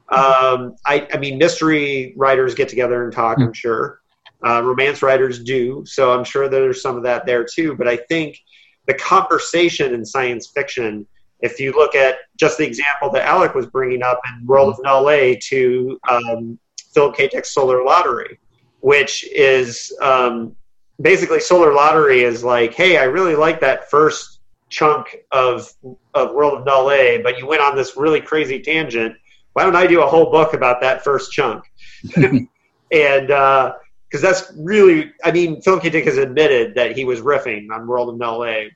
Um, 0.09 0.75
I, 0.85 1.07
I, 1.13 1.17
mean, 1.17 1.37
mystery 1.37 2.13
writers 2.15 2.55
get 2.55 2.69
together 2.69 3.03
and 3.03 3.11
talk. 3.11 3.39
I'm 3.39 3.53
sure. 3.53 3.99
Uh, 4.45 4.61
romance 4.63 5.01
writers 5.01 5.43
do, 5.43 5.83
so 5.85 6.13
I'm 6.13 6.23
sure 6.23 6.47
there's 6.47 6.81
some 6.81 6.95
of 6.95 7.03
that 7.03 7.25
there 7.25 7.43
too. 7.43 7.75
But 7.75 7.87
I 7.87 7.97
think 7.97 8.37
the 8.85 8.93
conversation 8.93 9.93
in 9.93 10.05
science 10.05 10.47
fiction, 10.47 11.07
if 11.39 11.59
you 11.59 11.71
look 11.73 11.95
at 11.95 12.17
just 12.37 12.57
the 12.57 12.65
example 12.65 13.09
that 13.11 13.25
Alec 13.25 13.55
was 13.55 13.65
bringing 13.65 14.03
up 14.03 14.21
in 14.29 14.45
World 14.45 14.73
of 14.73 14.79
Null 14.83 15.09
A 15.09 15.35
to 15.49 15.99
um, 16.07 16.59
Philip 16.93 17.17
K. 17.17 17.27
Dick's 17.27 17.53
Solar 17.53 17.83
Lottery, 17.83 18.39
which 18.79 19.25
is 19.31 19.95
um, 20.01 20.55
basically 21.01 21.39
Solar 21.39 21.73
Lottery 21.73 22.23
is 22.23 22.43
like, 22.43 22.73
hey, 22.73 22.97
I 22.97 23.03
really 23.03 23.35
like 23.35 23.59
that 23.61 23.89
first 23.89 24.39
chunk 24.69 25.17
of 25.31 25.71
of 26.13 26.33
World 26.33 26.59
of 26.59 26.65
Null 26.65 26.91
A, 26.91 27.21
but 27.21 27.37
you 27.37 27.47
went 27.47 27.61
on 27.61 27.75
this 27.75 27.95
really 27.95 28.21
crazy 28.21 28.59
tangent. 28.59 29.15
Why 29.53 29.63
don't 29.63 29.75
I 29.75 29.87
do 29.87 30.01
a 30.03 30.07
whole 30.07 30.31
book 30.31 30.53
about 30.53 30.81
that 30.81 31.03
first 31.03 31.31
chunk? 31.31 31.63
and 32.15 32.47
because 32.91 33.31
uh, 33.31 33.73
that's 34.21 34.53
really, 34.57 35.11
I 35.23 35.31
mean, 35.31 35.61
Phil 35.61 35.79
K. 35.79 35.89
Dick 35.89 36.05
has 36.05 36.17
admitted 36.17 36.75
that 36.75 36.95
he 36.95 37.05
was 37.05 37.21
riffing 37.21 37.71
on 37.71 37.87
World 37.87 38.09
of 38.09 38.17
Null 38.17 38.45
A 38.45 38.71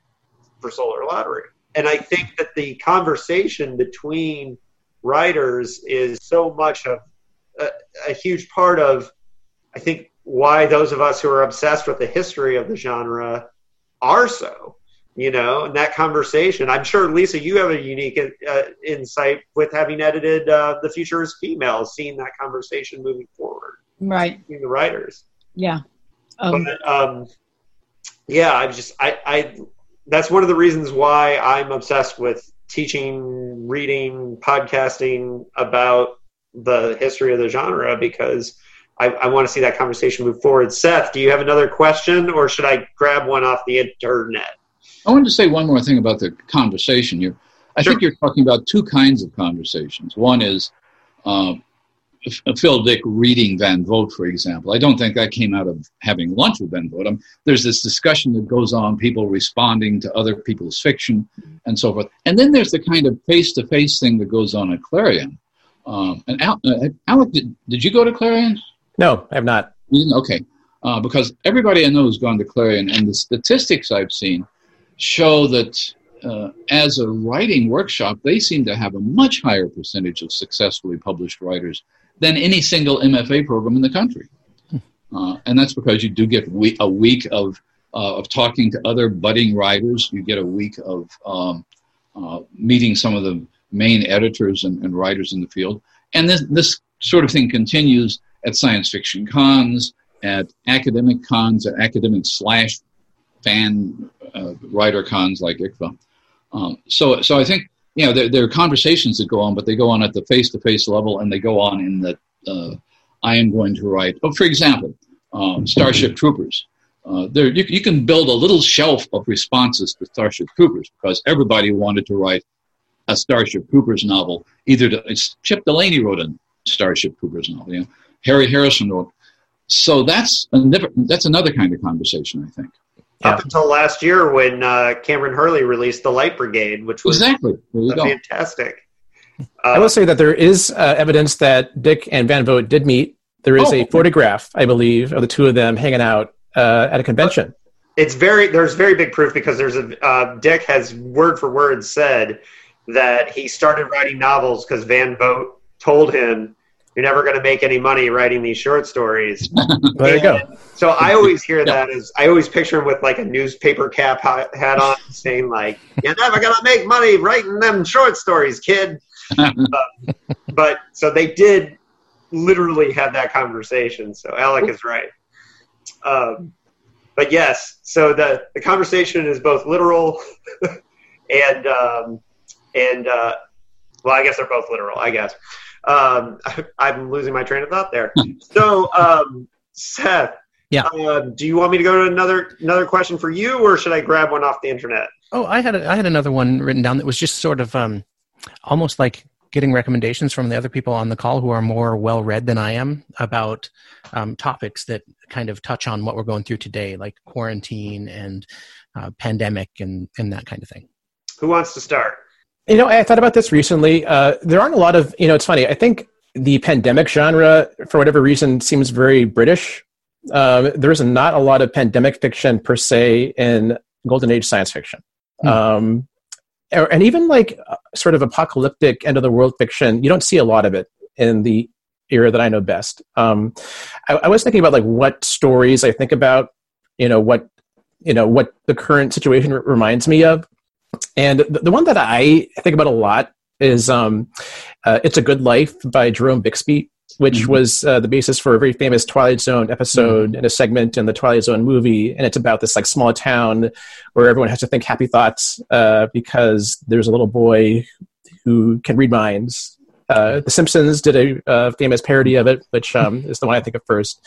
for 0.60 0.70
Solar 0.70 1.04
Lottery, 1.04 1.44
and 1.74 1.86
I 1.86 1.96
think 1.96 2.36
that 2.38 2.54
the 2.56 2.74
conversation 2.76 3.76
between 3.76 4.58
writers 5.02 5.82
is 5.84 6.18
so 6.22 6.54
much 6.54 6.86
of 6.86 7.00
a, 7.58 7.68
a 8.08 8.12
huge 8.12 8.48
part 8.48 8.78
of 8.78 9.10
I 9.74 9.78
think 9.78 10.10
why 10.24 10.66
those 10.66 10.92
of 10.92 11.00
us 11.00 11.20
who 11.20 11.28
are 11.30 11.42
obsessed 11.42 11.86
with 11.86 11.98
the 11.98 12.06
history 12.06 12.56
of 12.56 12.68
the 12.68 12.76
genre 12.76 13.48
are 14.00 14.28
so. 14.28 14.76
You 15.14 15.30
know, 15.30 15.66
in 15.66 15.74
that 15.74 15.94
conversation, 15.94 16.70
I'm 16.70 16.84
sure 16.84 17.12
Lisa, 17.12 17.38
you 17.38 17.58
have 17.58 17.70
a 17.70 17.78
unique 17.78 18.18
uh, 18.48 18.62
insight 18.82 19.42
with 19.54 19.70
having 19.70 20.00
edited 20.00 20.48
uh, 20.48 20.78
"The 20.82 20.88
Future 20.88 21.22
Is 21.22 21.36
Female," 21.38 21.84
seeing 21.84 22.16
that 22.16 22.30
conversation 22.40 23.02
moving 23.02 23.28
forward, 23.36 23.74
right? 24.00 24.38
Between 24.38 24.62
the 24.62 24.68
writers, 24.68 25.24
yeah. 25.54 25.80
Um, 26.38 26.64
but, 26.64 26.88
um, 26.88 27.26
yeah, 28.26 28.54
I 28.54 28.68
just, 28.68 28.94
I, 28.98 29.18
I, 29.26 29.58
that's 30.06 30.30
one 30.30 30.42
of 30.42 30.48
the 30.48 30.54
reasons 30.54 30.90
why 30.90 31.36
I'm 31.36 31.72
obsessed 31.72 32.18
with 32.18 32.50
teaching, 32.68 33.68
reading, 33.68 34.38
podcasting 34.38 35.44
about 35.56 36.20
the 36.54 36.96
history 36.98 37.32
of 37.32 37.38
the 37.38 37.48
genre 37.48 37.96
because 37.98 38.58
I, 38.98 39.08
I 39.08 39.26
want 39.28 39.46
to 39.46 39.52
see 39.52 39.60
that 39.60 39.76
conversation 39.76 40.24
move 40.26 40.40
forward. 40.40 40.72
Seth, 40.72 41.12
do 41.12 41.20
you 41.20 41.30
have 41.30 41.40
another 41.40 41.68
question, 41.68 42.30
or 42.30 42.48
should 42.48 42.64
I 42.64 42.88
grab 42.96 43.26
one 43.26 43.44
off 43.44 43.60
the 43.66 43.78
internet? 43.78 44.58
I 45.06 45.10
wanted 45.10 45.24
to 45.24 45.30
say 45.30 45.48
one 45.48 45.66
more 45.66 45.80
thing 45.80 45.98
about 45.98 46.20
the 46.20 46.30
conversation. 46.46 47.20
You, 47.20 47.36
I 47.76 47.82
sure. 47.82 47.92
think 47.92 48.02
you're 48.02 48.14
talking 48.16 48.42
about 48.42 48.66
two 48.66 48.84
kinds 48.84 49.22
of 49.22 49.34
conversations. 49.34 50.16
One 50.16 50.40
is 50.42 50.70
uh, 51.24 51.54
Phil 52.56 52.82
Dick 52.84 53.00
reading 53.04 53.58
Van 53.58 53.84
Vogt, 53.84 54.12
for 54.12 54.26
example. 54.26 54.72
I 54.72 54.78
don't 54.78 54.96
think 54.96 55.14
that 55.16 55.32
came 55.32 55.54
out 55.54 55.66
of 55.66 55.88
having 56.02 56.34
lunch 56.34 56.60
with 56.60 56.70
Van 56.70 56.88
Vogt. 56.88 57.08
Um, 57.08 57.20
there's 57.44 57.64
this 57.64 57.82
discussion 57.82 58.32
that 58.34 58.46
goes 58.46 58.72
on, 58.72 58.96
people 58.96 59.26
responding 59.26 60.00
to 60.02 60.12
other 60.12 60.36
people's 60.36 60.78
fiction 60.78 61.28
and 61.66 61.76
so 61.76 61.92
forth. 61.92 62.06
And 62.24 62.38
then 62.38 62.52
there's 62.52 62.70
the 62.70 62.78
kind 62.78 63.06
of 63.06 63.18
face 63.26 63.52
to 63.54 63.66
face 63.66 63.98
thing 63.98 64.18
that 64.18 64.26
goes 64.26 64.54
on 64.54 64.72
at 64.72 64.82
Clarion. 64.82 65.38
Um, 65.84 66.22
and 66.28 66.40
Al, 66.40 66.60
uh, 66.64 66.88
Alec, 67.08 67.32
did, 67.32 67.56
did 67.68 67.82
you 67.82 67.90
go 67.90 68.04
to 68.04 68.12
Clarion? 68.12 68.60
No, 68.98 69.26
I 69.30 69.34
have 69.36 69.44
not. 69.44 69.74
Okay. 69.94 70.44
Uh, 70.82 71.00
because 71.00 71.32
everybody 71.44 71.86
I 71.86 71.90
know 71.90 72.06
has 72.06 72.18
gone 72.18 72.38
to 72.38 72.44
Clarion, 72.44 72.90
and 72.90 73.08
the 73.08 73.14
statistics 73.14 73.90
I've 73.90 74.12
seen 74.12 74.46
show 74.96 75.46
that 75.48 75.94
uh, 76.24 76.50
as 76.70 76.98
a 76.98 77.08
writing 77.08 77.68
workshop, 77.68 78.18
they 78.22 78.38
seem 78.38 78.64
to 78.64 78.76
have 78.76 78.94
a 78.94 79.00
much 79.00 79.42
higher 79.42 79.68
percentage 79.68 80.22
of 80.22 80.32
successfully 80.32 80.96
published 80.96 81.40
writers 81.40 81.84
than 82.18 82.36
any 82.36 82.60
single 82.60 83.00
MFA 83.00 83.46
program 83.46 83.76
in 83.76 83.82
the 83.82 83.90
country. 83.90 84.28
Hmm. 84.70 85.16
Uh, 85.16 85.36
and 85.46 85.58
that's 85.58 85.74
because 85.74 86.02
you 86.02 86.10
do 86.10 86.26
get 86.26 86.50
we- 86.50 86.76
a 86.80 86.88
week 86.88 87.26
of, 87.32 87.60
uh, 87.94 88.16
of 88.16 88.28
talking 88.28 88.70
to 88.72 88.80
other 88.84 89.08
budding 89.08 89.54
writers. 89.54 90.10
You 90.12 90.22
get 90.22 90.38
a 90.38 90.46
week 90.46 90.78
of 90.84 91.10
um, 91.26 91.64
uh, 92.16 92.40
meeting 92.54 92.94
some 92.94 93.14
of 93.14 93.22
the 93.22 93.44
main 93.70 94.06
editors 94.06 94.64
and, 94.64 94.84
and 94.84 94.96
writers 94.96 95.32
in 95.32 95.40
the 95.40 95.48
field. 95.48 95.82
And 96.14 96.28
this, 96.28 96.44
this 96.50 96.80
sort 97.00 97.24
of 97.24 97.30
thing 97.30 97.50
continues 97.50 98.20
at 98.44 98.56
science 98.56 98.90
fiction 98.90 99.26
cons, 99.26 99.94
at 100.22 100.52
academic 100.66 101.22
cons, 101.22 101.66
at 101.66 101.78
academic 101.80 102.22
slash 102.24 102.78
fan 103.42 104.10
uh, 104.34 104.54
writer 104.70 105.02
cons 105.02 105.40
like 105.40 105.58
ICFA. 105.58 105.96
Um, 106.52 106.78
so, 106.88 107.22
so 107.22 107.38
I 107.38 107.44
think 107.44 107.68
you 107.94 108.06
know 108.06 108.12
there, 108.12 108.28
there, 108.28 108.44
are 108.44 108.48
conversations 108.48 109.18
that 109.18 109.28
go 109.28 109.40
on, 109.40 109.54
but 109.54 109.66
they 109.66 109.76
go 109.76 109.90
on 109.90 110.02
at 110.02 110.12
the 110.12 110.22
face-to-face 110.22 110.88
level, 110.88 111.20
and 111.20 111.32
they 111.32 111.38
go 111.38 111.60
on 111.60 111.80
in 111.80 112.00
that 112.00 112.18
uh, 112.46 112.74
I 113.22 113.36
am 113.36 113.50
going 113.50 113.74
to 113.76 113.88
write. 113.88 114.18
Oh, 114.22 114.32
for 114.32 114.44
example, 114.44 114.94
um, 115.32 115.66
Starship 115.66 116.16
Troopers. 116.16 116.66
Uh, 117.04 117.26
there, 117.30 117.46
you, 117.46 117.64
you, 117.68 117.80
can 117.80 118.06
build 118.06 118.28
a 118.28 118.32
little 118.32 118.60
shelf 118.60 119.08
of 119.12 119.26
responses 119.26 119.92
to 119.94 120.06
Starship 120.06 120.46
Troopers 120.54 120.90
because 121.00 121.20
everybody 121.26 121.72
wanted 121.72 122.06
to 122.06 122.14
write 122.14 122.44
a 123.08 123.16
Starship 123.16 123.68
Troopers 123.70 124.04
novel. 124.04 124.46
Either 124.66 124.88
to, 124.88 125.16
Chip 125.42 125.64
Delany 125.64 126.00
wrote 126.00 126.20
a 126.20 126.32
Starship 126.64 127.18
Troopers 127.18 127.48
novel. 127.48 127.74
You 127.74 127.80
know? 127.80 127.86
Harry 128.24 128.48
Harrison 128.48 128.90
wrote. 128.90 129.12
So 129.66 130.02
that's 130.02 130.48
another, 130.52 130.88
that's 130.96 131.24
another 131.24 131.52
kind 131.52 131.72
of 131.74 131.80
conversation, 131.80 132.44
I 132.44 132.50
think. 132.50 132.68
Yeah. 133.20 133.30
Up 133.30 133.44
until 133.44 133.68
last 133.68 134.02
year 134.02 134.32
when 134.32 134.62
uh, 134.62 134.94
Kameron 135.02 135.34
Hurley 135.34 135.62
released 135.62 136.02
The 136.02 136.10
Light 136.10 136.36
Brigade, 136.36 136.84
which 136.84 137.04
was 137.04 137.22
exactly 137.22 137.54
fantastic. 137.72 138.82
Uh, 139.38 139.44
I 139.64 139.78
will 139.78 139.88
say 139.88 140.04
that 140.04 140.18
there 140.18 140.34
is 140.34 140.70
uh, 140.72 140.94
evidence 140.98 141.36
that 141.36 141.80
Dick 141.80 142.08
and 142.10 142.26
Van 142.28 142.44
Vogt 142.44 142.68
did 142.68 142.84
meet. 142.84 143.16
There 143.44 143.56
is 143.56 143.72
oh, 143.72 143.76
a 143.76 143.86
photograph, 143.86 144.50
I 144.54 144.66
believe, 144.66 145.12
of 145.12 145.20
the 145.20 145.26
two 145.26 145.46
of 145.46 145.54
them 145.54 145.76
hanging 145.76 146.00
out 146.00 146.34
uh, 146.56 146.88
at 146.90 147.00
a 147.00 147.02
convention. 147.02 147.54
It's 147.96 148.14
very 148.14 148.46
there's 148.46 148.74
very 148.74 148.94
big 148.94 149.12
proof 149.12 149.34
because 149.34 149.58
there's 149.58 149.76
a 149.76 150.04
uh, 150.04 150.36
Dick 150.36 150.62
has 150.64 150.94
word 150.94 151.38
for 151.38 151.50
word 151.50 151.84
said 151.84 152.40
that 152.88 153.30
he 153.30 153.48
started 153.48 153.86
writing 153.86 154.18
novels 154.18 154.64
because 154.64 154.84
Van 154.84 155.16
Vogt 155.16 155.60
told 155.78 156.14
him 156.14 156.56
you're 156.94 157.04
never 157.04 157.22
going 157.22 157.36
to 157.36 157.42
make 157.42 157.62
any 157.62 157.78
money 157.78 158.10
writing 158.10 158.42
these 158.42 158.58
short 158.58 158.86
stories. 158.86 159.48
there 159.94 160.16
you 160.16 160.22
go. 160.22 160.40
So 160.74 160.90
I 160.90 161.14
always 161.14 161.42
hear 161.42 161.64
that 161.64 161.90
as 161.90 162.12
I 162.16 162.28
always 162.28 162.48
picture 162.48 162.80
him 162.80 162.84
with 162.84 163.02
like 163.02 163.18
a 163.18 163.24
newspaper 163.24 163.88
cap 163.88 164.20
hat 164.20 164.78
on, 164.78 164.96
saying 165.10 165.48
like, 165.48 165.78
"You're 166.02 166.14
never 166.16 166.38
going 166.38 166.54
to 166.54 166.62
make 166.62 166.86
money 166.86 167.16
writing 167.16 167.58
them 167.60 167.84
short 167.84 168.16
stories, 168.16 168.60
kid." 168.60 168.98
uh, 169.38 169.52
but 170.54 170.78
so 170.92 171.10
they 171.10 171.32
did 171.34 171.78
literally 172.30 172.92
have 172.92 173.12
that 173.12 173.32
conversation. 173.32 174.14
So 174.14 174.34
Alec 174.36 174.68
is 174.68 174.84
right. 174.84 175.08
Um, 176.04 176.52
but 177.14 177.30
yes, 177.30 177.78
so 177.82 178.12
the 178.12 178.44
the 178.54 178.60
conversation 178.60 179.26
is 179.26 179.40
both 179.40 179.66
literal 179.66 180.20
and 181.30 181.66
um, 181.66 182.20
and 182.74 183.06
uh, 183.06 183.36
well, 184.04 184.14
I 184.14 184.22
guess 184.22 184.36
they're 184.36 184.46
both 184.46 184.66
literal. 184.70 184.98
I 184.98 185.10
guess. 185.10 185.34
Um, 185.84 186.38
I, 186.78 186.90
am 186.90 187.10
losing 187.10 187.32
my 187.32 187.42
train 187.42 187.62
of 187.62 187.68
thought 187.68 187.92
there. 187.92 188.12
so, 188.40 188.92
um, 188.94 189.48
Seth, 189.72 190.34
yeah. 190.72 190.84
Uh, 190.84 191.20
do 191.20 191.46
you 191.46 191.56
want 191.56 191.70
me 191.70 191.76
to 191.76 191.84
go 191.84 192.02
to 192.02 192.10
another 192.10 192.56
another 192.60 192.86
question 192.86 193.18
for 193.18 193.28
you, 193.28 193.58
or 193.58 193.76
should 193.76 193.92
I 193.92 194.00
grab 194.00 194.30
one 194.30 194.42
off 194.42 194.56
the 194.62 194.70
internet? 194.70 195.08
Oh, 195.30 195.44
I 195.44 195.60
had 195.60 195.74
a, 195.74 195.86
I 195.86 195.96
had 195.96 196.06
another 196.06 196.32
one 196.32 196.60
written 196.60 196.80
down 196.80 196.96
that 196.96 197.04
was 197.04 197.18
just 197.18 197.36
sort 197.36 197.60
of 197.60 197.76
um, 197.76 198.04
almost 198.64 198.98
like 198.98 199.26
getting 199.50 199.70
recommendations 199.70 200.32
from 200.32 200.48
the 200.48 200.56
other 200.56 200.70
people 200.70 200.94
on 200.94 201.10
the 201.10 201.16
call 201.16 201.42
who 201.42 201.50
are 201.50 201.60
more 201.60 201.94
well 201.94 202.22
read 202.22 202.46
than 202.46 202.56
I 202.56 202.72
am 202.72 203.04
about 203.18 203.68
um, 204.14 204.34
topics 204.34 204.86
that 204.86 205.02
kind 205.28 205.50
of 205.50 205.60
touch 205.60 205.86
on 205.86 206.06
what 206.06 206.16
we're 206.16 206.22
going 206.22 206.42
through 206.42 206.56
today, 206.56 206.96
like 206.96 207.16
quarantine 207.26 208.08
and 208.08 208.46
uh, 208.96 209.10
pandemic 209.18 209.68
and 209.78 210.08
and 210.16 210.32
that 210.32 210.46
kind 210.46 210.62
of 210.62 210.70
thing. 210.70 210.88
Who 211.38 211.48
wants 211.48 211.74
to 211.74 211.82
start? 211.82 212.14
You 212.66 212.76
know, 212.76 212.86
I 212.86 213.02
thought 213.02 213.18
about 213.18 213.34
this 213.34 213.50
recently. 213.50 214.06
Uh, 214.06 214.36
there 214.42 214.60
aren't 214.60 214.74
a 214.74 214.78
lot 214.78 214.94
of, 214.94 215.14
you 215.18 215.26
know, 215.26 215.34
it's 215.34 215.46
funny. 215.46 215.66
I 215.66 215.74
think 215.74 216.06
the 216.34 216.58
pandemic 216.60 217.08
genre, 217.08 217.68
for 217.88 217.98
whatever 217.98 218.22
reason, 218.22 218.60
seems 218.60 218.90
very 218.90 219.24
British. 219.24 219.84
Uh, 220.32 220.70
there's 220.74 221.00
not 221.00 221.34
a 221.34 221.38
lot 221.38 221.60
of 221.60 221.72
pandemic 221.72 222.20
fiction 222.20 222.60
per 222.60 222.76
se 222.76 223.34
in 223.36 223.76
golden 224.06 224.30
age 224.30 224.44
science 224.44 224.70
fiction. 224.70 225.02
Mm. 225.44 225.48
Um, 225.48 226.08
and 226.70 227.02
even 227.02 227.28
like 227.28 227.58
sort 227.94 228.14
of 228.14 228.22
apocalyptic 228.22 229.04
end 229.04 229.16
of 229.16 229.22
the 229.22 229.30
world 229.30 229.54
fiction, 229.58 230.02
you 230.02 230.08
don't 230.08 230.22
see 230.22 230.38
a 230.38 230.44
lot 230.44 230.64
of 230.64 230.74
it 230.74 230.86
in 231.16 231.42
the 231.42 231.68
era 232.10 232.30
that 232.30 232.40
I 232.40 232.48
know 232.48 232.60
best. 232.60 233.02
Um, 233.16 233.54
I, 234.08 234.14
I 234.14 234.28
was 234.28 234.42
thinking 234.42 234.60
about 234.60 234.72
like 234.72 234.84
what 234.84 235.24
stories 235.24 235.84
I 235.84 235.92
think 235.92 236.12
about, 236.12 236.48
you 236.98 237.08
know, 237.08 237.20
what 237.20 237.48
you 238.00 238.14
know 238.14 238.26
what 238.26 238.54
the 238.66 238.74
current 238.74 239.14
situation 239.14 239.52
r- 239.52 239.62
reminds 239.62 240.08
me 240.08 240.24
of. 240.24 240.46
And 241.16 241.40
the, 241.40 241.60
the 241.60 241.70
one 241.70 241.84
that 241.84 241.96
I 241.96 242.48
think 242.60 242.74
about 242.74 242.86
a 242.86 242.90
lot 242.90 243.32
is 243.60 243.90
um, 243.90 244.28
uh, 244.84 245.00
"It's 245.04 245.16
a 245.16 245.22
Good 245.22 245.40
Life" 245.40 245.74
by 245.84 246.10
Jerome 246.10 246.40
Bixby, 246.40 246.90
which 247.18 247.40
mm-hmm. 247.42 247.52
was 247.52 247.84
uh, 247.84 248.00
the 248.00 248.08
basis 248.08 248.38
for 248.38 248.54
a 248.54 248.58
very 248.58 248.72
famous 248.72 249.04
Twilight 249.04 249.40
Zone 249.40 249.70
episode 249.70 250.30
mm-hmm. 250.30 250.36
and 250.36 250.46
a 250.46 250.50
segment 250.50 250.96
in 250.96 251.06
the 251.06 251.12
Twilight 251.12 251.44
Zone 251.44 251.64
movie. 251.64 252.14
And 252.14 252.26
it's 252.26 252.36
about 252.36 252.60
this 252.60 252.76
like 252.76 252.86
small 252.86 253.12
town 253.12 253.70
where 254.14 254.28
everyone 254.28 254.48
has 254.48 254.60
to 254.60 254.66
think 254.66 254.84
happy 254.84 255.06
thoughts 255.06 255.60
uh, 255.70 256.08
because 256.12 256.82
there's 256.86 257.08
a 257.08 257.10
little 257.10 257.26
boy 257.26 257.86
who 258.44 258.80
can 258.80 258.96
read 258.96 259.10
minds. 259.10 259.78
Uh, 260.08 260.40
the 260.40 260.50
Simpsons 260.50 261.00
did 261.00 261.16
a 261.16 261.50
uh, 261.50 261.70
famous 261.72 262.00
parody 262.00 262.34
of 262.34 262.46
it, 262.46 262.66
which 262.70 262.94
um, 262.96 263.24
is 263.24 263.38
the 263.38 263.46
one 263.46 263.56
I 263.56 263.60
think 263.60 263.76
of 263.76 263.82
first. 263.86 264.20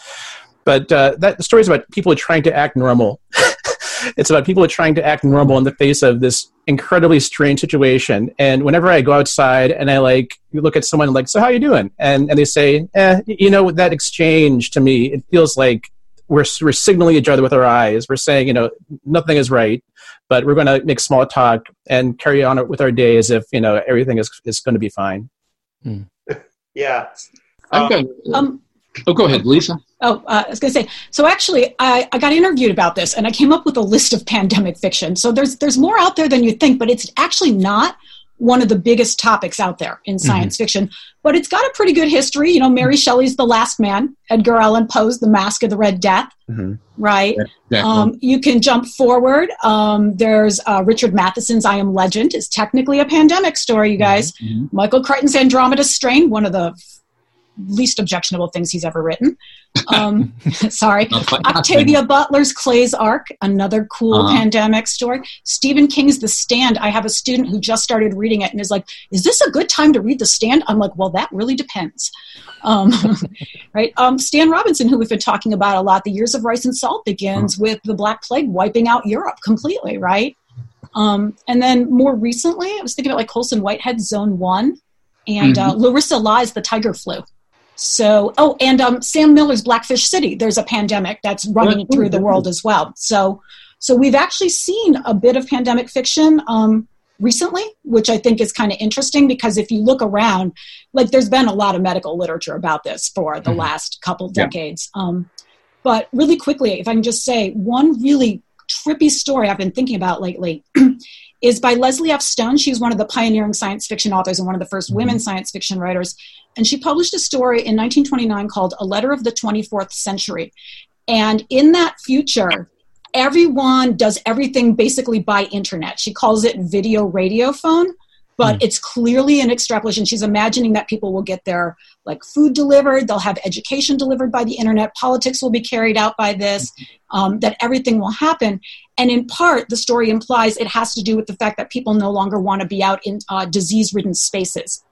But 0.63 0.91
uh, 0.91 1.15
that 1.19 1.43
story 1.43 1.61
is 1.61 1.67
about 1.67 1.89
people 1.91 2.15
trying 2.15 2.43
to 2.43 2.55
act 2.55 2.75
normal. 2.75 3.19
it's 4.17 4.31
about 4.31 4.45
people 4.45 4.67
trying 4.67 4.95
to 4.95 5.05
act 5.05 5.23
normal 5.23 5.57
in 5.59 5.63
the 5.63 5.73
face 5.73 6.01
of 6.01 6.21
this 6.21 6.51
incredibly 6.67 7.19
strange 7.19 7.59
situation. 7.59 8.33
And 8.39 8.63
whenever 8.63 8.87
I 8.87 9.01
go 9.01 9.13
outside 9.13 9.71
and 9.71 9.89
I 9.89 9.99
like 9.99 10.35
look 10.53 10.75
at 10.75 10.85
someone 10.85 11.11
like, 11.13 11.27
"So 11.27 11.39
how 11.39 11.47
are 11.47 11.51
you 11.51 11.59
doing?" 11.59 11.91
and 11.99 12.29
and 12.29 12.39
they 12.39 12.45
say, 12.45 12.87
"Eh, 12.93 13.21
you 13.27 13.49
know, 13.49 13.71
that 13.71 13.93
exchange 13.93 14.71
to 14.71 14.79
me, 14.79 15.05
it 15.13 15.23
feels 15.29 15.57
like 15.57 15.91
we're 16.27 16.45
we're 16.61 16.71
signaling 16.71 17.15
each 17.15 17.29
other 17.29 17.41
with 17.41 17.53
our 17.53 17.65
eyes. 17.65 18.07
We're 18.09 18.15
saying, 18.15 18.47
you 18.47 18.53
know, 18.53 18.69
nothing 19.05 19.37
is 19.37 19.51
right, 19.51 19.83
but 20.29 20.45
we're 20.45 20.55
going 20.55 20.67
to 20.67 20.83
make 20.85 20.99
small 20.99 21.25
talk 21.25 21.67
and 21.87 22.17
carry 22.17 22.43
on 22.43 22.67
with 22.67 22.81
our 22.81 22.91
day 22.91 23.17
as 23.17 23.29
if 23.29 23.45
you 23.51 23.61
know 23.61 23.81
everything 23.87 24.17
is 24.17 24.29
is 24.45 24.59
going 24.59 24.75
to 24.75 24.79
be 24.79 24.89
fine." 24.89 25.29
Hmm. 25.83 26.03
yeah. 26.73 27.09
I've 27.71 27.89
got, 27.89 28.05
um, 28.33 28.61
Oh, 29.07 29.13
go 29.13 29.25
ahead, 29.25 29.45
Lisa. 29.45 29.77
Oh, 30.01 30.23
uh, 30.27 30.43
I 30.45 30.49
was 30.49 30.59
going 30.59 30.73
to 30.73 30.79
say. 30.81 30.87
So 31.11 31.27
actually, 31.27 31.75
I, 31.79 32.07
I 32.11 32.17
got 32.17 32.33
interviewed 32.33 32.71
about 32.71 32.95
this, 32.95 33.13
and 33.13 33.27
I 33.27 33.31
came 33.31 33.51
up 33.51 33.65
with 33.65 33.77
a 33.77 33.81
list 33.81 34.13
of 34.13 34.25
pandemic 34.25 34.77
fiction. 34.77 35.15
So 35.15 35.31
there's 35.31 35.57
there's 35.57 35.77
more 35.77 35.97
out 35.99 36.15
there 36.15 36.29
than 36.29 36.43
you 36.43 36.53
think, 36.53 36.79
but 36.79 36.89
it's 36.89 37.11
actually 37.17 37.51
not 37.51 37.97
one 38.37 38.61
of 38.61 38.67
the 38.67 38.77
biggest 38.77 39.17
topics 39.19 39.59
out 39.59 39.77
there 39.77 40.01
in 40.05 40.15
mm-hmm. 40.15 40.27
science 40.27 40.55
mm-hmm. 40.55 40.63
fiction. 40.63 40.89
But 41.23 41.35
it's 41.35 41.47
got 41.47 41.65
a 41.65 41.71
pretty 41.73 41.93
good 41.93 42.09
history. 42.09 42.51
You 42.51 42.59
know, 42.59 42.69
Mary 42.69 42.97
Shelley's 42.97 43.35
The 43.35 43.45
Last 43.45 43.79
Man, 43.79 44.15
Edgar 44.29 44.57
Allan 44.57 44.87
Poe's 44.87 45.19
The 45.19 45.29
Mask 45.29 45.63
of 45.63 45.69
the 45.69 45.77
Red 45.77 45.99
Death, 45.99 46.31
mm-hmm. 46.49 46.73
right? 46.97 47.35
Um, 47.73 48.17
you 48.21 48.39
can 48.39 48.61
jump 48.61 48.85
forward. 48.85 49.49
Um, 49.63 50.15
there's 50.17 50.59
uh, 50.67 50.83
Richard 50.85 51.13
Matheson's 51.13 51.65
I 51.65 51.77
Am 51.77 51.93
Legend. 51.93 52.35
is 52.35 52.47
technically 52.47 52.99
a 52.99 53.05
pandemic 53.05 53.57
story, 53.57 53.91
you 53.91 53.97
guys. 53.97 54.33
Mm-hmm. 54.33 54.67
Michael 54.71 55.03
Crichton's 55.03 55.35
Andromeda 55.35 55.83
Strain, 55.83 56.29
one 56.29 56.45
of 56.45 56.51
the 56.51 56.75
least 57.67 57.99
objectionable 57.99 58.47
things 58.47 58.69
he's 58.69 58.85
ever 58.85 59.01
written. 59.01 59.37
Um, 59.93 60.33
sorry. 60.69 61.07
Octavia 61.11 62.03
Butler's 62.03 62.53
Clay's 62.53 62.93
Ark, 62.93 63.27
another 63.41 63.85
cool 63.85 64.15
uh-huh. 64.15 64.37
pandemic 64.37 64.87
story. 64.87 65.21
Stephen 65.43 65.87
King's 65.87 66.19
The 66.19 66.27
Stand. 66.27 66.77
I 66.77 66.89
have 66.89 67.05
a 67.05 67.09
student 67.09 67.49
who 67.49 67.59
just 67.59 67.83
started 67.83 68.13
reading 68.13 68.41
it 68.41 68.51
and 68.51 68.61
is 68.61 68.71
like, 68.71 68.85
"Is 69.11 69.23
this 69.23 69.41
a 69.41 69.51
good 69.51 69.69
time 69.69 69.93
to 69.93 70.01
read 70.01 70.19
The 70.19 70.25
Stand?" 70.25 70.63
I'm 70.67 70.79
like, 70.79 70.95
"Well, 70.95 71.09
that 71.11 71.29
really 71.31 71.55
depends." 71.55 72.11
Um, 72.63 72.91
right? 73.73 73.93
Um, 73.97 74.17
Stan 74.17 74.49
Robinson, 74.49 74.89
who 74.89 74.97
we've 74.97 75.09
been 75.09 75.19
talking 75.19 75.53
about 75.53 75.77
a 75.77 75.81
lot, 75.81 76.03
The 76.03 76.11
Years 76.11 76.33
of 76.35 76.43
Rice 76.45 76.65
and 76.65 76.75
Salt 76.75 77.05
begins 77.05 77.55
uh-huh. 77.55 77.61
with 77.61 77.79
the 77.83 77.93
Black 77.93 78.23
Plague 78.23 78.49
wiping 78.49 78.87
out 78.87 79.05
Europe 79.05 79.37
completely, 79.43 79.97
right? 79.97 80.35
Um, 80.95 81.35
and 81.47 81.61
then 81.61 81.91
more 81.91 82.15
recently, 82.15 82.69
I 82.69 82.79
was 82.81 82.95
thinking 82.95 83.11
about 83.11 83.17
like 83.17 83.27
Colson 83.27 83.61
Whitehead 83.61 84.01
Zone 84.01 84.39
One, 84.39 84.77
and 85.27 85.57
uh, 85.57 85.71
mm-hmm. 85.71 85.71
uh, 85.71 85.89
Larissa 85.89 86.17
Lai's 86.17 86.53
The 86.53 86.61
Tiger 86.61 86.93
Flu. 86.93 87.23
So, 87.75 88.33
oh, 88.37 88.55
and 88.59 88.79
um, 88.81 89.01
Sam 89.01 89.33
Miller's 89.33 89.61
Blackfish 89.61 90.05
City. 90.05 90.35
There's 90.35 90.57
a 90.57 90.63
pandemic 90.63 91.19
that's 91.23 91.45
running 91.47 91.87
through 91.87 92.09
the 92.09 92.21
world 92.21 92.47
as 92.47 92.63
well. 92.63 92.93
So, 92.95 93.41
so 93.79 93.95
we've 93.95 94.15
actually 94.15 94.49
seen 94.49 94.95
a 95.05 95.13
bit 95.13 95.35
of 95.35 95.47
pandemic 95.47 95.89
fiction 95.89 96.41
um, 96.47 96.87
recently, 97.19 97.63
which 97.83 98.09
I 98.09 98.17
think 98.17 98.39
is 98.39 98.51
kind 98.51 98.71
of 98.71 98.77
interesting 98.79 99.27
because 99.27 99.57
if 99.57 99.71
you 99.71 99.79
look 99.79 100.01
around, 100.01 100.53
like 100.93 101.11
there's 101.11 101.29
been 101.29 101.47
a 101.47 101.53
lot 101.53 101.75
of 101.75 101.81
medical 101.81 102.17
literature 102.17 102.55
about 102.55 102.83
this 102.83 103.09
for 103.09 103.39
the 103.39 103.51
mm-hmm. 103.51 103.59
last 103.59 104.01
couple 104.01 104.29
decades. 104.29 104.89
Yeah. 104.95 105.01
Um, 105.01 105.29
but 105.83 106.07
really 106.13 106.37
quickly, 106.37 106.79
if 106.79 106.87
I 106.87 106.93
can 106.93 107.03
just 107.03 107.23
say 107.23 107.51
one 107.51 108.01
really 108.01 108.41
trippy 108.67 109.09
story 109.09 109.49
I've 109.49 109.57
been 109.57 109.71
thinking 109.71 109.95
about 109.95 110.21
lately 110.21 110.63
is 111.41 111.59
by 111.59 111.75
Leslie 111.75 112.11
F. 112.11 112.21
Stone. 112.21 112.57
She's 112.57 112.79
one 112.79 112.91
of 112.91 112.97
the 112.97 113.05
pioneering 113.05 113.53
science 113.53 113.85
fiction 113.85 114.11
authors 114.11 114.39
and 114.39 114.45
one 114.45 114.55
of 114.55 114.59
the 114.59 114.75
1st 114.75 114.87
mm-hmm. 114.87 114.95
women 114.95 115.19
science 115.19 115.51
fiction 115.51 115.79
writers. 115.79 116.15
And 116.57 116.65
she 116.65 116.77
published 116.77 117.13
a 117.13 117.19
story 117.19 117.59
in 117.59 117.75
1929 117.75 118.47
called 118.47 118.73
A 118.79 118.85
Letter 118.85 119.11
of 119.11 119.23
the 119.23 119.31
24th 119.31 119.91
Century. 119.91 120.53
And 121.07 121.45
in 121.49 121.73
that 121.73 121.95
future, 121.99 122.69
everyone 123.13 123.95
does 123.95 124.21
everything 124.25 124.75
basically 124.75 125.19
by 125.19 125.43
internet. 125.45 125.99
She 125.99 126.13
calls 126.13 126.43
it 126.43 126.57
video 126.59 127.05
radio 127.05 127.51
phone, 127.51 127.87
but 128.37 128.55
mm. 128.55 128.63
it's 128.63 128.79
clearly 128.79 129.41
an 129.41 129.49
extrapolation. 129.49 130.05
She's 130.05 130.21
imagining 130.21 130.73
that 130.73 130.87
people 130.87 131.13
will 131.13 131.21
get 131.21 131.45
their 131.45 131.77
like 132.05 132.23
food 132.23 132.53
delivered, 132.53 133.07
they'll 133.07 133.19
have 133.19 133.39
education 133.45 133.97
delivered 133.97 134.31
by 134.31 134.43
the 134.43 134.53
internet, 134.53 134.93
politics 134.95 135.41
will 135.41 135.49
be 135.49 135.61
carried 135.61 135.97
out 135.97 136.15
by 136.17 136.33
this, 136.33 136.71
um, 137.11 137.39
that 137.39 137.57
everything 137.61 137.99
will 137.99 138.11
happen. 138.11 138.61
And 138.97 139.09
in 139.09 139.25
part, 139.25 139.69
the 139.69 139.77
story 139.77 140.09
implies 140.09 140.57
it 140.57 140.67
has 140.67 140.93
to 140.93 141.01
do 141.01 141.15
with 141.15 141.25
the 141.25 141.35
fact 141.35 141.57
that 141.57 141.71
people 141.71 141.93
no 141.93 142.11
longer 142.11 142.39
want 142.39 142.61
to 142.61 142.67
be 142.67 142.83
out 142.83 142.99
in 143.05 143.19
uh, 143.29 143.45
disease 143.45 143.93
ridden 143.93 144.13
spaces. 144.13 144.83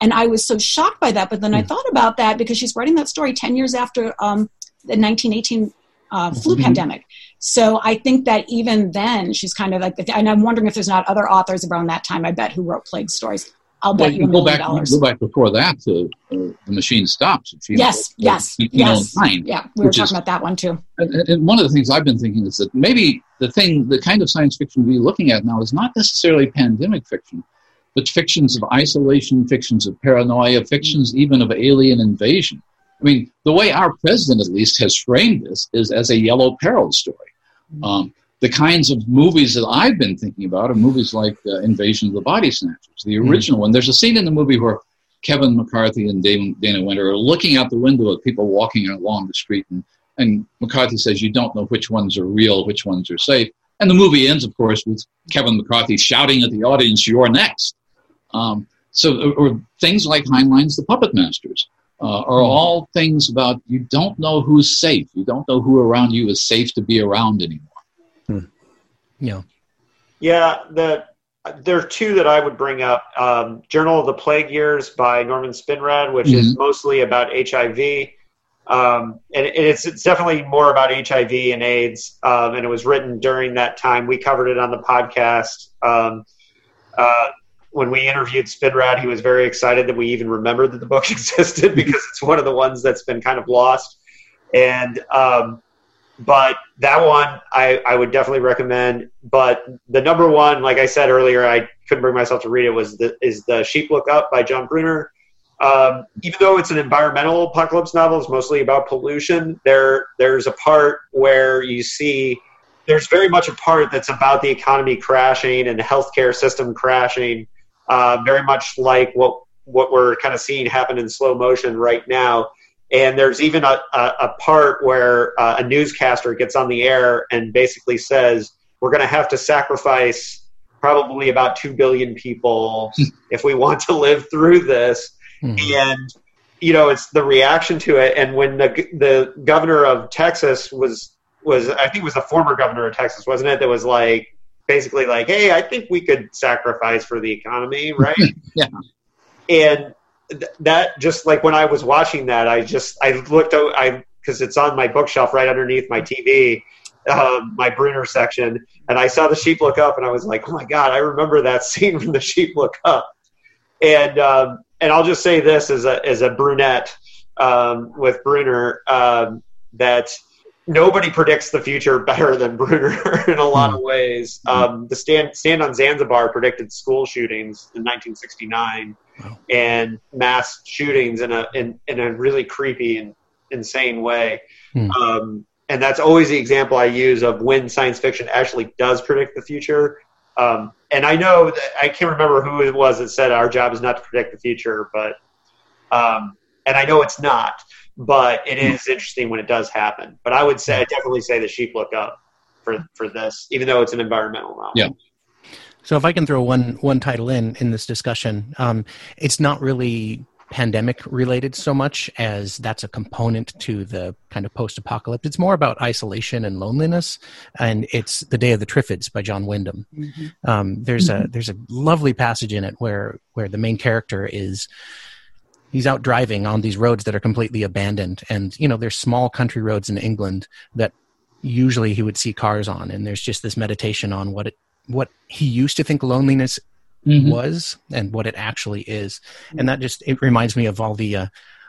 And 0.00 0.12
I 0.12 0.26
was 0.26 0.46
so 0.46 0.58
shocked 0.58 1.00
by 1.00 1.12
that. 1.12 1.30
But 1.30 1.40
then. 1.40 1.54
I 1.54 1.62
hmm. 1.62 1.66
thought 1.66 1.84
about 1.90 2.16
that 2.18 2.38
because 2.38 2.58
she's 2.58 2.74
writing 2.76 2.94
that 2.96 3.08
story 3.08 3.32
10 3.32 3.56
years 3.56 3.74
after 3.74 4.14
um, 4.20 4.50
the 4.84 4.96
1918 4.96 5.72
uh, 6.10 6.32
flu 6.32 6.54
mm-hmm. 6.54 6.64
pandemic. 6.64 7.04
So 7.38 7.80
I 7.82 7.96
think 7.96 8.24
that 8.24 8.44
even 8.48 8.92
then, 8.92 9.32
she's 9.32 9.54
kind 9.54 9.74
of 9.74 9.80
like, 9.80 9.94
and 10.08 10.28
I'm 10.28 10.42
wondering 10.42 10.66
if 10.66 10.74
there's 10.74 10.88
not 10.88 11.06
other 11.06 11.30
authors 11.30 11.64
around 11.64 11.86
that 11.88 12.04
time, 12.04 12.24
I 12.24 12.32
bet, 12.32 12.52
who 12.52 12.62
wrote 12.62 12.86
plague 12.86 13.10
stories. 13.10 13.52
I'll 13.82 13.94
bet 13.94 14.14
you, 14.14 14.26
you 14.26 14.32
go 14.32 14.44
back, 14.44 14.58
dollars. 14.58 14.90
Go 14.90 15.00
back 15.00 15.20
before 15.20 15.52
that 15.52 15.80
to 15.82 16.10
uh, 16.32 16.36
the 16.66 16.72
machine 16.72 17.06
stops. 17.06 17.54
yes, 17.68 18.12
yes, 18.16 18.56
yes. 18.58 19.14
yeah, 19.44 19.66
we 19.76 19.84
were 19.84 19.92
talking 19.92 20.04
is, 20.04 20.10
about 20.10 20.26
that 20.26 20.42
one 20.42 20.56
too. 20.56 20.82
And, 20.98 21.14
and, 21.28 21.46
one 21.46 21.60
of 21.60 21.68
the 21.68 21.72
things 21.72 21.88
I've 21.88 22.02
been 22.02 22.18
thinking 22.18 22.44
is 22.44 22.56
that 22.56 22.74
maybe 22.74 23.22
the 23.38 23.52
thing, 23.52 23.88
the 23.88 24.00
kind 24.00 24.20
of 24.20 24.28
science 24.28 24.56
fiction 24.56 24.84
we're 24.84 25.00
looking 25.00 25.30
at 25.30 25.44
now 25.44 25.60
is 25.60 25.72
not 25.72 25.92
necessarily 25.94 26.50
pandemic 26.50 27.06
fiction, 27.06 27.44
but 27.98 28.08
fictions 28.08 28.56
of 28.56 28.62
isolation, 28.72 29.48
fictions 29.48 29.88
of 29.88 30.00
paranoia, 30.02 30.64
fictions 30.64 31.16
even 31.16 31.42
of 31.42 31.50
alien 31.50 31.98
invasion. 31.98 32.62
I 33.00 33.04
mean, 33.04 33.32
the 33.44 33.52
way 33.52 33.72
our 33.72 33.96
president 33.96 34.40
at 34.40 34.54
least 34.54 34.80
has 34.80 34.96
framed 34.96 35.44
this 35.44 35.68
is 35.72 35.90
as 35.90 36.10
a 36.10 36.16
yellow 36.16 36.56
peril 36.60 36.92
story. 36.92 37.32
Um, 37.82 38.14
the 38.38 38.48
kinds 38.48 38.92
of 38.92 39.08
movies 39.08 39.52
that 39.54 39.66
I've 39.66 39.98
been 39.98 40.16
thinking 40.16 40.44
about 40.44 40.70
are 40.70 40.76
movies 40.76 41.12
like 41.12 41.36
uh, 41.44 41.58
Invasion 41.62 42.06
of 42.06 42.14
the 42.14 42.20
Body 42.20 42.52
Snatchers, 42.52 43.02
the 43.04 43.16
hmm. 43.16 43.28
original 43.28 43.56
mm-hmm. 43.56 43.62
one. 43.62 43.72
There's 43.72 43.88
a 43.88 43.92
scene 43.92 44.16
in 44.16 44.24
the 44.24 44.30
movie 44.30 44.60
where 44.60 44.78
Kevin 45.22 45.56
McCarthy 45.56 46.08
and 46.08 46.22
Dana, 46.22 46.80
Wynter 46.80 47.10
are 47.10 47.16
looking 47.16 47.56
out 47.56 47.68
the 47.68 47.78
window 47.78 48.14
at 48.14 48.22
people 48.22 48.46
walking 48.46 48.88
along 48.90 49.26
the 49.26 49.34
street, 49.34 49.66
and, 49.70 49.82
and 50.18 50.46
McCarthy 50.60 50.98
says, 50.98 51.20
You 51.20 51.32
don't 51.32 51.52
know 51.56 51.64
which 51.64 51.90
ones 51.90 52.16
are 52.16 52.26
real, 52.26 52.64
which 52.64 52.86
ones 52.86 53.10
are 53.10 53.18
safe. 53.18 53.50
And 53.80 53.90
the 53.90 53.94
movie 53.94 54.28
ends, 54.28 54.44
of 54.44 54.56
course, 54.56 54.84
with 54.86 55.04
Kevin 55.32 55.56
McCarthy 55.56 55.96
shouting 55.96 56.44
at 56.44 56.52
the 56.52 56.62
audience, 56.62 57.08
You're 57.08 57.28
next. 57.28 57.74
Um, 58.32 58.66
so, 58.90 59.32
or 59.32 59.60
things 59.80 60.06
like 60.06 60.24
Heinlein's 60.24 60.76
The 60.76 60.84
Puppet 60.84 61.14
Masters 61.14 61.68
uh, 62.00 62.20
are 62.22 62.40
hmm. 62.40 62.46
all 62.46 62.88
things 62.92 63.28
about 63.28 63.60
you 63.66 63.80
don't 63.80 64.18
know 64.18 64.40
who's 64.40 64.78
safe. 64.78 65.08
You 65.14 65.24
don't 65.24 65.46
know 65.48 65.60
who 65.60 65.78
around 65.78 66.12
you 66.12 66.28
is 66.28 66.40
safe 66.40 66.72
to 66.74 66.80
be 66.80 67.00
around 67.00 67.42
anymore. 67.42 67.68
Yeah. 69.20 69.42
Yeah, 70.20 70.58
the 70.70 71.04
there 71.60 71.78
are 71.78 71.86
two 71.86 72.14
that 72.14 72.26
I 72.26 72.40
would 72.40 72.58
bring 72.58 72.82
up. 72.82 73.04
Um, 73.16 73.62
Journal 73.68 74.00
of 74.00 74.06
the 74.06 74.12
Plague 74.12 74.50
Years 74.50 74.90
by 74.90 75.22
Norman 75.22 75.50
Spinrad, 75.50 76.12
which 76.12 76.26
mm-hmm. 76.26 76.38
is 76.38 76.58
mostly 76.58 77.00
about 77.00 77.30
HIV. 77.32 78.08
Um, 78.66 79.20
and 79.32 79.46
it's, 79.46 79.86
it's 79.86 80.02
definitely 80.02 80.42
more 80.42 80.70
about 80.70 80.90
HIV 80.90 81.32
and 81.32 81.62
AIDS. 81.62 82.18
Um, 82.22 82.54
and 82.54 82.64
it 82.64 82.68
was 82.68 82.84
written 82.84 83.18
during 83.18 83.54
that 83.54 83.78
time. 83.78 84.06
We 84.06 84.18
covered 84.18 84.48
it 84.48 84.58
on 84.58 84.70
the 84.70 84.78
podcast. 84.78 85.68
Um, 85.82 86.24
uh, 86.98 87.28
when 87.70 87.90
we 87.90 88.08
interviewed 88.08 88.46
Spinrad, 88.46 89.00
he 89.00 89.06
was 89.06 89.20
very 89.20 89.44
excited 89.44 89.86
that 89.86 89.96
we 89.96 90.08
even 90.08 90.28
remembered 90.28 90.72
that 90.72 90.80
the 90.80 90.86
book 90.86 91.10
existed 91.10 91.74
because 91.74 92.02
it's 92.10 92.22
one 92.22 92.38
of 92.38 92.44
the 92.44 92.54
ones 92.54 92.82
that's 92.82 93.04
been 93.04 93.20
kind 93.20 93.38
of 93.38 93.48
lost. 93.48 93.98
And 94.54 95.00
um, 95.10 95.62
but 96.20 96.56
that 96.78 97.04
one 97.04 97.40
I, 97.52 97.80
I 97.86 97.94
would 97.94 98.10
definitely 98.10 98.40
recommend. 98.40 99.10
But 99.22 99.64
the 99.88 100.00
number 100.00 100.28
one, 100.28 100.62
like 100.62 100.78
I 100.78 100.86
said 100.86 101.10
earlier, 101.10 101.46
I 101.46 101.68
couldn't 101.88 102.02
bring 102.02 102.14
myself 102.14 102.42
to 102.42 102.48
read 102.48 102.66
it. 102.66 102.70
Was 102.70 102.96
the 102.96 103.16
is 103.20 103.44
the 103.44 103.62
Sheep 103.62 103.90
Look 103.90 104.08
Up 104.10 104.30
by 104.30 104.42
John 104.42 104.66
Brunner. 104.66 105.12
Um, 105.60 106.04
even 106.22 106.36
though 106.38 106.56
it's 106.56 106.70
an 106.70 106.78
environmental 106.78 107.48
apocalypse 107.48 107.92
novel, 107.92 108.20
it's 108.20 108.28
mostly 108.28 108.60
about 108.60 108.88
pollution. 108.88 109.60
There 109.64 110.06
there's 110.18 110.46
a 110.46 110.52
part 110.52 111.00
where 111.12 111.62
you 111.62 111.82
see 111.82 112.40
there's 112.86 113.06
very 113.06 113.28
much 113.28 113.48
a 113.48 113.54
part 113.54 113.90
that's 113.92 114.08
about 114.08 114.40
the 114.40 114.48
economy 114.48 114.96
crashing 114.96 115.68
and 115.68 115.78
the 115.78 115.82
healthcare 115.82 116.34
system 116.34 116.74
crashing. 116.74 117.46
Uh, 117.88 118.18
very 118.24 118.42
much 118.42 118.76
like 118.78 119.12
what 119.14 119.40
what 119.64 119.92
we're 119.92 120.16
kind 120.16 120.34
of 120.34 120.40
seeing 120.40 120.66
happen 120.66 120.98
in 120.98 121.08
slow 121.08 121.34
motion 121.34 121.76
right 121.76 122.06
now 122.08 122.48
And 122.90 123.18
there's 123.18 123.40
even 123.40 123.64
a, 123.64 123.80
a, 123.92 124.12
a 124.20 124.28
part 124.40 124.84
where 124.84 125.38
uh, 125.38 125.56
a 125.58 125.62
newscaster 125.62 126.34
gets 126.34 126.56
on 126.56 126.68
the 126.68 126.82
air 126.84 127.26
and 127.30 127.52
basically 127.52 127.98
says, 127.98 128.52
We're 128.80 128.90
going 128.90 129.02
to 129.02 129.06
have 129.06 129.28
to 129.28 129.36
sacrifice 129.36 130.46
probably 130.80 131.28
about 131.28 131.56
2 131.56 131.74
billion 131.74 132.14
people 132.14 132.92
if 133.30 133.44
we 133.44 133.54
want 133.54 133.80
to 133.80 133.92
live 133.92 134.30
through 134.30 134.60
this. 134.60 135.10
Mm-hmm. 135.42 135.72
And, 135.74 136.08
you 136.60 136.72
know, 136.72 136.88
it's 136.88 137.10
the 137.10 137.22
reaction 137.22 137.78
to 137.80 137.96
it. 137.96 138.16
And 138.16 138.34
when 138.34 138.56
the, 138.56 138.68
the 138.94 139.34
governor 139.44 139.84
of 139.84 140.10
Texas 140.10 140.72
was, 140.72 141.14
was, 141.44 141.68
I 141.68 141.88
think 141.88 141.96
it 141.96 142.04
was 142.04 142.14
the 142.14 142.22
former 142.22 142.56
governor 142.56 142.86
of 142.86 142.96
Texas, 142.96 143.26
wasn't 143.26 143.50
it? 143.50 143.60
That 143.60 143.68
was 143.68 143.84
like, 143.84 144.28
basically 144.68 145.06
like, 145.06 145.26
hey, 145.26 145.50
I 145.50 145.62
think 145.62 145.86
we 145.90 146.02
could 146.02 146.28
sacrifice 146.32 147.04
for 147.04 147.18
the 147.18 147.32
economy, 147.32 147.92
right? 147.98 148.16
yeah. 148.54 148.68
And 149.48 149.94
th- 150.30 150.52
that 150.60 150.98
just 151.00 151.26
like 151.26 151.42
when 151.42 151.54
I 151.54 151.64
was 151.64 151.82
watching 151.82 152.26
that, 152.26 152.46
I 152.46 152.60
just 152.60 152.96
I 153.02 153.12
looked 153.12 153.54
out, 153.54 153.74
I 153.76 154.04
because 154.20 154.40
it's 154.42 154.58
on 154.58 154.76
my 154.76 154.86
bookshelf 154.86 155.32
right 155.32 155.48
underneath 155.48 155.88
my 155.88 156.02
TV, 156.02 156.62
um, 157.10 157.54
my 157.56 157.70
Brunner 157.70 158.04
section, 158.04 158.64
and 158.88 158.98
I 158.98 159.06
saw 159.06 159.26
the 159.26 159.34
sheep 159.34 159.62
look 159.62 159.78
up, 159.78 159.96
and 159.96 160.06
I 160.06 160.10
was 160.10 160.26
like, 160.26 160.48
oh 160.48 160.52
my 160.52 160.64
god, 160.64 160.92
I 160.92 160.98
remember 160.98 161.42
that 161.42 161.64
scene 161.64 161.98
from 161.98 162.12
the 162.12 162.20
sheep 162.20 162.54
look 162.54 162.76
up, 162.84 163.10
and 163.80 164.18
um, 164.18 164.58
and 164.80 164.92
I'll 164.92 165.04
just 165.04 165.22
say 165.22 165.40
this 165.40 165.70
as 165.70 165.86
a 165.86 166.04
as 166.06 166.20
a 166.20 166.30
brunette 166.30 166.94
um, 167.38 167.92
with 167.96 168.22
Brunner 168.22 168.82
um, 168.86 169.42
that 169.74 170.10
nobody 170.68 171.10
predicts 171.10 171.50
the 171.50 171.60
future 171.60 171.98
better 171.98 172.36
than 172.36 172.56
Brunner 172.56 173.24
in 173.28 173.38
a 173.38 173.44
lot 173.44 173.70
of 173.70 173.80
hmm. 173.80 173.86
ways. 173.86 174.40
Hmm. 174.46 174.50
Um, 174.50 174.88
the 174.88 174.94
stand, 174.94 175.34
stand 175.34 175.62
on 175.62 175.74
Zanzibar 175.74 176.30
predicted 176.30 176.72
school 176.72 177.06
shootings 177.06 177.72
in 177.74 177.82
1969 177.82 178.96
wow. 179.20 179.38
and 179.50 179.98
mass 180.12 180.60
shootings 180.64 181.22
in 181.22 181.32
a 181.32 181.46
in, 181.54 181.80
in 181.88 181.98
a 181.98 182.12
really 182.12 182.44
creepy 182.44 182.98
and 182.98 183.14
insane 183.50 184.02
way. 184.02 184.42
Hmm. 184.74 184.90
Um, 184.92 185.46
and 185.70 185.82
that's 185.82 186.00
always 186.00 186.28
the 186.28 186.38
example 186.38 186.76
I 186.76 186.84
use 186.84 187.22
of 187.22 187.42
when 187.42 187.68
science 187.68 187.98
fiction 187.98 188.28
actually 188.32 188.72
does 188.78 189.02
predict 189.02 189.34
the 189.34 189.42
future. 189.42 190.00
Um, 190.36 190.72
and 190.90 191.04
I 191.04 191.16
know 191.16 191.46
that 191.46 191.70
I 191.82 191.88
can't 191.88 192.10
remember 192.10 192.42
who 192.42 192.62
it 192.62 192.74
was 192.74 192.98
that 192.98 193.08
said 193.08 193.32
our 193.32 193.48
job 193.48 193.72
is 193.72 193.80
not 193.80 193.96
to 193.96 194.02
predict 194.02 194.32
the 194.32 194.38
future, 194.38 194.88
but 194.94 195.16
um, 195.90 196.36
and 196.64 196.76
I 196.76 196.84
know 196.84 197.02
it's 197.02 197.20
not 197.20 197.62
but 197.98 198.46
it 198.46 198.58
is 198.58 198.86
interesting 198.86 199.28
when 199.28 199.40
it 199.40 199.48
does 199.48 199.68
happen. 199.68 200.18
But 200.22 200.32
I 200.32 200.44
would 200.44 200.60
say, 200.60 200.80
I 200.80 200.84
definitely 200.84 201.20
say 201.20 201.40
the 201.40 201.48
sheep 201.48 201.72
look 201.74 201.92
up 201.92 202.20
for 202.62 202.86
for 202.94 203.08
this, 203.08 203.46
even 203.50 203.66
though 203.66 203.82
it's 203.82 203.92
an 203.92 204.00
environmental 204.00 204.50
novel. 204.50 204.72
Yeah. 204.76 204.88
So 205.82 205.96
if 205.96 206.04
I 206.04 206.12
can 206.12 206.24
throw 206.24 206.42
one 206.42 206.78
one 206.80 207.00
title 207.00 207.28
in 207.28 207.56
in 207.56 207.72
this 207.72 207.86
discussion, 207.86 208.54
um, 208.58 208.84
it's 209.16 209.40
not 209.40 209.60
really 209.60 210.24
pandemic 210.50 211.02
related 211.06 211.54
so 211.54 211.74
much 211.74 212.10
as 212.16 212.56
that's 212.58 212.82
a 212.82 212.88
component 212.88 213.58
to 213.60 213.84
the 213.84 214.14
kind 214.30 214.46
of 214.46 214.54
post 214.54 214.78
apocalypse. 214.78 215.26
It's 215.26 215.38
more 215.38 215.54
about 215.54 215.80
isolation 215.82 216.44
and 216.44 216.58
loneliness, 216.58 217.18
and 217.58 217.86
it's 217.92 218.20
the 218.20 218.38
Day 218.38 218.52
of 218.52 218.60
the 218.60 218.66
Triffids 218.66 219.12
by 219.12 219.22
John 219.22 219.44
Wyndham. 219.44 219.86
Mm-hmm. 219.94 220.26
Um, 220.48 220.84
there's 220.84 221.08
mm-hmm. 221.08 221.24
a 221.24 221.28
there's 221.28 221.48
a 221.48 221.56
lovely 221.68 222.14
passage 222.14 222.52
in 222.52 222.64
it 222.64 222.76
where 222.78 223.18
where 223.32 223.48
the 223.48 223.58
main 223.58 223.76
character 223.76 224.24
is 224.26 224.68
he's 225.72 225.86
out 225.86 226.02
driving 226.02 226.46
on 226.46 226.60
these 226.60 226.76
roads 226.76 227.04
that 227.04 227.14
are 227.14 227.20
completely 227.20 227.62
abandoned. 227.62 228.22
And 228.28 228.58
you 228.58 228.68
know 228.68 228.76
there's 228.76 228.96
small 228.96 229.28
country 229.30 229.62
roads 229.62 229.88
in 229.88 229.98
england 229.98 230.48
that 230.74 230.92
usually 231.42 231.94
he 231.94 232.02
would 232.02 232.16
see 232.16 232.32
cars 232.32 232.68
on. 232.68 232.90
And 232.90 233.06
there's 233.06 233.20
just 233.20 233.42
this 233.42 233.56
meditation 233.56 234.12
on 234.12 234.32
what 234.32 234.48
it 234.48 234.58
what 234.86 235.08
he 235.28 235.46
used 235.46 235.76
to 235.76 235.84
think 235.84 236.02
loneliness 236.02 236.58
mm-hmm. 237.06 237.30
was 237.30 237.76
and 237.92 238.12
what 238.12 238.26
it 238.26 238.34
actually 238.36 238.82
is. 238.82 239.20
And 239.56 239.68
that 239.68 239.80
just 239.80 240.02
it 240.06 240.20
reminds 240.22 240.56
me 240.56 240.66
of 240.66 240.80
all 240.80 240.94
the 240.94 241.16
uh, 241.16 241.26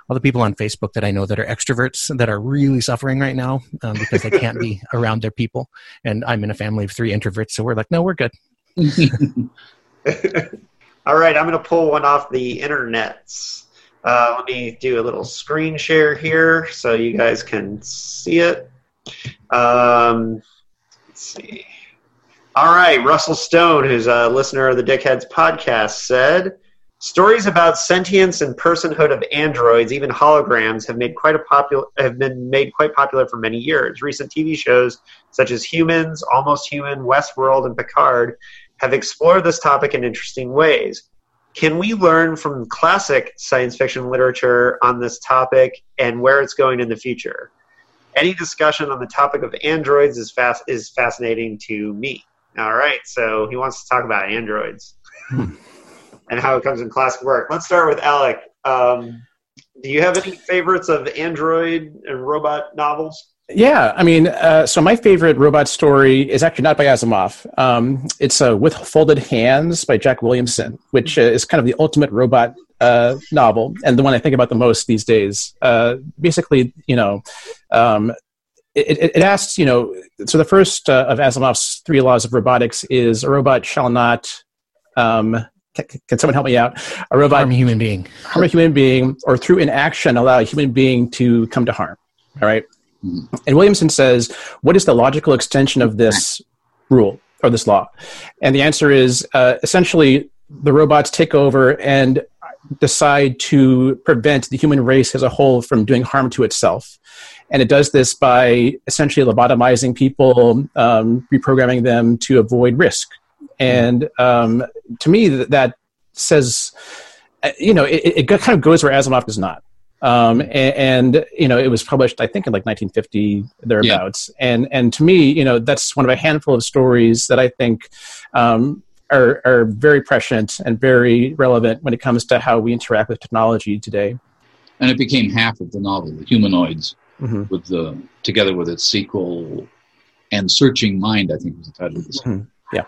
all 0.10 0.16
the 0.16 0.22
people 0.22 0.42
on 0.42 0.56
facebook 0.56 0.94
that 0.94 1.04
i 1.04 1.12
know 1.12 1.28
that 1.28 1.40
are 1.40 1.46
extroverts 1.46 2.18
that 2.18 2.30
are 2.30 2.40
really 2.40 2.82
suffering 2.82 3.20
right 3.20 3.36
now 3.36 3.62
um, 3.84 3.94
because 3.94 4.24
they 4.24 4.32
can't 4.32 4.60
be 4.60 4.82
around 4.94 5.22
their 5.22 5.32
people. 5.32 5.70
And 6.04 6.26
i'm 6.26 6.44
in 6.44 6.50
a 6.52 6.56
family 6.56 6.86
of 6.86 6.92
three 6.92 7.12
introverts 7.12 7.52
so 7.52 7.64
we're 7.64 7.76
like 7.76 7.92
no 7.92 8.02
we're 8.02 8.16
good. 8.16 8.32
All 11.06 11.16
right 11.16 11.38
i'm 11.38 11.46
going 11.46 11.52
to 11.52 11.60
pull 11.60 11.92
one 11.92 12.06
off 12.06 12.32
the 12.32 12.60
internets 12.60 13.66
uh, 14.04 14.36
let 14.38 14.46
me 14.46 14.78
do 14.80 15.00
a 15.00 15.04
little 15.04 15.24
screen 15.24 15.78
share 15.78 16.16
here 16.16 16.68
so 16.72 16.94
you 16.94 17.18
guys 17.18 17.44
can 17.44 17.82
see 17.82 18.40
it. 18.40 18.70
Um, 19.50 20.42
let's 21.08 21.22
see. 21.22 21.66
All 22.56 22.76
right, 22.76 23.04
Russell 23.06 23.36
Stone, 23.36 23.86
who's 23.86 24.08
a 24.08 24.28
listener 24.30 24.68
of 24.68 24.78
the 24.78 24.84
Dickheads 24.84 25.28
podcast, 25.30 25.92
said 25.92 26.58
stories 27.00 27.46
about 27.46 27.78
sentience 27.78 28.42
and 28.42 28.56
personhood 28.56 29.12
of 29.12 29.24
androids, 29.32 29.94
even 29.94 30.10
holograms, 30.10 30.86
have 30.86 30.98
made 30.98 31.16
quite 31.16 31.36
a 31.36 31.40
popular 31.40 31.86
have 31.98 32.20
been 32.20 32.50
made 32.50 32.74
quite 32.74 32.94
popular 32.94 33.28
for 33.28 33.38
many 33.38 33.58
years. 33.58 34.02
Recent 34.02 34.32
TV 34.32 34.58
shows 34.58 35.00
such 35.32 35.52
as 35.52 35.64
Humans, 35.64 36.24
Almost 36.24 36.70
Human, 36.70 37.00
Westworld, 37.00 37.66
and 37.66 37.78
Picard 37.78 38.38
have 38.78 38.94
explored 38.94 39.44
this 39.44 39.60
topic 39.60 39.94
in 39.94 40.04
interesting 40.04 40.52
ways. 40.52 41.09
Can 41.60 41.78
we 41.78 41.94
learn 41.94 42.38
from 42.38 42.66
classic 42.70 43.34
science 43.36 43.76
fiction 43.76 44.10
literature 44.10 44.80
on 44.82 45.02
this 45.02 45.20
topic 45.20 45.84
and 45.98 46.22
where 46.22 46.42
it's 46.42 46.54
going 46.54 46.80
in 46.80 46.88
the 46.88 46.96
future? 46.96 47.52
Any 48.16 48.34
discussion 48.34 48.90
on 48.92 49.02
the 49.02 49.08
topic 49.08 49.44
of 49.44 49.54
androids 49.62 50.18
is 50.18 50.32
fast 50.32 50.64
is 50.70 50.90
fascinating 50.92 51.60
to 51.64 51.94
me. 51.96 52.24
All 52.58 52.76
right, 52.76 53.02
so 53.04 53.50
he 53.50 53.58
wants 53.58 53.84
to 53.84 53.90
talk 53.90 54.06
about 54.06 54.32
androids 54.32 54.96
hmm. 55.28 55.56
and 56.32 56.40
how 56.40 56.56
it 56.56 56.64
comes 56.64 56.80
in 56.80 56.90
classic 56.90 57.24
work. 57.24 57.50
Let's 57.50 57.66
start 57.66 57.90
with 57.90 58.00
Alec. 58.00 58.40
Um, 58.64 59.22
do 59.84 59.90
you 59.90 60.02
have 60.02 60.18
any 60.18 60.38
favorites 60.38 60.88
of 60.88 61.10
android 61.10 61.94
and 62.06 62.26
robot 62.26 62.74
novels? 62.78 63.34
Yeah, 63.50 63.94
I 63.96 64.04
mean, 64.04 64.28
uh, 64.28 64.68
so 64.68 64.80
my 64.80 64.96
favorite 64.96 65.38
robot 65.38 65.68
story 65.68 66.30
is 66.30 66.44
actually 66.44 66.64
not 66.64 66.78
by 66.78 66.86
Asimov. 66.86 67.48
Um, 67.58 68.08
it's 68.20 68.42
uh, 68.42 68.56
With 68.56 68.76
Folded 68.76 69.18
Hands 69.18 69.84
by 69.86 69.98
Jack 69.98 70.22
Williamson, 70.22 70.78
which 70.92 71.18
uh, 71.18 71.22
is 71.22 71.46
kind 71.46 71.60
of 71.60 71.66
the 71.66 71.76
ultimate 71.80 72.12
robot 72.12 72.54
uh, 72.80 73.16
novel 73.32 73.74
and 73.84 73.98
the 73.98 74.04
one 74.04 74.14
I 74.14 74.20
think 74.20 74.36
about 74.36 74.50
the 74.50 74.56
most 74.56 74.86
these 74.86 75.04
days. 75.04 75.56
Uh, 75.64 75.96
basically, 76.20 76.74
you 76.86 76.96
know, 76.96 77.24
um, 77.72 78.14
it, 78.76 79.16
it, 79.16 79.24
asks, 79.24 79.58
you 79.58 79.66
know, 79.66 79.96
so 80.26 80.38
the 80.38 80.46
first 80.46 80.88
uh, 80.88 81.08
of 81.10 81.18
Asimov's 81.18 81.82
three 81.86 82.02
laws 82.02 82.26
of 82.26 82.34
robotics 82.34 82.84
is 82.86 83.24
a 83.24 83.30
robot 83.30 83.66
shall 83.66 83.90
not. 83.90 84.44
Um, 84.96 85.46
can, 85.74 85.86
can, 86.08 86.20
someone 86.20 86.34
help 86.34 86.46
me 86.46 86.56
out? 86.56 86.80
A 87.10 87.18
robot 87.18 87.40
harm 87.40 87.52
a 87.52 87.56
human 87.56 87.80
being, 87.80 88.08
harm 88.24 88.44
a 88.44 88.48
human 88.48 88.74
being, 88.74 89.18
or 89.24 89.38
through 89.38 89.58
inaction 89.58 90.18
allow 90.18 90.40
a 90.40 90.44
human 90.44 90.72
being 90.72 91.10
to 91.12 91.48
come 91.48 91.66
to 91.66 91.72
harm. 91.72 91.98
All 92.42 92.48
right. 92.48 92.64
And 93.02 93.56
Williamson 93.56 93.90
says, 93.90 94.32
what 94.62 94.76
is 94.76 94.86
the 94.86 94.94
logical 94.94 95.34
extension 95.34 95.82
of 95.82 95.98
this 95.98 96.42
rule 96.90 97.20
or 97.44 97.50
this 97.50 97.68
law? 97.68 97.90
And 98.42 98.54
the 98.54 98.62
answer 98.62 98.92
is 98.92 99.28
uh, 99.34 99.56
essentially 99.64 100.30
the 100.50 100.74
robots 100.74 101.10
take 101.10 101.34
over 101.34 101.80
and 101.80 102.24
decide 102.80 103.40
to 103.40 103.96
prevent 104.06 104.50
the 104.50 104.58
human 104.58 104.84
race 104.84 105.16
as 105.16 105.24
a 105.24 105.30
whole 105.30 105.62
from 105.62 105.86
doing 105.86 106.02
harm 106.02 106.30
to 106.32 106.44
itself. 106.44 107.00
And 107.52 107.62
it 107.62 107.70
does 107.70 107.92
this 107.92 108.14
by 108.14 108.76
essentially 108.86 109.26
lobotomizing 109.26 109.96
people, 109.96 110.68
um, 110.76 111.28
reprogramming 111.34 111.84
them 111.84 112.18
to 112.20 112.40
avoid 112.40 112.78
risk. 112.78 113.10
And 113.60 114.10
um, 114.20 114.64
to 115.00 115.10
me, 115.10 115.30
that, 115.30 115.50
that 115.52 115.76
says, 116.14 116.72
uh, 117.44 117.52
you 117.58 117.74
know, 117.74 117.86
it, 117.86 118.02
it, 118.18 118.28
kind 118.28 118.50
of 118.50 118.62
goes 118.62 118.84
where 118.84 118.92
Asimov 118.92 119.26
does 119.26 119.38
not 119.38 119.64
um, 120.02 120.42
and, 120.42 121.16
and, 121.16 121.26
you 121.38 121.48
know 121.48 121.58
it 121.58 121.68
was 121.68 121.84
published 121.84 122.22
I 122.22 122.28
think 122.28 122.48
in 122.48 122.54
like 122.54 122.66
1950 122.66 123.44
thereabouts. 123.64 124.30
Yeah. 124.40 124.54
And 124.54 124.68
and 124.72 124.94
to 124.94 125.04
me, 125.04 125.32
you 125.32 125.44
know, 125.44 125.60
that's 125.60 125.96
one 125.96 126.06
of 126.06 126.10
a 126.10 126.16
handful 126.16 126.56
of 126.56 126.64
stories 126.64 127.28
that 127.28 127.40
I 127.40 127.50
think 127.50 127.90
um, 128.34 128.84
are 129.12 129.42
are 129.46 129.66
very 129.66 130.02
prescient 130.02 130.60
and 130.60 130.80
very 130.80 131.34
relevant 131.34 131.84
when 131.84 131.94
it 131.94 132.00
comes 132.02 132.26
to 132.26 132.40
how 132.40 132.60
we 132.60 132.74
interact 132.74 133.10
with 133.10 133.20
technology 133.20 133.80
today. 133.80 134.18
And 134.80 134.90
it 134.90 134.98
became 134.98 135.30
half 135.30 135.60
of 135.60 135.72
the 135.72 135.80
novel, 135.80 136.12
the 136.12 136.24
humanoids, 136.24 136.96
mm-hmm. 137.22 137.44
with 137.50 137.66
the 137.66 137.98
together 138.24 138.56
with 138.56 138.70
its 138.70 138.86
sequel 138.86 139.68
and 140.32 140.50
Searching 140.50 141.00
Mind. 141.00 141.32
I 141.34 141.38
think 141.38 141.58
was 141.58 141.68
the 141.68 141.74
title 141.74 141.98
of 141.98 142.06
this. 142.06 142.22
Mm-hmm. 142.22 142.46
Yeah. 142.74 142.86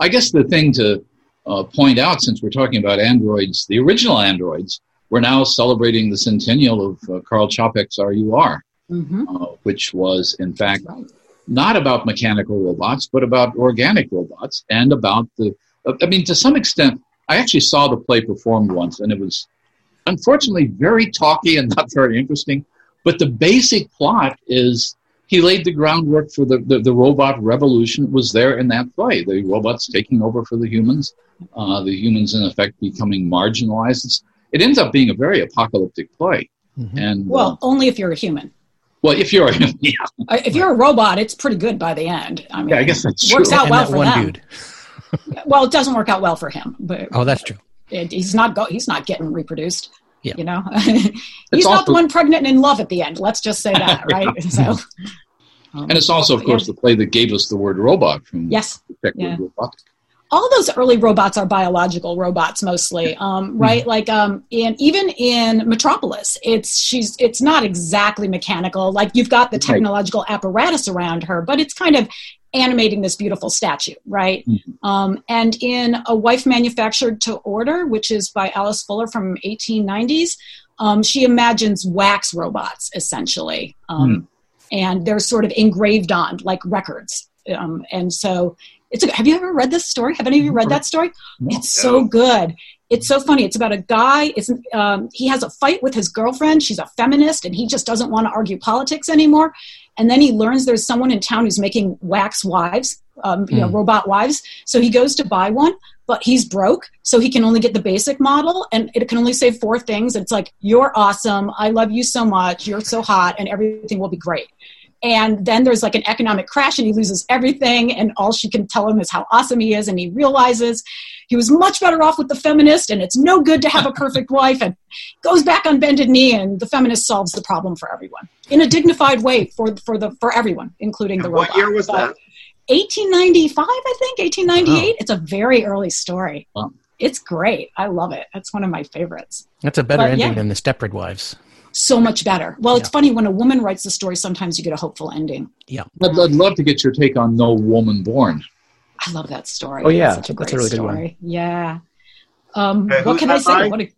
I 0.00 0.08
guess 0.08 0.32
the 0.32 0.44
thing 0.44 0.72
to 0.72 1.04
uh, 1.46 1.64
point 1.64 1.98
out, 1.98 2.22
since 2.22 2.42
we're 2.42 2.50
talking 2.50 2.84
about 2.84 2.98
androids, 2.98 3.66
the 3.66 3.78
original 3.78 4.18
androids 4.18 4.80
we're 5.12 5.20
now 5.20 5.44
celebrating 5.44 6.08
the 6.08 6.16
centennial 6.16 6.88
of 6.88 6.98
uh, 7.10 7.20
Karl 7.28 7.46
Čapek's 7.46 7.98
RUR, 7.98 8.64
mm-hmm. 8.90 9.28
uh, 9.28 9.46
which 9.62 9.92
was, 9.92 10.34
in 10.40 10.56
fact, 10.56 10.84
not 11.46 11.76
about 11.76 12.06
mechanical 12.06 12.58
robots, 12.58 13.10
but 13.12 13.22
about 13.22 13.54
organic 13.56 14.08
robots 14.10 14.64
and 14.70 14.90
about 14.90 15.28
the. 15.36 15.54
Uh, 15.84 15.92
I 16.00 16.06
mean, 16.06 16.24
to 16.24 16.34
some 16.34 16.56
extent, 16.56 17.02
I 17.28 17.36
actually 17.36 17.60
saw 17.60 17.88
the 17.88 17.98
play 17.98 18.22
performed 18.22 18.72
once, 18.72 19.00
and 19.00 19.12
it 19.12 19.18
was 19.18 19.46
unfortunately 20.06 20.68
very 20.68 21.10
talky 21.10 21.58
and 21.58 21.68
not 21.76 21.92
very 21.92 22.18
interesting. 22.18 22.64
But 23.04 23.18
the 23.18 23.26
basic 23.26 23.92
plot 23.92 24.38
is 24.46 24.96
he 25.26 25.42
laid 25.42 25.66
the 25.66 25.72
groundwork 25.72 26.32
for 26.32 26.46
the, 26.46 26.58
the, 26.60 26.78
the, 26.78 26.92
robot 26.92 27.42
revolution 27.42 28.10
was 28.10 28.32
there 28.32 28.56
in 28.58 28.68
that 28.68 28.94
play. 28.94 29.24
The 29.24 29.42
robots 29.44 29.88
taking 29.88 30.22
over 30.22 30.42
for 30.46 30.56
the 30.56 30.68
humans, 30.68 31.12
uh, 31.54 31.82
the 31.82 31.94
humans 31.94 32.34
in 32.34 32.44
effect 32.44 32.80
becoming 32.80 33.28
marginalized. 33.28 34.06
It's, 34.06 34.22
it 34.52 34.62
ends 34.62 34.78
up 34.78 34.92
being 34.92 35.10
a 35.10 35.14
very 35.14 35.40
apocalyptic 35.40 36.16
play. 36.16 36.48
Mhm. 36.78 36.96
And 36.96 37.20
uh, 37.22 37.24
Well, 37.28 37.58
only 37.62 37.88
if 37.88 37.98
you're 37.98 38.12
a 38.12 38.16
human. 38.16 38.50
well, 39.02 39.14
if 39.18 39.32
you're 39.32 39.50
yeah, 39.80 39.92
Uh, 40.28 40.38
If 40.44 40.54
you're 40.54 40.70
a 40.70 40.74
robot, 40.76 41.18
it's 41.18 41.34
pretty 41.34 41.56
good 41.56 41.78
by 41.78 41.94
the 41.94 42.06
end. 42.08 42.46
I 42.50 42.60
mean, 42.60 42.68
yeah, 42.70 42.78
I 42.78 42.84
guess 42.84 43.02
that's 43.02 43.32
Works 43.34 43.52
out 43.52 43.62
and 43.62 43.70
well 43.70 43.80
that 43.84 43.90
for 43.90 43.96
one 43.96 44.06
them. 44.06 44.24
dude. 44.32 44.42
well, 45.46 45.64
it 45.64 45.70
doesn't 45.72 45.94
work 45.94 46.08
out 46.08 46.22
well 46.22 46.36
for 46.36 46.48
him, 46.50 46.76
but 46.80 47.08
Oh, 47.12 47.24
that's 47.24 47.42
true. 47.42 47.56
it, 47.90 48.12
he's 48.12 48.34
not 48.34 48.54
go, 48.54 48.64
he's 48.66 48.88
not 48.88 49.04
getting 49.06 49.32
reproduced. 49.32 49.90
Yeah. 50.22 50.34
You 50.38 50.44
know, 50.44 50.62
he's 51.50 51.64
not 51.64 51.66
also- 51.66 51.84
the 51.86 51.92
one 51.92 52.08
pregnant 52.08 52.46
and 52.46 52.56
in 52.56 52.60
love 52.62 52.78
at 52.80 52.88
the 52.88 53.02
end. 53.02 53.18
Let's 53.18 53.40
just 53.40 53.60
say 53.60 53.72
that, 53.72 54.04
right? 54.12 54.42
so, 54.44 54.76
um, 55.74 55.82
And 55.90 55.92
it's 55.92 56.08
also, 56.08 56.34
of 56.36 56.44
course, 56.44 56.62
yeah. 56.62 56.72
the 56.74 56.80
play 56.80 56.94
that 56.94 57.06
gave 57.06 57.32
us 57.32 57.48
the 57.48 57.56
word 57.56 57.76
robot 57.78 58.24
from 58.26 58.48
yes, 58.50 58.80
Czech 59.04 59.14
yeah. 59.16 59.30
word 59.30 59.40
robotic. 59.40 59.80
All 60.32 60.48
those 60.50 60.74
early 60.76 60.96
robots 60.96 61.36
are 61.36 61.46
biological 61.46 62.16
robots 62.16 62.62
mostly 62.62 63.14
um, 63.16 63.56
right? 63.58 63.86
Like 63.86 64.08
um, 64.08 64.44
in 64.50 64.74
even 64.78 65.10
in 65.10 65.68
metropolis 65.68 66.38
it's 66.42 66.82
she's 66.82 67.16
it's 67.18 67.40
not 67.40 67.64
exactly 67.64 68.28
mechanical. 68.28 68.92
Like 68.92 69.10
you've 69.14 69.30
got 69.30 69.50
the 69.50 69.58
technological 69.58 70.24
apparatus 70.28 70.88
around 70.88 71.24
her 71.24 71.42
but 71.42 71.60
it's 71.60 71.74
kind 71.74 71.96
of 71.96 72.08
animating 72.54 73.00
this 73.00 73.16
beautiful 73.16 73.48
statue 73.48 73.94
right? 74.06 74.44
Mhm. 74.46 74.60
um, 74.82 75.22
and 75.28 75.56
in 75.62 75.96
a 76.06 76.14
wife 76.14 76.44
manufactured 76.46 77.20
to 77.22 77.36
order 77.36 77.86
which 77.86 78.10
is 78.10 78.28
by 78.30 78.50
alice 78.50 78.82
fuller 78.82 79.06
from 79.06 79.36
1890s 79.44 80.36
um, 80.78 81.02
she 81.02 81.22
imagines 81.22 81.86
wax 81.86 82.34
robots 82.34 82.90
essentially 82.94 83.74
um, 83.88 84.28
and 84.72 85.06
they're 85.06 85.20
sort 85.20 85.44
of 85.44 85.52
engraved 85.54 86.10
on 86.10 86.38
like 86.42 86.60
records. 86.64 87.28
Um, 87.54 87.84
and 87.92 88.12
so 88.12 88.56
it's 88.92 89.04
a, 89.04 89.12
have 89.12 89.26
you 89.26 89.34
ever 89.34 89.52
read 89.52 89.70
this 89.70 89.86
story? 89.86 90.14
Have 90.16 90.26
any 90.26 90.38
of 90.38 90.44
you 90.44 90.52
read 90.52 90.68
that 90.68 90.84
story? 90.84 91.10
It's 91.48 91.70
so 91.70 92.04
good. 92.04 92.54
It's 92.90 93.08
so 93.08 93.20
funny. 93.20 93.44
It's 93.44 93.56
about 93.56 93.72
a 93.72 93.78
guy 93.78 94.32
it's, 94.36 94.50
um, 94.74 95.08
he 95.14 95.26
has 95.28 95.42
a 95.42 95.48
fight 95.50 95.82
with 95.82 95.94
his 95.94 96.08
girlfriend. 96.08 96.62
She's 96.62 96.78
a 96.78 96.86
feminist 96.96 97.44
and 97.46 97.54
he 97.54 97.66
just 97.66 97.86
doesn't 97.86 98.10
want 98.10 98.26
to 98.26 98.30
argue 98.30 98.58
politics 98.58 99.08
anymore. 99.08 99.54
And 99.96 100.10
then 100.10 100.20
he 100.20 100.30
learns 100.32 100.66
there's 100.66 100.86
someone 100.86 101.10
in 101.10 101.20
town 101.20 101.44
who's 101.44 101.58
making 101.58 101.98
wax 102.02 102.44
wives 102.44 103.02
um, 103.24 103.46
you 103.50 103.58
know 103.60 103.68
Hmm. 103.68 103.76
robot 103.76 104.08
wives. 104.08 104.42
So 104.66 104.80
he 104.80 104.90
goes 104.90 105.14
to 105.16 105.24
buy 105.24 105.50
one 105.50 105.74
but 106.08 106.22
he's 106.24 106.44
broke 106.44 106.90
so 107.04 107.20
he 107.20 107.30
can 107.30 107.44
only 107.44 107.60
get 107.60 107.72
the 107.74 107.80
basic 107.80 108.18
model 108.20 108.66
and 108.72 108.90
it 108.94 109.08
can 109.08 109.18
only 109.18 109.32
say 109.32 109.50
four 109.52 109.78
things. 109.78 110.16
It's 110.16 110.32
like 110.32 110.52
you're 110.60 110.92
awesome. 110.96 111.50
I 111.56 111.70
love 111.70 111.90
you 111.92 112.02
so 112.02 112.24
much. 112.24 112.66
You're 112.66 112.80
so 112.80 113.00
hot 113.02 113.36
and 113.38 113.48
everything 113.48 113.98
will 114.00 114.08
be 114.08 114.16
great 114.16 114.48
and 115.02 115.44
then 115.44 115.64
there's 115.64 115.82
like 115.82 115.94
an 115.94 116.06
economic 116.08 116.46
crash 116.46 116.78
and 116.78 116.86
he 116.86 116.92
loses 116.92 117.24
everything 117.28 117.92
and 117.94 118.12
all 118.16 118.32
she 118.32 118.48
can 118.48 118.66
tell 118.66 118.88
him 118.88 119.00
is 119.00 119.10
how 119.10 119.26
awesome 119.30 119.58
he 119.60 119.74
is 119.74 119.88
and 119.88 119.98
he 119.98 120.08
realizes 120.10 120.82
he 121.28 121.36
was 121.36 121.50
much 121.50 121.80
better 121.80 122.02
off 122.02 122.18
with 122.18 122.28
the 122.28 122.34
feminist 122.34 122.90
and 122.90 123.00
it's 123.02 123.16
no 123.16 123.40
good 123.40 123.62
to 123.62 123.68
have 123.68 123.86
a 123.86 123.92
perfect 123.92 124.30
wife 124.30 124.60
and 124.62 124.76
goes 125.22 125.42
back 125.42 125.64
on 125.66 125.80
bended 125.80 126.08
knee 126.08 126.34
and 126.34 126.60
the 126.60 126.66
feminist 126.66 127.06
solves 127.06 127.32
the 127.32 127.42
problem 127.42 127.74
for 127.74 127.92
everyone 127.92 128.28
in 128.50 128.60
a 128.60 128.66
dignified 128.66 129.22
way 129.22 129.46
for 129.56 129.74
for 129.76 129.96
the 129.98 130.10
for 130.20 130.32
everyone 130.32 130.72
including 130.80 131.18
the 131.20 131.24
And 131.26 131.34
what 131.34 131.54
year 131.56 131.72
was 131.72 131.86
But 131.86 131.96
that? 131.96 132.16
1895 132.68 133.64
i 133.68 133.94
think 133.98 134.18
1898 134.18 134.96
it's 135.00 135.10
a 135.10 135.16
very 135.16 135.64
early 135.64 135.90
story 135.90 136.46
Wow. 136.54 136.72
it's 136.98 137.18
great 137.18 137.70
i 137.76 137.86
love 137.86 138.12
it 138.12 138.26
it's 138.34 138.52
one 138.54 138.62
of 138.64 138.70
my 138.70 138.82
favorites 138.84 139.46
That's 139.62 139.78
a 139.78 139.82
better 139.82 140.04
But, 140.04 140.10
ending 140.12 140.28
yeah. 140.28 140.34
than 140.34 140.48
the 140.48 140.54
Stepford 140.54 140.92
Wives. 140.92 141.36
So 141.72 142.00
much 142.00 142.24
better 142.24 142.56
well 142.60 142.76
it's 142.76 142.88
Yeah. 142.88 142.92
funny 142.92 143.10
when 143.10 143.26
a 143.26 143.30
woman 143.30 143.60
writes 143.62 143.82
the 143.82 143.90
story 143.90 144.14
sometimes 144.16 144.58
you 144.58 144.64
get 144.64 144.72
a 144.72 144.76
hopeful 144.76 145.10
ending 145.10 145.50
I'd, 145.70 145.86
I'd 146.18 146.32
love 146.32 146.54
to 146.56 146.62
get 146.62 146.84
your 146.84 146.92
take 146.92 147.16
on 147.16 147.34
No 147.36 147.54
Woman 147.54 148.02
Born. 148.02 148.42
I 149.04 149.10
love 149.12 149.28
that 149.30 149.48
story. 149.48 149.82
Oh, 149.84 149.88
yeah. 149.88 150.08
It's 150.08 150.16
such 150.16 150.30
a 150.30 150.34
That's 150.34 150.52
great 150.52 150.52
a 150.52 150.56
really 150.58 150.70
good 150.70 150.80
one. 150.80 151.16
Yeah. 151.20 151.78
Um, 152.54 152.88
Okay, 152.92 153.02
what 153.02 153.18
can 153.18 153.30
I 153.30 153.38
say? 153.38 153.52
by? 153.52 153.68
What 153.68 153.80
a, 153.80 153.90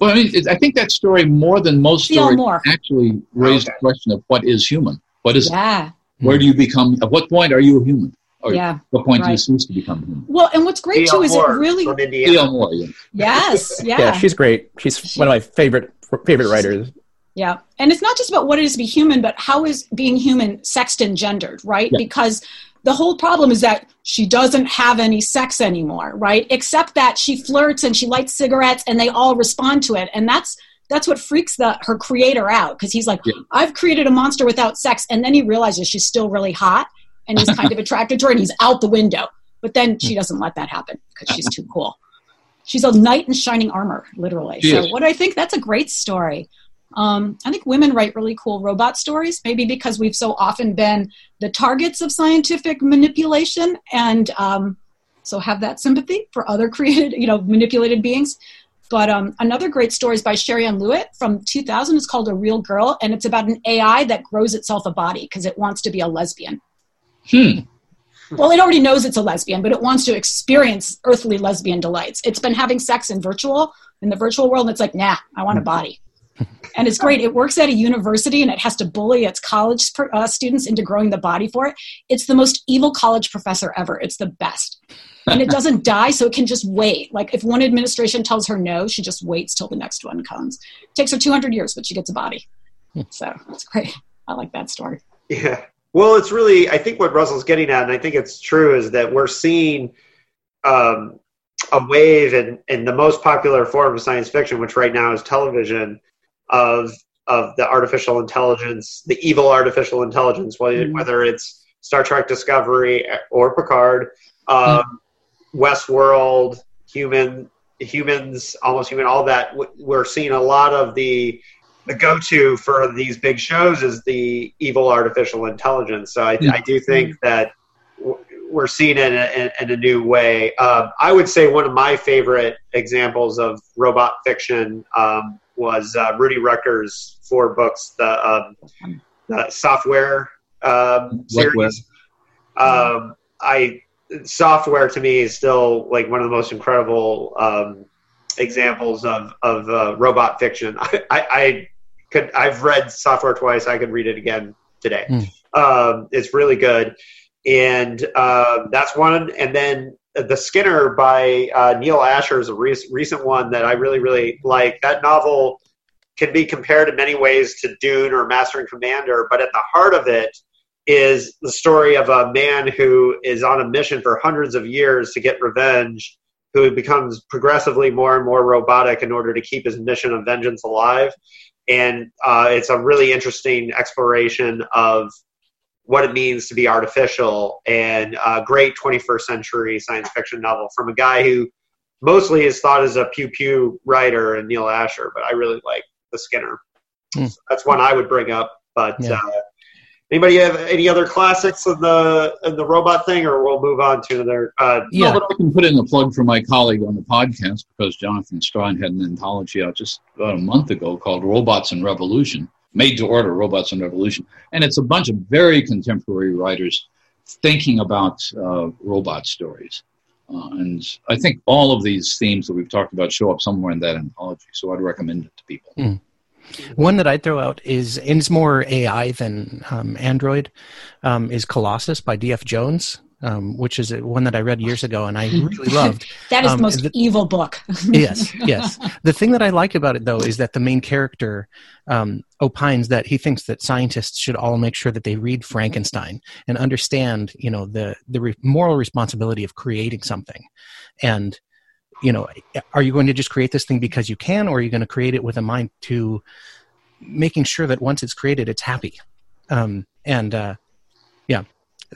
Well, 0.00 0.10
I 0.10 0.14
mean, 0.14 0.30
it, 0.34 0.46
I 0.48 0.54
think 0.54 0.74
that 0.76 0.90
story 0.92 1.24
more 1.24 1.60
than 1.60 1.80
most 1.82 2.06
stories 2.10 2.36
Moore. 2.36 2.62
actually 2.66 3.20
raised 3.34 3.68
Okay. 3.68 3.74
the 3.76 3.80
question 3.86 4.12
of 4.12 4.22
what 4.28 4.44
is 4.44 4.66
human. 4.66 5.00
What 5.22 5.36
is 5.36 5.50
yeah, 5.50 5.90
where 6.20 6.38
do 6.38 6.44
you 6.46 6.54
become? 6.54 6.96
At 7.02 7.10
what 7.10 7.28
point 7.28 7.52
are 7.52 7.60
you 7.60 7.80
a 7.80 7.84
human? 7.84 8.14
Or 8.40 8.52
yeah. 8.54 8.78
what 8.90 9.06
point 9.06 9.24
do 9.24 9.30
you 9.30 9.38
cease 9.38 9.64
to 9.66 9.72
become 9.72 10.00
human? 10.04 10.24
Well, 10.28 10.50
and 10.52 10.64
what's 10.66 10.80
great 10.80 11.06
D.L. 11.06 11.16
too 11.18 11.22
is 11.22 11.34
it 11.34 11.48
really 11.48 11.84
from 11.84 11.98
Indiana. 11.98 12.32
C.L. 12.32 12.52
Moore, 12.52 12.74
yeah. 12.74 12.86
yes, 13.14 13.80
yeah, 13.84 13.98
Yeah, 13.98 14.12
she's 14.12 14.34
great. 14.34 14.70
She's 14.78 15.16
one 15.16 15.28
of 15.28 15.32
my 15.32 15.40
favorite 15.40 15.93
favorite 16.26 16.48
writers. 16.48 16.92
yeah. 17.34 17.58
And 17.78 17.90
it's 17.92 18.02
not 18.02 18.16
just 18.16 18.30
about 18.30 18.46
what 18.46 18.58
it 18.58 18.64
is 18.64 18.72
to 18.72 18.78
be 18.78 18.86
human, 18.86 19.20
but 19.20 19.34
how 19.38 19.64
is 19.64 19.84
being 19.94 20.16
human 20.16 20.62
sexed 20.64 21.00
and 21.00 21.16
gendered, 21.16 21.60
right? 21.64 21.90
Yeah. 21.92 21.98
Because 21.98 22.44
the 22.84 22.92
whole 22.92 23.16
problem 23.16 23.50
is 23.50 23.60
that 23.62 23.88
she 24.02 24.26
doesn't 24.26 24.66
have 24.66 25.00
any 25.00 25.20
sex 25.20 25.60
anymore, 25.60 26.12
right? 26.16 26.46
Except 26.50 26.94
that 26.94 27.16
she 27.18 27.42
flirts 27.42 27.82
and 27.82 27.96
she 27.96 28.06
lights 28.06 28.34
cigarettes, 28.34 28.84
and 28.86 29.00
they 29.00 29.08
all 29.08 29.34
respond 29.36 29.82
to 29.84 29.94
it, 29.94 30.10
and 30.14 30.28
that's 30.28 30.56
that's 30.90 31.08
what 31.08 31.18
freaks 31.18 31.56
the 31.56 31.78
her 31.82 31.96
creator 31.96 32.50
out 32.50 32.78
because 32.78 32.92
he's 32.92 33.06
like, 33.06 33.20
Yeah. 33.24 33.32
I've 33.50 33.72
created 33.72 34.06
a 34.06 34.10
monster 34.10 34.44
without 34.44 34.76
sex, 34.76 35.06
and 35.08 35.24
then 35.24 35.32
he 35.32 35.40
realizes 35.42 35.88
she's 35.88 36.04
still 36.04 36.28
really 36.28 36.52
hot, 36.52 36.88
and 37.26 37.38
he's 37.38 37.48
kind 37.48 37.72
of 37.72 37.78
attracted 37.84 38.20
to 38.20 38.26
her, 38.26 38.30
and 38.32 38.38
he's 38.40 38.52
out 38.60 38.82
the 38.82 38.88
window. 38.88 39.28
But 39.62 39.72
then 39.72 39.98
she 39.98 40.14
doesn't 40.14 40.38
let 40.38 40.54
that 40.56 40.68
happen 40.68 41.00
because 41.08 41.34
she's 41.34 41.48
too 41.48 41.66
cool. 41.72 41.98
She's 42.64 42.84
a 42.84 42.92
knight 42.92 43.28
in 43.28 43.34
shining 43.34 43.70
armor, 43.70 44.06
literally. 44.16 44.60
She 44.60 44.70
so 44.70 44.78
is. 44.80 44.92
what 44.92 45.00
do 45.00 45.06
I 45.06 45.12
think? 45.12 45.34
That's 45.34 45.54
a 45.54 45.60
great 45.60 45.90
story. 45.90 46.48
Um, 46.96 47.38
I 47.44 47.50
think 47.50 47.66
women 47.66 47.92
write 47.92 48.14
really 48.14 48.36
cool 48.36 48.60
robot 48.60 48.96
stories, 48.96 49.40
maybe 49.44 49.64
because 49.64 49.98
we've 49.98 50.14
so 50.14 50.34
often 50.34 50.74
been 50.74 51.10
the 51.40 51.50
targets 51.50 52.00
of 52.00 52.12
scientific 52.12 52.80
manipulation, 52.80 53.76
and 53.92 54.30
um, 54.38 54.76
so 55.22 55.38
have 55.38 55.60
that 55.60 55.80
sympathy 55.80 56.28
for 56.32 56.48
other 56.48 56.68
created, 56.70 57.12
you 57.12 57.26
know, 57.26 57.40
manipulated 57.40 58.02
beings. 58.02 58.38
But 58.90 59.10
um, 59.10 59.34
another 59.40 59.68
great 59.68 59.92
story 59.92 60.14
is 60.14 60.22
by 60.22 60.34
Shariann 60.34 60.78
Lewitt 60.78 61.06
from 61.18 61.42
2000. 61.44 61.96
It's 61.96 62.06
called 62.06 62.28
A 62.28 62.34
Real 62.34 62.60
Girl, 62.60 62.96
and 63.02 63.12
it's 63.12 63.24
about 63.24 63.48
an 63.48 63.60
AI 63.66 64.04
that 64.04 64.22
grows 64.22 64.54
itself 64.54 64.86
a 64.86 64.90
body 64.90 65.22
because 65.22 65.46
it 65.46 65.58
wants 65.58 65.82
to 65.82 65.90
be 65.90 66.00
a 66.00 66.06
lesbian. 66.06 66.60
Hmm. 67.28 67.60
Well, 68.30 68.50
it 68.50 68.60
already 68.60 68.80
knows 68.80 69.04
it's 69.04 69.16
a 69.16 69.22
lesbian, 69.22 69.62
but 69.62 69.72
it 69.72 69.80
wants 69.80 70.04
to 70.06 70.16
experience 70.16 70.98
earthly 71.04 71.38
lesbian 71.38 71.80
delights. 71.80 72.20
It's 72.24 72.38
been 72.38 72.54
having 72.54 72.78
sex 72.78 73.10
in 73.10 73.20
virtual, 73.20 73.72
in 74.02 74.08
the 74.08 74.16
virtual 74.16 74.50
world, 74.50 74.66
and 74.66 74.70
it's 74.70 74.80
like, 74.80 74.94
nah, 74.94 75.16
I 75.36 75.42
want 75.42 75.58
a 75.58 75.62
body. 75.62 76.00
And 76.76 76.88
it's 76.88 76.98
great. 76.98 77.20
It 77.20 77.32
works 77.32 77.56
at 77.58 77.68
a 77.68 77.72
university 77.72 78.42
and 78.42 78.50
it 78.50 78.58
has 78.58 78.74
to 78.76 78.84
bully 78.84 79.26
its 79.26 79.38
college 79.38 79.92
uh, 80.12 80.26
students 80.26 80.66
into 80.66 80.82
growing 80.82 81.10
the 81.10 81.18
body 81.18 81.46
for 81.46 81.68
it. 81.68 81.76
It's 82.08 82.26
the 82.26 82.34
most 82.34 82.64
evil 82.66 82.90
college 82.90 83.30
professor 83.30 83.72
ever. 83.76 84.00
It's 84.00 84.16
the 84.16 84.26
best. 84.26 84.84
And 85.28 85.40
it 85.40 85.48
doesn't 85.48 85.84
die, 85.94 86.10
so 86.10 86.26
it 86.26 86.32
can 86.32 86.46
just 86.46 86.68
wait. 86.68 87.14
Like 87.14 87.32
if 87.32 87.44
one 87.44 87.62
administration 87.62 88.24
tells 88.24 88.48
her 88.48 88.58
no, 88.58 88.88
she 88.88 89.02
just 89.02 89.22
waits 89.24 89.54
till 89.54 89.68
the 89.68 89.76
next 89.76 90.04
one 90.04 90.24
comes. 90.24 90.58
It 90.82 90.94
takes 90.96 91.12
her 91.12 91.18
200 91.18 91.54
years, 91.54 91.74
but 91.74 91.86
she 91.86 91.94
gets 91.94 92.10
a 92.10 92.12
body. 92.12 92.44
So 93.10 93.32
it's 93.50 93.64
great. 93.64 93.94
I 94.26 94.34
like 94.34 94.52
that 94.52 94.68
story. 94.68 95.00
Yeah. 95.28 95.64
Well, 95.94 96.16
it's 96.16 96.32
really, 96.32 96.68
I 96.68 96.76
think 96.76 96.98
what 96.98 97.14
Russell's 97.14 97.44
getting 97.44 97.70
at, 97.70 97.84
and 97.84 97.92
I 97.92 97.98
think 97.98 98.16
it's 98.16 98.40
true, 98.40 98.76
is 98.76 98.90
that 98.90 99.10
we're 99.10 99.28
seeing 99.28 99.92
um, 100.64 101.20
a 101.72 101.86
wave 101.86 102.34
in, 102.34 102.58
in 102.68 102.84
the 102.84 102.92
most 102.94 103.22
popular 103.22 103.64
form 103.64 103.94
of 103.94 104.02
science 104.02 104.28
fiction, 104.28 104.60
which 104.60 104.76
right 104.76 104.92
now 104.92 105.12
is 105.12 105.22
television, 105.22 106.00
of 106.50 106.92
of 107.26 107.56
the 107.56 107.66
artificial 107.66 108.20
intelligence, 108.20 109.02
the 109.06 109.18
evil 109.26 109.50
artificial 109.50 110.02
intelligence, 110.02 110.60
whether, 110.60 110.84
Mhm. 110.84 110.92
whether 110.92 111.22
it's 111.24 111.64
Star 111.80 112.02
Trek 112.02 112.28
Discovery 112.28 113.06
or 113.30 113.54
Picard, 113.56 114.10
um, 114.46 115.00
Westworld, 115.54 116.58
human, 116.86 117.48
humans, 117.78 118.56
almost 118.62 118.90
human, 118.90 119.06
all 119.06 119.24
that. 119.24 119.56
We're 119.78 120.04
seeing 120.04 120.32
a 120.32 120.40
lot 120.40 120.74
of 120.74 120.94
the 120.94 121.40
the 121.86 121.94
go-to 121.94 122.56
for 122.56 122.92
these 122.92 123.16
big 123.18 123.38
shows 123.38 123.82
is 123.82 124.02
the 124.04 124.52
evil 124.58 124.88
artificial 124.88 125.46
intelligence. 125.46 126.14
So 126.14 126.22
I, 126.22 126.38
Yeah. 126.40 126.52
I 126.52 126.60
do 126.60 126.80
think 126.80 127.20
that 127.20 127.52
we're 128.50 128.66
seeing 128.66 128.96
it 128.98 129.12
in 129.12 129.18
a, 129.18 129.52
in 129.60 129.70
a 129.70 129.76
new 129.76 130.02
way. 130.02 130.54
Um, 130.56 130.90
I 131.00 131.12
would 131.12 131.28
say 131.28 131.50
one 131.50 131.64
of 131.64 131.72
my 131.72 131.96
favorite 131.96 132.56
examples 132.72 133.38
of 133.38 133.60
robot 133.76 134.16
fiction 134.24 134.84
um, 134.96 135.40
was 135.56 135.96
uh, 135.96 136.16
Rudy 136.18 136.38
Rucker's 136.38 137.18
four 137.22 137.54
books, 137.54 137.94
the, 137.98 138.28
um, 138.28 138.56
the 139.28 139.50
software 139.50 140.30
um, 140.62 141.24
series. 141.28 141.84
Um, 142.56 143.16
I 143.40 143.82
software 144.24 144.88
to 144.88 145.00
me 145.00 145.20
is 145.20 145.36
still 145.36 145.88
like 145.90 146.08
one 146.08 146.20
of 146.20 146.24
the 146.24 146.30
most 146.36 146.52
incredible 146.52 147.34
um, 147.38 147.84
examples 148.38 149.04
of 149.04 149.34
of 149.42 149.68
uh, 149.68 149.96
robot 149.96 150.38
fiction. 150.38 150.76
I, 150.80 151.02
I, 151.10 151.26
I 151.30 151.68
could 152.14 152.32
I've 152.32 152.62
read 152.62 152.90
software 152.92 153.34
twice. 153.34 153.66
I 153.66 153.76
could 153.76 153.90
read 153.90 154.06
it 154.06 154.16
again 154.16 154.54
today. 154.80 155.04
Hmm. 155.08 155.20
Um, 155.52 156.08
it's 156.12 156.32
really 156.32 156.56
good, 156.56 156.94
and 157.44 158.02
um 158.16 158.68
that's 158.70 158.96
one. 158.96 159.30
And 159.36 159.54
then 159.54 159.98
the 160.14 160.36
Skinner 160.36 160.94
by 160.94 161.50
uh, 161.54 161.76
Neal 161.78 162.00
Asher 162.00 162.38
is 162.38 162.48
a 162.48 162.54
re- 162.54 162.88
recent 162.92 163.26
one 163.26 163.50
that 163.50 163.64
I 163.64 163.72
really 163.72 163.98
really 163.98 164.40
like. 164.44 164.80
That 164.82 165.02
novel 165.02 165.60
can 166.16 166.32
be 166.32 166.46
compared 166.46 166.88
in 166.88 166.94
many 166.94 167.16
ways 167.16 167.60
to 167.60 167.74
Dune 167.80 168.12
or 168.12 168.26
Master 168.28 168.60
and 168.60 168.68
Commander, 168.68 169.26
but 169.28 169.40
at 169.40 169.48
the 169.52 169.62
heart 169.72 169.94
of 169.94 170.06
it 170.06 170.30
is 170.86 171.36
the 171.42 171.50
story 171.50 171.96
of 171.96 172.08
a 172.08 172.32
man 172.32 172.68
who 172.68 173.16
is 173.24 173.42
on 173.42 173.60
a 173.60 173.68
mission 173.68 174.00
for 174.02 174.20
hundreds 174.22 174.54
of 174.54 174.64
years 174.66 175.12
to 175.12 175.20
get 175.20 175.40
revenge, 175.40 176.16
who 176.52 176.70
becomes 176.70 177.22
progressively 177.28 177.90
more 177.90 178.16
and 178.16 178.24
more 178.24 178.44
robotic 178.44 179.02
in 179.02 179.10
order 179.10 179.34
to 179.34 179.40
keep 179.40 179.64
his 179.64 179.80
mission 179.80 180.12
of 180.12 180.24
vengeance 180.24 180.62
alive. 180.62 181.12
And 181.68 182.10
uh, 182.24 182.48
it's 182.50 182.70
a 182.70 182.78
really 182.78 183.12
interesting 183.12 183.72
exploration 183.72 184.62
of 184.72 185.10
what 185.84 186.04
it 186.04 186.12
means 186.12 186.48
to 186.48 186.54
be 186.54 186.66
artificial 186.66 187.60
and 187.66 188.16
a 188.24 188.42
great 188.44 188.74
21st 188.76 189.20
century 189.20 189.78
science 189.78 190.08
fiction 190.10 190.40
novel 190.40 190.68
from 190.74 190.88
a 190.88 190.94
guy 190.94 191.22
who 191.22 191.48
mostly 192.00 192.44
is 192.44 192.60
thought 192.60 192.82
as 192.82 192.96
a 192.96 193.06
pew 193.06 193.28
pew 193.28 193.80
writer 193.84 194.36
and 194.36 194.48
Neal 194.48 194.68
Asher, 194.68 195.12
but 195.14 195.24
I 195.24 195.32
really 195.32 195.60
like 195.64 195.84
the 196.12 196.18
Skinner. 196.18 196.58
Hmm. 197.14 197.26
So 197.26 197.36
that's 197.48 197.66
one 197.66 197.80
I 197.80 197.92
would 197.92 198.08
bring 198.08 198.30
up. 198.30 198.52
But 198.74 198.96
Yeah. 198.98 199.14
uh, 199.14 199.40
anybody 200.10 200.36
have 200.36 200.56
any 200.56 200.88
other 200.88 201.06
classics 201.06 201.66
in 201.66 201.80
the 201.80 202.34
in 202.44 202.56
the 202.56 202.64
robot 202.64 203.06
thing, 203.06 203.26
or 203.26 203.42
we'll 203.42 203.60
move 203.60 203.80
on 203.80 204.02
to 204.02 204.20
another? 204.20 204.52
Uh, 204.58 204.82
Yeah. 204.90 205.12
No, 205.12 205.20
but 205.20 205.28
I 205.30 205.34
can 205.36 205.52
put 205.52 205.64
in 205.64 205.78
a 205.78 205.84
plug 205.84 206.14
for 206.14 206.24
my 206.24 206.42
colleague 206.42 206.82
on 206.82 206.94
the 206.94 207.02
podcast 207.02 207.64
because 207.76 207.96
Jonathan 207.96 208.40
Strahan 208.40 208.80
had 208.80 208.92
an 208.92 209.02
anthology 209.02 209.62
out 209.62 209.76
just 209.76 210.00
about 210.16 210.34
a 210.34 210.38
month 210.38 210.70
ago 210.70 210.96
called 210.96 211.24
Robots 211.24 211.72
and 211.72 211.84
Revolution, 211.84 212.48
made 212.74 212.96
to 212.98 213.06
order 213.06 213.34
Robots 213.34 213.72
and 213.72 213.80
Revolution. 213.80 214.26
And 214.52 214.62
it's 214.62 214.78
a 214.78 214.82
bunch 214.82 215.08
of 215.08 215.16
very 215.28 215.62
contemporary 215.62 216.34
writers 216.34 216.88
thinking 217.26 217.80
about 217.80 218.20
uh, 218.36 218.68
robot 218.80 219.26
stories. 219.26 219.82
Uh, 220.28 220.48
and 220.52 220.82
I 221.08 221.16
think 221.16 221.40
all 221.44 221.72
of 221.72 221.82
these 221.82 222.16
themes 222.18 222.46
that 222.46 222.54
we've 222.54 222.68
talked 222.68 222.92
about 222.94 223.12
show 223.12 223.30
up 223.30 223.40
somewhere 223.40 223.72
in 223.72 223.80
that 223.80 223.96
anthology. 223.96 224.46
So 224.52 224.72
I'd 224.72 224.80
recommend 224.80 225.26
it 225.26 225.36
to 225.36 225.44
people. 225.44 225.72
One 226.76 226.96
that 226.98 227.06
I'd 227.06 227.22
throw 227.22 227.38
out 227.40 227.60
is, 227.64 227.98
and 227.98 228.18
it's 228.18 228.30
more 228.30 228.64
AI 228.68 229.12
than 229.12 229.64
um, 229.70 229.96
Android, 229.98 230.50
um, 231.02 231.30
is 231.30 231.44
Colossus 231.44 232.00
by 232.00 232.16
D.F. 232.16 232.44
Jones, 232.44 232.98
um, 233.22 233.56
which 233.56 233.78
is 233.78 233.90
one 233.94 234.24
that 234.24 234.34
I 234.34 234.40
read 234.40 234.60
years 234.60 234.84
ago 234.84 235.06
and 235.06 235.16
I 235.16 235.28
really 235.30 235.68
loved. 235.72 236.06
That 236.30 236.44
is 236.44 236.50
Um, 236.52 236.58
the 236.58 236.62
most 236.62 236.82
the- 236.82 236.90
evil 236.94 237.24
book. 237.24 237.60
yes, 237.90 238.34
yes. 238.34 238.78
The 239.02 239.12
thing 239.12 239.32
that 239.32 239.42
I 239.42 239.48
like 239.50 239.74
about 239.74 239.96
it, 239.96 240.04
though, 240.04 240.18
is 240.18 240.36
that 240.36 240.52
the 240.52 240.60
main 240.60 240.80
character 240.80 241.48
um, 241.86 242.22
opines 242.40 242.88
that 242.88 243.06
he 243.06 243.16
thinks 243.18 243.44
that 243.44 243.62
scientists 243.62 244.18
should 244.18 244.36
all 244.36 244.58
make 244.58 244.74
sure 244.74 244.92
that 244.92 245.04
they 245.04 245.16
read 245.16 245.44
Frankenstein 245.44 246.20
and 246.46 246.58
understand, 246.58 247.32
you 247.38 247.50
know, 247.50 247.64
the 247.66 247.94
the 248.08 248.20
re- 248.20 248.34
moral 248.42 248.76
responsibility 248.76 249.44
of 249.44 249.54
creating 249.54 250.02
something, 250.02 250.44
and 251.02 251.40
you 252.02 252.12
know, 252.12 252.28
are 252.72 252.82
you 252.82 252.92
going 252.92 253.06
to 253.06 253.12
just 253.12 253.30
create 253.30 253.52
this 253.52 253.64
thing 253.64 253.78
because 253.78 254.08
you 254.08 254.16
can, 254.16 254.48
or 254.48 254.58
are 254.58 254.60
you 254.60 254.70
going 254.70 254.80
to 254.80 254.86
create 254.86 255.14
it 255.14 255.24
with 255.24 255.36
a 255.36 255.42
mind 255.42 255.70
to 255.82 256.22
making 257.00 257.44
sure 257.44 257.66
that 257.66 257.80
once 257.80 258.02
it's 258.02 258.14
created, 258.14 258.48
it's 258.48 258.62
happy, 258.62 259.00
um, 259.50 259.86
and 260.04 260.34
uh, 260.34 260.54
yeah, 261.28 261.44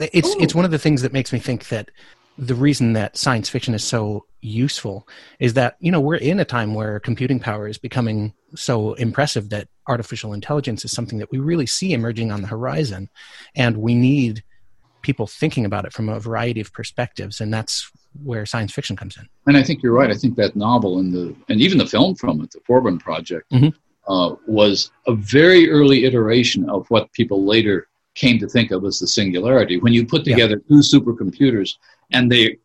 it's 0.00 0.34
it's 0.38 0.54
one 0.54 0.64
of 0.64 0.70
the 0.70 0.78
things 0.78 1.02
that 1.02 1.12
makes 1.12 1.32
me 1.32 1.38
think 1.38 1.68
that 1.68 1.90
the 2.38 2.54
reason 2.54 2.92
that 2.92 3.16
science 3.16 3.48
fiction 3.48 3.74
is 3.74 3.82
so 3.82 4.24
useful 4.40 5.08
is 5.40 5.54
that 5.54 5.76
you 5.80 5.90
know 5.90 6.00
we're 6.00 6.14
in 6.14 6.38
a 6.38 6.44
time 6.44 6.74
where 6.74 7.00
computing 7.00 7.40
power 7.40 7.66
is 7.66 7.78
becoming 7.78 8.32
so 8.54 8.94
impressive 8.94 9.50
that 9.50 9.68
artificial 9.88 10.32
intelligence 10.32 10.84
is 10.84 10.92
something 10.92 11.18
that 11.18 11.30
we 11.32 11.38
really 11.38 11.66
see 11.66 11.92
emerging 11.92 12.30
on 12.30 12.40
the 12.42 12.46
horizon 12.46 13.08
and 13.56 13.76
we 13.76 13.94
need 13.94 14.44
people 15.02 15.26
thinking 15.26 15.64
about 15.64 15.84
it 15.84 15.92
from 15.92 16.08
a 16.08 16.18
variety 16.18 16.60
of 16.60 16.72
perspectives 16.72 17.40
and 17.40 17.52
that's 17.52 17.90
where 18.24 18.44
science 18.44 18.72
fiction 18.72 18.96
comes 18.96 19.16
in 19.16 19.28
And 19.46 19.56
I 19.56 19.62
think 19.62 19.82
you're 19.82 19.92
right. 19.92 20.10
I 20.10 20.14
think 20.14 20.36
that 20.36 20.56
novel 20.56 20.98
and 20.98 21.12
the 21.12 21.34
and 21.48 21.60
even 21.60 21.78
the 21.78 21.86
film 21.86 22.14
from 22.14 22.40
it, 22.42 22.50
the 22.50 22.60
Forbin 22.60 22.98
Project, 22.98 23.50
Mhm. 23.52 23.72
uh, 24.08 24.34
was 24.46 24.90
a 25.06 25.14
very 25.14 25.70
early 25.70 26.04
iteration 26.04 26.68
of 26.68 26.86
what 26.88 27.12
people 27.12 27.44
later 27.44 27.86
came 28.14 28.38
to 28.40 28.48
think 28.48 28.70
of 28.72 28.84
as 28.84 28.98
the 28.98 29.06
singularity. 29.06 29.78
When 29.78 29.92
you 29.92 30.04
put 30.06 30.26
Yeah. 30.26 30.34
together 30.34 30.56
two 30.68 30.80
supercomputers 30.92 31.76
and 32.12 32.30
they 32.32 32.56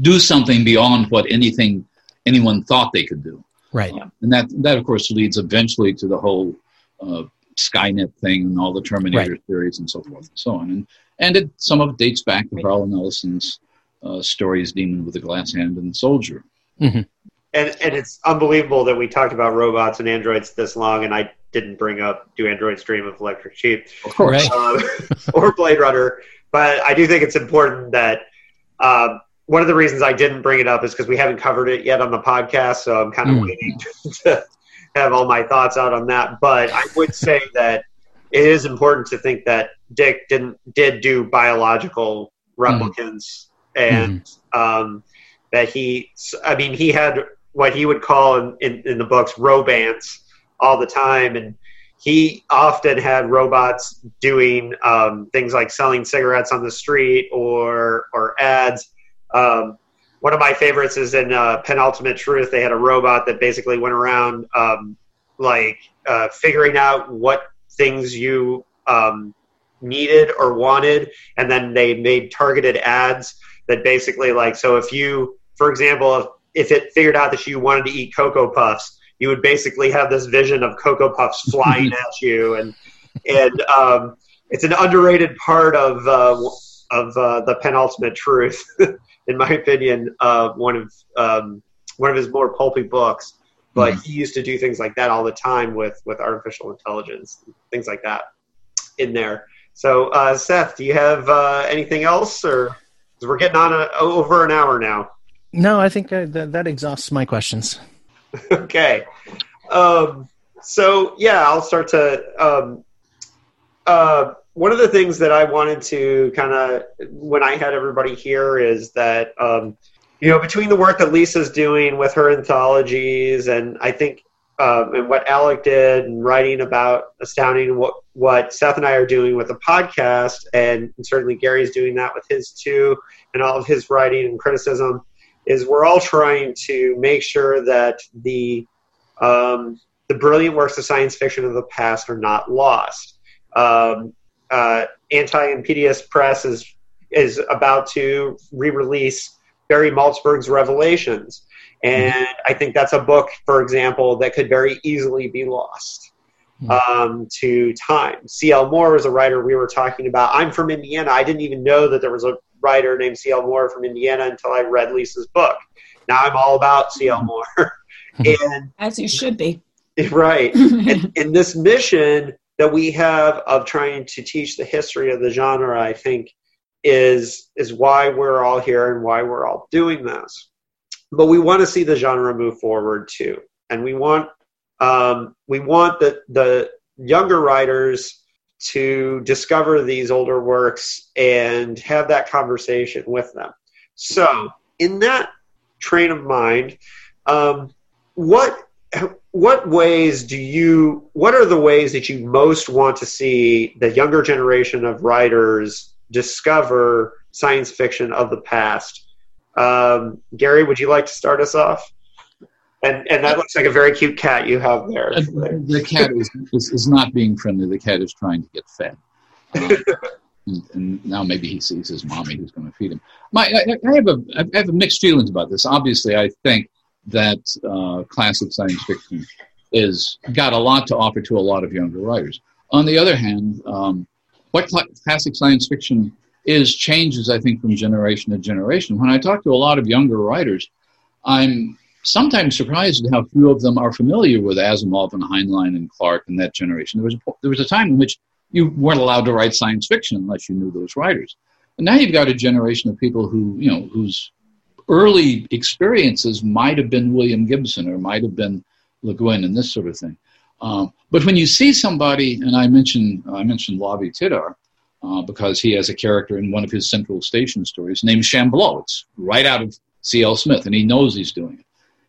do 0.00 0.18
something 0.18 0.64
beyond 0.64 1.10
what 1.10 1.24
anything 1.30 1.84
anyone 2.24 2.64
thought 2.64 2.92
they 2.92 3.04
could 3.04 3.22
do, 3.22 3.44
right 3.72 3.92
and 4.22 4.32
that 4.32 4.46
that 4.62 4.76
of 4.78 4.84
course 4.84 5.10
leads 5.10 5.36
eventually 5.38 5.92
to 5.94 6.06
the 6.08 6.18
whole 6.18 6.54
uh, 7.00 7.22
Skynet 7.56 8.12
thing 8.22 8.42
and 8.46 8.58
all 8.60 8.72
the 8.72 8.82
Terminator 8.82 9.36
theories 9.46 9.78
and 9.78 9.88
so 9.88 10.02
forth 10.02 10.28
and 10.28 10.38
so 10.46 10.50
on. 10.60 10.70
And 10.70 10.86
and 11.18 11.36
it, 11.36 11.50
some 11.56 11.80
of 11.80 11.90
it 11.90 11.96
dates 11.98 12.22
back 12.22 12.48
to 12.50 12.56
Harlan 12.62 12.92
Ellison's 12.92 13.60
uh, 14.02 14.20
stories, 14.22 14.72
Demon 14.72 15.04
with 15.04 15.14
the 15.14 15.20
Glass 15.20 15.54
Hand 15.54 15.76
and 15.78 15.94
Soldier. 15.96 16.44
and 16.80 17.06
and 17.54 17.94
it's 17.94 18.20
unbelievable 18.24 18.84
that 18.84 18.94
we 18.96 19.08
talked 19.08 19.32
about 19.32 19.54
robots 19.54 20.00
and 20.00 20.08
androids 20.08 20.52
this 20.52 20.76
long, 20.76 21.04
and 21.04 21.14
I 21.14 21.30
didn't 21.52 21.76
bring 21.78 22.00
up 22.00 22.28
Do 22.36 22.46
Androids 22.48 22.82
Dream 22.82 23.06
of 23.06 23.18
Electric 23.20 23.56
Sheep 23.56 23.86
Of 24.04 24.14
course. 24.14 24.48
Right. 24.50 24.52
um, 24.52 25.08
or 25.34 25.52
Blade 25.54 25.78
Runner. 25.80 26.20
But 26.52 26.80
I 26.82 26.92
do 26.94 27.06
think 27.06 27.22
it's 27.22 27.36
important 27.36 27.92
that 27.92 28.22
um, 28.80 29.20
one 29.46 29.62
of 29.62 29.68
the 29.68 29.74
reasons 29.74 30.02
I 30.02 30.12
didn't 30.12 30.42
bring 30.42 30.60
it 30.60 30.68
up 30.68 30.84
is 30.84 30.92
because 30.92 31.06
we 31.06 31.16
haven't 31.16 31.38
covered 31.38 31.68
it 31.68 31.84
yet 31.84 32.00
on 32.00 32.10
the 32.10 32.18
podcast, 32.20 32.76
so 32.76 33.00
I'm 33.02 33.10
kind 33.12 33.30
of 33.30 33.36
Mm. 33.36 33.42
waiting 33.46 33.78
to 34.24 34.44
have 34.94 35.12
all 35.12 35.26
my 35.26 35.42
thoughts 35.42 35.76
out 35.76 35.92
on 35.92 36.06
that. 36.08 36.40
But 36.40 36.70
I 36.72 36.82
would 36.94 37.14
say 37.14 37.40
that 37.54 37.84
it 38.36 38.46
is 38.46 38.64
important 38.64 39.06
to 39.08 39.18
think 39.18 39.44
that 39.44 39.70
Dick 39.94 40.28
didn't 40.28 40.58
did 40.74 41.00
do 41.00 41.24
biological 41.24 42.32
replicants 42.58 43.46
and 43.74 44.30
um, 44.52 45.02
that 45.52 45.68
he 45.68 46.10
i 46.44 46.54
mean 46.54 46.72
he 46.72 46.90
had 46.90 47.24
what 47.56 47.74
he 47.74 47.86
would 47.86 48.02
call 48.02 48.36
in, 48.36 48.56
in, 48.60 48.82
in 48.84 48.98
the 48.98 49.04
books 49.04 49.38
robants 49.38 50.20
all 50.60 50.78
the 50.78 50.86
time. 50.86 51.36
And 51.36 51.54
he 51.98 52.44
often 52.50 52.98
had 52.98 53.30
robots 53.30 54.02
doing 54.20 54.74
um, 54.82 55.30
things 55.32 55.54
like 55.54 55.70
selling 55.70 56.04
cigarettes 56.04 56.52
on 56.52 56.62
the 56.62 56.70
street 56.70 57.30
or 57.32 58.08
or 58.12 58.34
ads. 58.38 58.90
Um, 59.32 59.78
one 60.20 60.34
of 60.34 60.38
my 60.38 60.52
favorites 60.52 60.98
is 60.98 61.14
in 61.14 61.32
uh, 61.32 61.58
penultimate 61.58 62.18
truth. 62.18 62.50
They 62.50 62.60
had 62.60 62.72
a 62.72 62.76
robot 62.76 63.24
that 63.26 63.40
basically 63.40 63.78
went 63.78 63.94
around 63.94 64.44
um, 64.54 64.94
like 65.38 65.78
uh, 66.06 66.28
figuring 66.28 66.76
out 66.76 67.10
what 67.10 67.44
things 67.76 68.16
you 68.16 68.64
um, 68.86 69.34
needed 69.80 70.30
or 70.38 70.54
wanted 70.54 71.10
and 71.36 71.50
then 71.50 71.74
they 71.74 71.94
made 71.94 72.30
targeted 72.30 72.76
ads 72.78 73.36
that 73.68 73.84
basically 73.84 74.32
like 74.32 74.56
so 74.56 74.76
if 74.76 74.92
you 74.92 75.38
for 75.56 75.70
example 75.70 76.16
if, 76.16 76.26
if 76.54 76.72
it 76.72 76.92
figured 76.94 77.16
out 77.16 77.30
that 77.30 77.46
you 77.46 77.60
wanted 77.60 77.84
to 77.84 77.92
eat 77.92 78.14
cocoa 78.14 78.50
puffs 78.50 78.98
you 79.18 79.28
would 79.28 79.42
basically 79.42 79.90
have 79.90 80.10
this 80.10 80.26
vision 80.26 80.62
of 80.62 80.76
cocoa 80.76 81.12
puffs 81.12 81.42
flying 81.50 81.92
at 81.92 82.22
you 82.22 82.54
and 82.56 82.74
and 83.28 83.60
um, 83.62 84.16
it's 84.50 84.64
an 84.64 84.72
underrated 84.74 85.36
part 85.36 85.74
of 85.74 86.06
uh, 86.06 86.50
of 86.90 87.16
uh, 87.16 87.40
the 87.42 87.56
penultimate 87.62 88.14
truth 88.14 88.64
in 89.26 89.36
my 89.36 89.48
opinion 89.50 90.14
uh, 90.20 90.50
one 90.50 90.76
of 90.76 90.92
um, 91.16 91.62
one 91.98 92.10
of 92.10 92.16
his 92.16 92.28
more 92.28 92.54
pulpy 92.54 92.82
books 92.82 93.34
but 93.76 93.94
he 94.02 94.12
used 94.12 94.34
to 94.34 94.42
do 94.42 94.58
things 94.58 94.78
like 94.80 94.94
that 94.96 95.10
all 95.10 95.22
the 95.22 95.32
time 95.32 95.74
with 95.74 96.00
with 96.04 96.18
artificial 96.20 96.70
intelligence 96.72 97.44
things 97.70 97.86
like 97.86 98.02
that 98.02 98.22
in 98.98 99.12
there 99.12 99.46
so 99.74 100.08
uh, 100.08 100.36
seth 100.36 100.76
do 100.76 100.84
you 100.84 100.94
have 100.94 101.28
uh, 101.28 101.64
anything 101.68 102.02
else 102.02 102.44
or 102.44 102.68
'cause 102.68 103.28
we're 103.28 103.38
getting 103.38 103.56
on 103.56 103.72
a, 103.72 103.88
over 104.00 104.44
an 104.44 104.50
hour 104.50 104.78
now 104.78 105.08
no 105.52 105.78
i 105.78 105.88
think 105.88 106.12
uh, 106.12 106.26
that, 106.26 106.52
that 106.52 106.66
exhausts 106.66 107.12
my 107.12 107.24
questions 107.24 107.78
okay. 108.52 109.04
Um, 109.70 110.28
so 110.62 111.14
yeah, 111.18 111.42
I'll 111.42 111.62
start 111.62 111.88
to. 111.88 112.22
Um, 112.42 112.84
uh, 113.86 114.34
one 114.54 114.72
of 114.72 114.78
the 114.78 114.88
things 114.88 115.18
that 115.18 115.32
I 115.32 115.44
wanted 115.44 115.82
to 115.82 116.32
kind 116.34 116.52
of 116.52 116.82
when 117.10 117.42
I 117.42 117.56
had 117.56 117.72
everybody 117.72 118.14
here 118.14 118.58
is 118.58 118.92
that 118.92 119.32
um, 119.40 119.76
you 120.20 120.30
know 120.30 120.38
between 120.38 120.68
the 120.68 120.76
work 120.76 120.98
that 120.98 121.12
Lisa's 121.12 121.50
doing 121.50 121.98
with 121.98 122.14
her 122.14 122.30
anthologies 122.30 123.48
and 123.48 123.76
I 123.80 123.92
think 123.92 124.22
um, 124.58 124.94
and 124.94 125.08
what 125.08 125.28
Alec 125.28 125.62
did 125.64 126.06
and 126.06 126.24
writing 126.24 126.62
about 126.62 127.08
astounding 127.20 127.76
what 127.76 127.94
what 128.14 128.54
Seth 128.54 128.78
and 128.78 128.86
I 128.86 128.92
are 128.92 129.06
doing 129.06 129.36
with 129.36 129.48
the 129.48 129.56
podcast 129.56 130.46
and 130.54 130.92
certainly 131.02 131.34
Gary's 131.34 131.72
doing 131.72 131.94
that 131.96 132.12
with 132.14 132.24
his 132.28 132.52
too 132.52 132.96
and 133.34 133.42
all 133.42 133.58
of 133.58 133.66
his 133.66 133.90
writing 133.90 134.26
and 134.26 134.38
criticism 134.38 135.02
is 135.46 135.66
we're 135.66 135.84
all 135.84 136.00
trying 136.00 136.54
to 136.66 136.96
make 136.98 137.22
sure 137.22 137.64
that 137.64 138.00
the 138.22 138.66
um, 139.20 139.80
the 140.08 140.14
brilliant 140.14 140.54
works 140.54 140.78
of 140.78 140.84
science 140.84 141.16
fiction 141.16 141.44
of 141.44 141.54
the 141.54 141.62
past 141.64 142.08
are 142.10 142.18
not 142.18 142.50
lost. 142.50 143.18
Um, 143.54 144.12
uh, 144.50 144.86
Anti-Oedipus 145.10 146.02
Press 146.08 146.44
is 146.44 146.74
is 147.10 147.40
about 147.50 147.86
to 147.88 148.36
re-release 148.52 149.36
Barry 149.68 149.90
Malzberg's 149.90 150.48
Revelations, 150.48 151.46
and 151.82 152.26
I 152.46 152.54
think 152.54 152.74
that's 152.74 152.92
a 152.92 153.00
book, 153.00 153.30
for 153.44 153.62
example, 153.62 154.16
that 154.16 154.34
could 154.34 154.48
very 154.48 154.80
easily 154.82 155.28
be 155.28 155.44
lost 155.44 156.12
um, 156.70 157.28
to 157.40 157.74
time. 157.74 158.26
C.L. 158.26 158.70
Moore 158.70 158.92
was 158.92 159.04
a 159.04 159.10
writer 159.10 159.44
we 159.44 159.54
were 159.54 159.66
talking 159.66 160.06
about. 160.06 160.30
I'm 160.34 160.50
from 160.50 160.70
Indiana. 160.70 161.10
I 161.10 161.22
didn't 161.22 161.42
even 161.42 161.62
know 161.62 161.88
that 161.88 162.00
there 162.00 162.10
was 162.10 162.24
a 162.24 162.36
writer 162.60 162.96
named 162.96 163.18
C.L. 163.18 163.42
Moore 163.42 163.68
from 163.68 163.84
Indiana 163.84 164.24
until 164.24 164.52
I 164.52 164.62
read 164.62 164.92
Lisa's 164.92 165.26
book. 165.28 165.58
Now 166.08 166.18
I'm 166.18 166.36
all 166.36 166.56
about 166.56 166.92
C.L. 166.92 167.24
Moore. 167.24 167.72
and 168.18 168.72
As 168.78 168.98
you 168.98 169.08
should 169.08 169.36
be. 169.36 169.60
right. 170.10 170.54
and, 170.54 171.12
and 171.16 171.34
this 171.34 171.54
mission 171.54 172.34
that 172.58 172.72
we 172.72 172.90
have 172.92 173.36
of 173.46 173.66
trying 173.66 174.06
to 174.06 174.22
teach 174.22 174.56
the 174.56 174.64
history 174.64 175.12
of 175.12 175.20
the 175.20 175.30
genre, 175.30 175.80
I 175.80 175.92
think, 175.92 176.34
is 176.86 177.50
is 177.56 177.74
why 177.74 178.08
we're 178.08 178.44
all 178.44 178.60
here 178.60 178.94
and 178.94 179.04
why 179.04 179.22
we're 179.22 179.46
all 179.46 179.66
doing 179.72 180.04
this. 180.04 180.50
But 181.10 181.26
we 181.26 181.38
want 181.38 181.60
to 181.60 181.66
see 181.66 181.82
the 181.82 181.96
genre 181.96 182.32
move 182.32 182.60
forward 182.60 183.08
too. 183.12 183.40
And 183.70 183.82
we 183.82 183.94
want 183.94 184.28
um, 184.78 185.34
we 185.48 185.58
want 185.58 185.98
the 185.98 186.22
the 186.28 186.70
younger 186.96 187.40
writers 187.40 188.22
to 188.58 189.20
discover 189.24 189.82
these 189.82 190.10
older 190.10 190.40
works 190.40 191.10
and 191.16 191.78
have 191.80 192.08
that 192.08 192.30
conversation 192.30 193.04
with 193.06 193.32
them. 193.34 193.50
So, 193.96 194.50
in 194.78 195.00
that 195.00 195.30
train 195.78 196.10
of 196.10 196.24
mind, 196.24 196.78
um, 197.26 197.74
what 198.14 198.68
what 199.32 199.68
ways 199.68 200.22
do 200.22 200.38
you 200.38 201.10
what 201.12 201.34
are 201.34 201.44
the 201.44 201.60
ways 201.60 201.92
that 201.92 202.08
you 202.08 202.26
most 202.26 202.68
want 202.68 202.96
to 202.96 203.06
see 203.06 203.76
the 203.80 203.90
younger 203.90 204.22
generation 204.22 204.84
of 204.84 205.02
writers 205.02 205.95
discover 206.10 207.14
science 207.32 207.70
fiction 207.70 208.12
of 208.12 208.30
the 208.30 208.40
past. 208.40 209.06
Um, 209.56 210.20
gary 210.36 210.64
would 210.64 210.78
you 210.78 210.88
like 210.88 211.06
to 211.06 211.12
start 211.12 211.40
us 211.40 211.54
off? 211.54 211.92
And 212.82 213.10
and 213.10 213.24
that 213.24 213.38
looks 213.38 213.56
like 213.56 213.64
a 213.64 213.70
very 213.70 213.92
cute 213.94 214.18
cat 214.18 214.46
you 214.46 214.58
have 214.58 214.88
there. 214.88 215.12
Uh, 215.14 215.20
the 215.20 215.84
cat 215.86 216.10
is, 216.14 216.30
is, 216.52 216.70
is, 216.70 216.86
not 216.86 217.14
being 217.14 217.36
friendly. 217.36 217.66
The 217.66 217.78
cat 217.78 218.02
is 218.02 218.12
trying 218.12 218.42
to 218.42 218.48
get 218.52 218.64
fed. 218.68 218.96
Uh, 219.54 219.76
and, 220.46 220.62
and, 220.74 221.04
now 221.04 221.22
maybe 221.24 221.48
he 221.48 221.58
sees 221.58 221.88
his 221.88 222.04
mommy 222.04 222.36
who's 222.36 222.52
going 222.52 222.70
to 222.70 222.76
feed 222.76 222.92
him. 222.92 223.00
My, 223.32 223.46
I, 223.46 223.88
I 223.88 223.94
have 223.94 224.06
a 224.08 224.22
I 224.36 224.58
have 224.58 224.68
mixed 224.68 225.00
feelings 225.00 225.30
about 225.30 225.50
this. 225.50 225.64
Obviously 225.64 226.16
i 226.16 226.28
think 226.42 226.68
that 227.06 227.38
uh, 227.64 228.02
classic 228.08 228.52
science 228.52 228.82
fiction 228.84 229.24
is 229.72 230.18
got 230.32 230.52
a 230.52 230.58
lot 230.58 230.86
to 230.88 230.96
offer 230.96 231.20
to 231.20 231.36
a 231.36 231.40
lot 231.40 231.64
of 231.64 231.72
younger 231.72 231.98
writers. 231.98 232.40
On 232.70 232.84
the 232.84 232.98
other 232.98 233.16
hand, 233.16 233.60
um, 233.66 234.06
what 234.50 234.70
cl- 234.70 234.86
classic 235.04 235.36
science 235.36 235.68
fiction 235.68 236.12
is 236.44 236.76
changes, 236.76 237.28
I 237.28 237.40
think, 237.40 237.60
from 237.60 237.74
generation 237.74 238.32
to 238.32 238.38
generation. 238.38 238.98
When 238.98 239.10
I 239.10 239.18
talk 239.18 239.42
to 239.42 239.52
a 239.52 239.56
lot 239.56 239.78
of 239.78 239.86
younger 239.86 240.18
writers, 240.18 240.68
I'm 241.24 241.76
sometimes 242.02 242.56
surprised 242.56 243.04
at 243.04 243.12
how 243.12 243.24
few 243.24 243.50
of 243.50 243.60
them 243.60 243.78
are 243.78 243.92
familiar 243.92 244.40
with 244.40 244.58
Asimov 244.58 245.12
and 245.12 245.22
Heinlein 245.22 245.74
and 245.76 245.90
Clarke 245.90 246.24
and 246.28 246.38
that 246.38 246.54
generation. 246.54 247.00
There 247.00 247.04
was 247.04 247.14
a, 247.14 247.32
there 247.42 247.50
was 247.50 247.60
a 247.60 247.64
time 247.64 247.88
in 247.88 247.98
which 247.98 248.18
you 248.52 248.70
weren't 248.70 249.00
allowed 249.00 249.24
to 249.24 249.32
write 249.32 249.54
science 249.54 249.86
fiction 249.88 250.16
unless 250.16 250.48
you 250.48 250.54
knew 250.54 250.70
those 250.70 250.96
writers. 250.96 251.36
And 251.78 251.84
now 251.84 251.96
you've 251.96 252.12
got 252.12 252.28
a 252.28 252.34
generation 252.34 252.90
of 252.90 252.98
people 252.98 253.28
who, 253.28 253.56
you 253.58 253.70
know, 253.70 253.88
whose 253.92 254.30
early 254.88 255.46
experiences 255.50 256.42
might 256.42 256.78
have 256.78 256.90
been 256.90 257.12
William 257.12 257.44
Gibson 257.44 257.88
or 257.88 257.98
might 257.98 258.22
have 258.22 258.36
been 258.36 258.64
Le 259.02 259.14
Guin 259.14 259.44
and 259.44 259.56
this 259.56 259.72
sort 259.72 259.88
of 259.88 259.98
thing. 259.98 260.16
Um, 260.60 260.92
but 261.10 261.24
when 261.24 261.36
you 261.36 261.46
see 261.46 261.72
somebody, 261.72 262.34
and 262.40 262.56
I 262.56 262.66
mentioned 262.66 263.24
I 263.32 263.42
mentioned 263.44 263.80
Lavie 263.80 264.10
Tidhar 264.10 264.56
uh, 265.02 265.22
because 265.22 265.60
he 265.60 265.72
has 265.72 265.88
a 265.88 265.94
character 265.94 266.38
in 266.38 266.50
one 266.50 266.64
of 266.64 266.70
his 266.70 266.90
Central 266.90 267.22
Station 267.22 267.64
stories 267.64 268.02
named 268.02 268.22
Shambleau. 268.22 268.80
It's 268.82 269.06
right 269.16 269.46
out 269.46 269.62
of 269.62 269.78
C.L. 270.02 270.36
Smith, 270.36 270.66
and 270.66 270.74
he 270.74 270.84
knows 270.84 271.14
he's 271.14 271.32
doing 271.32 271.58
it. 271.58 271.66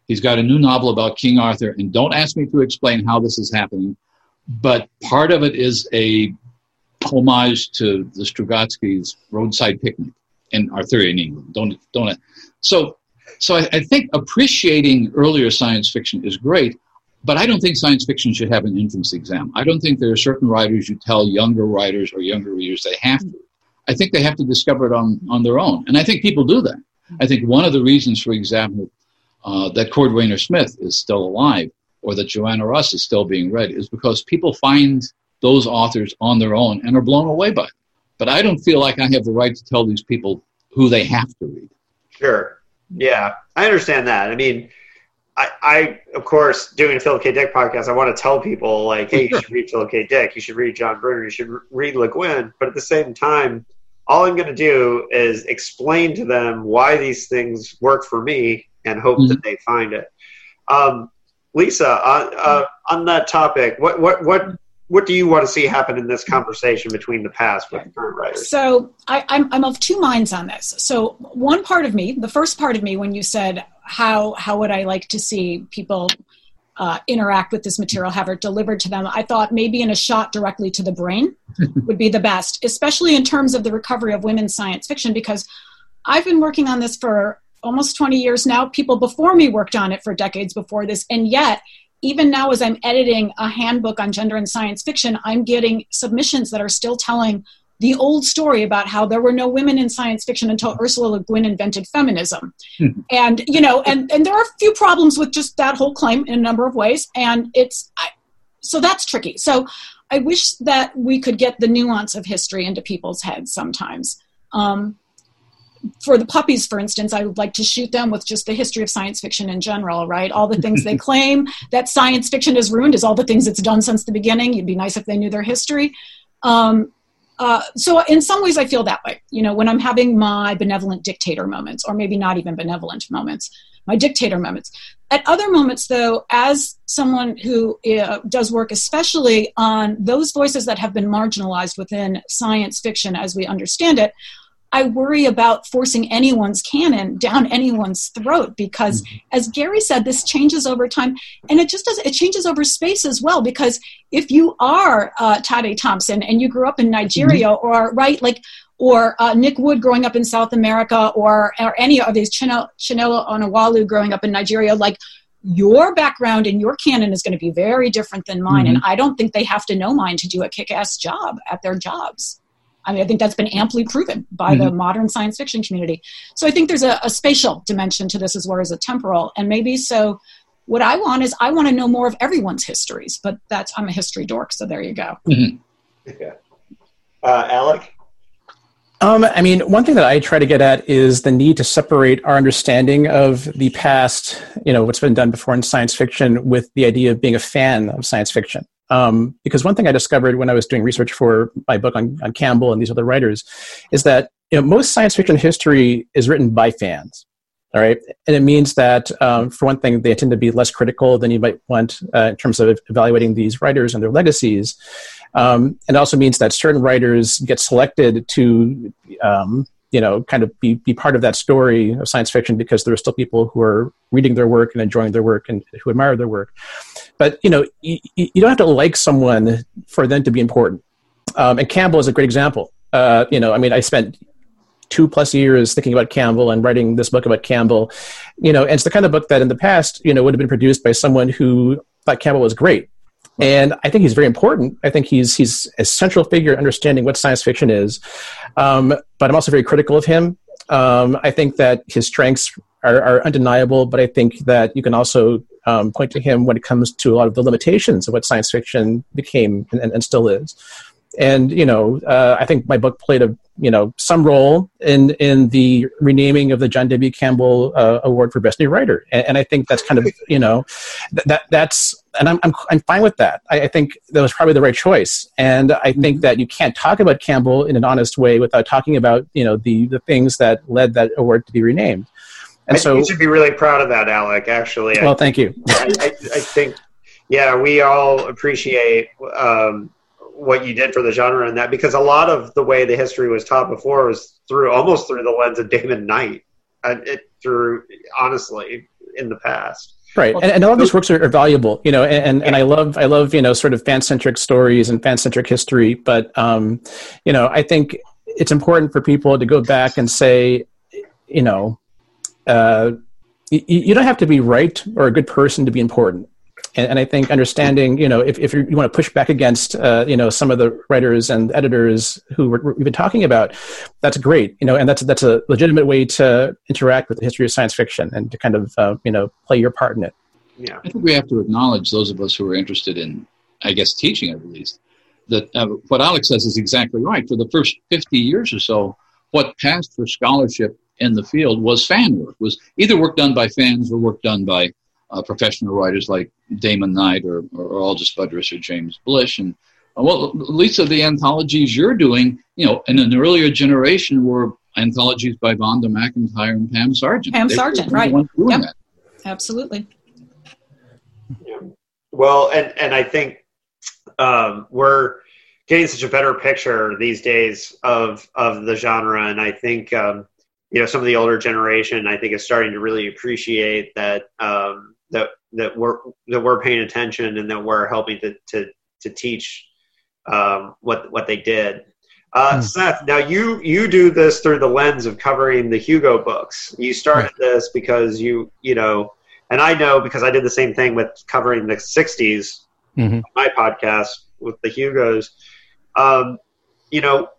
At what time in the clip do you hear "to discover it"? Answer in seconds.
24.38-24.96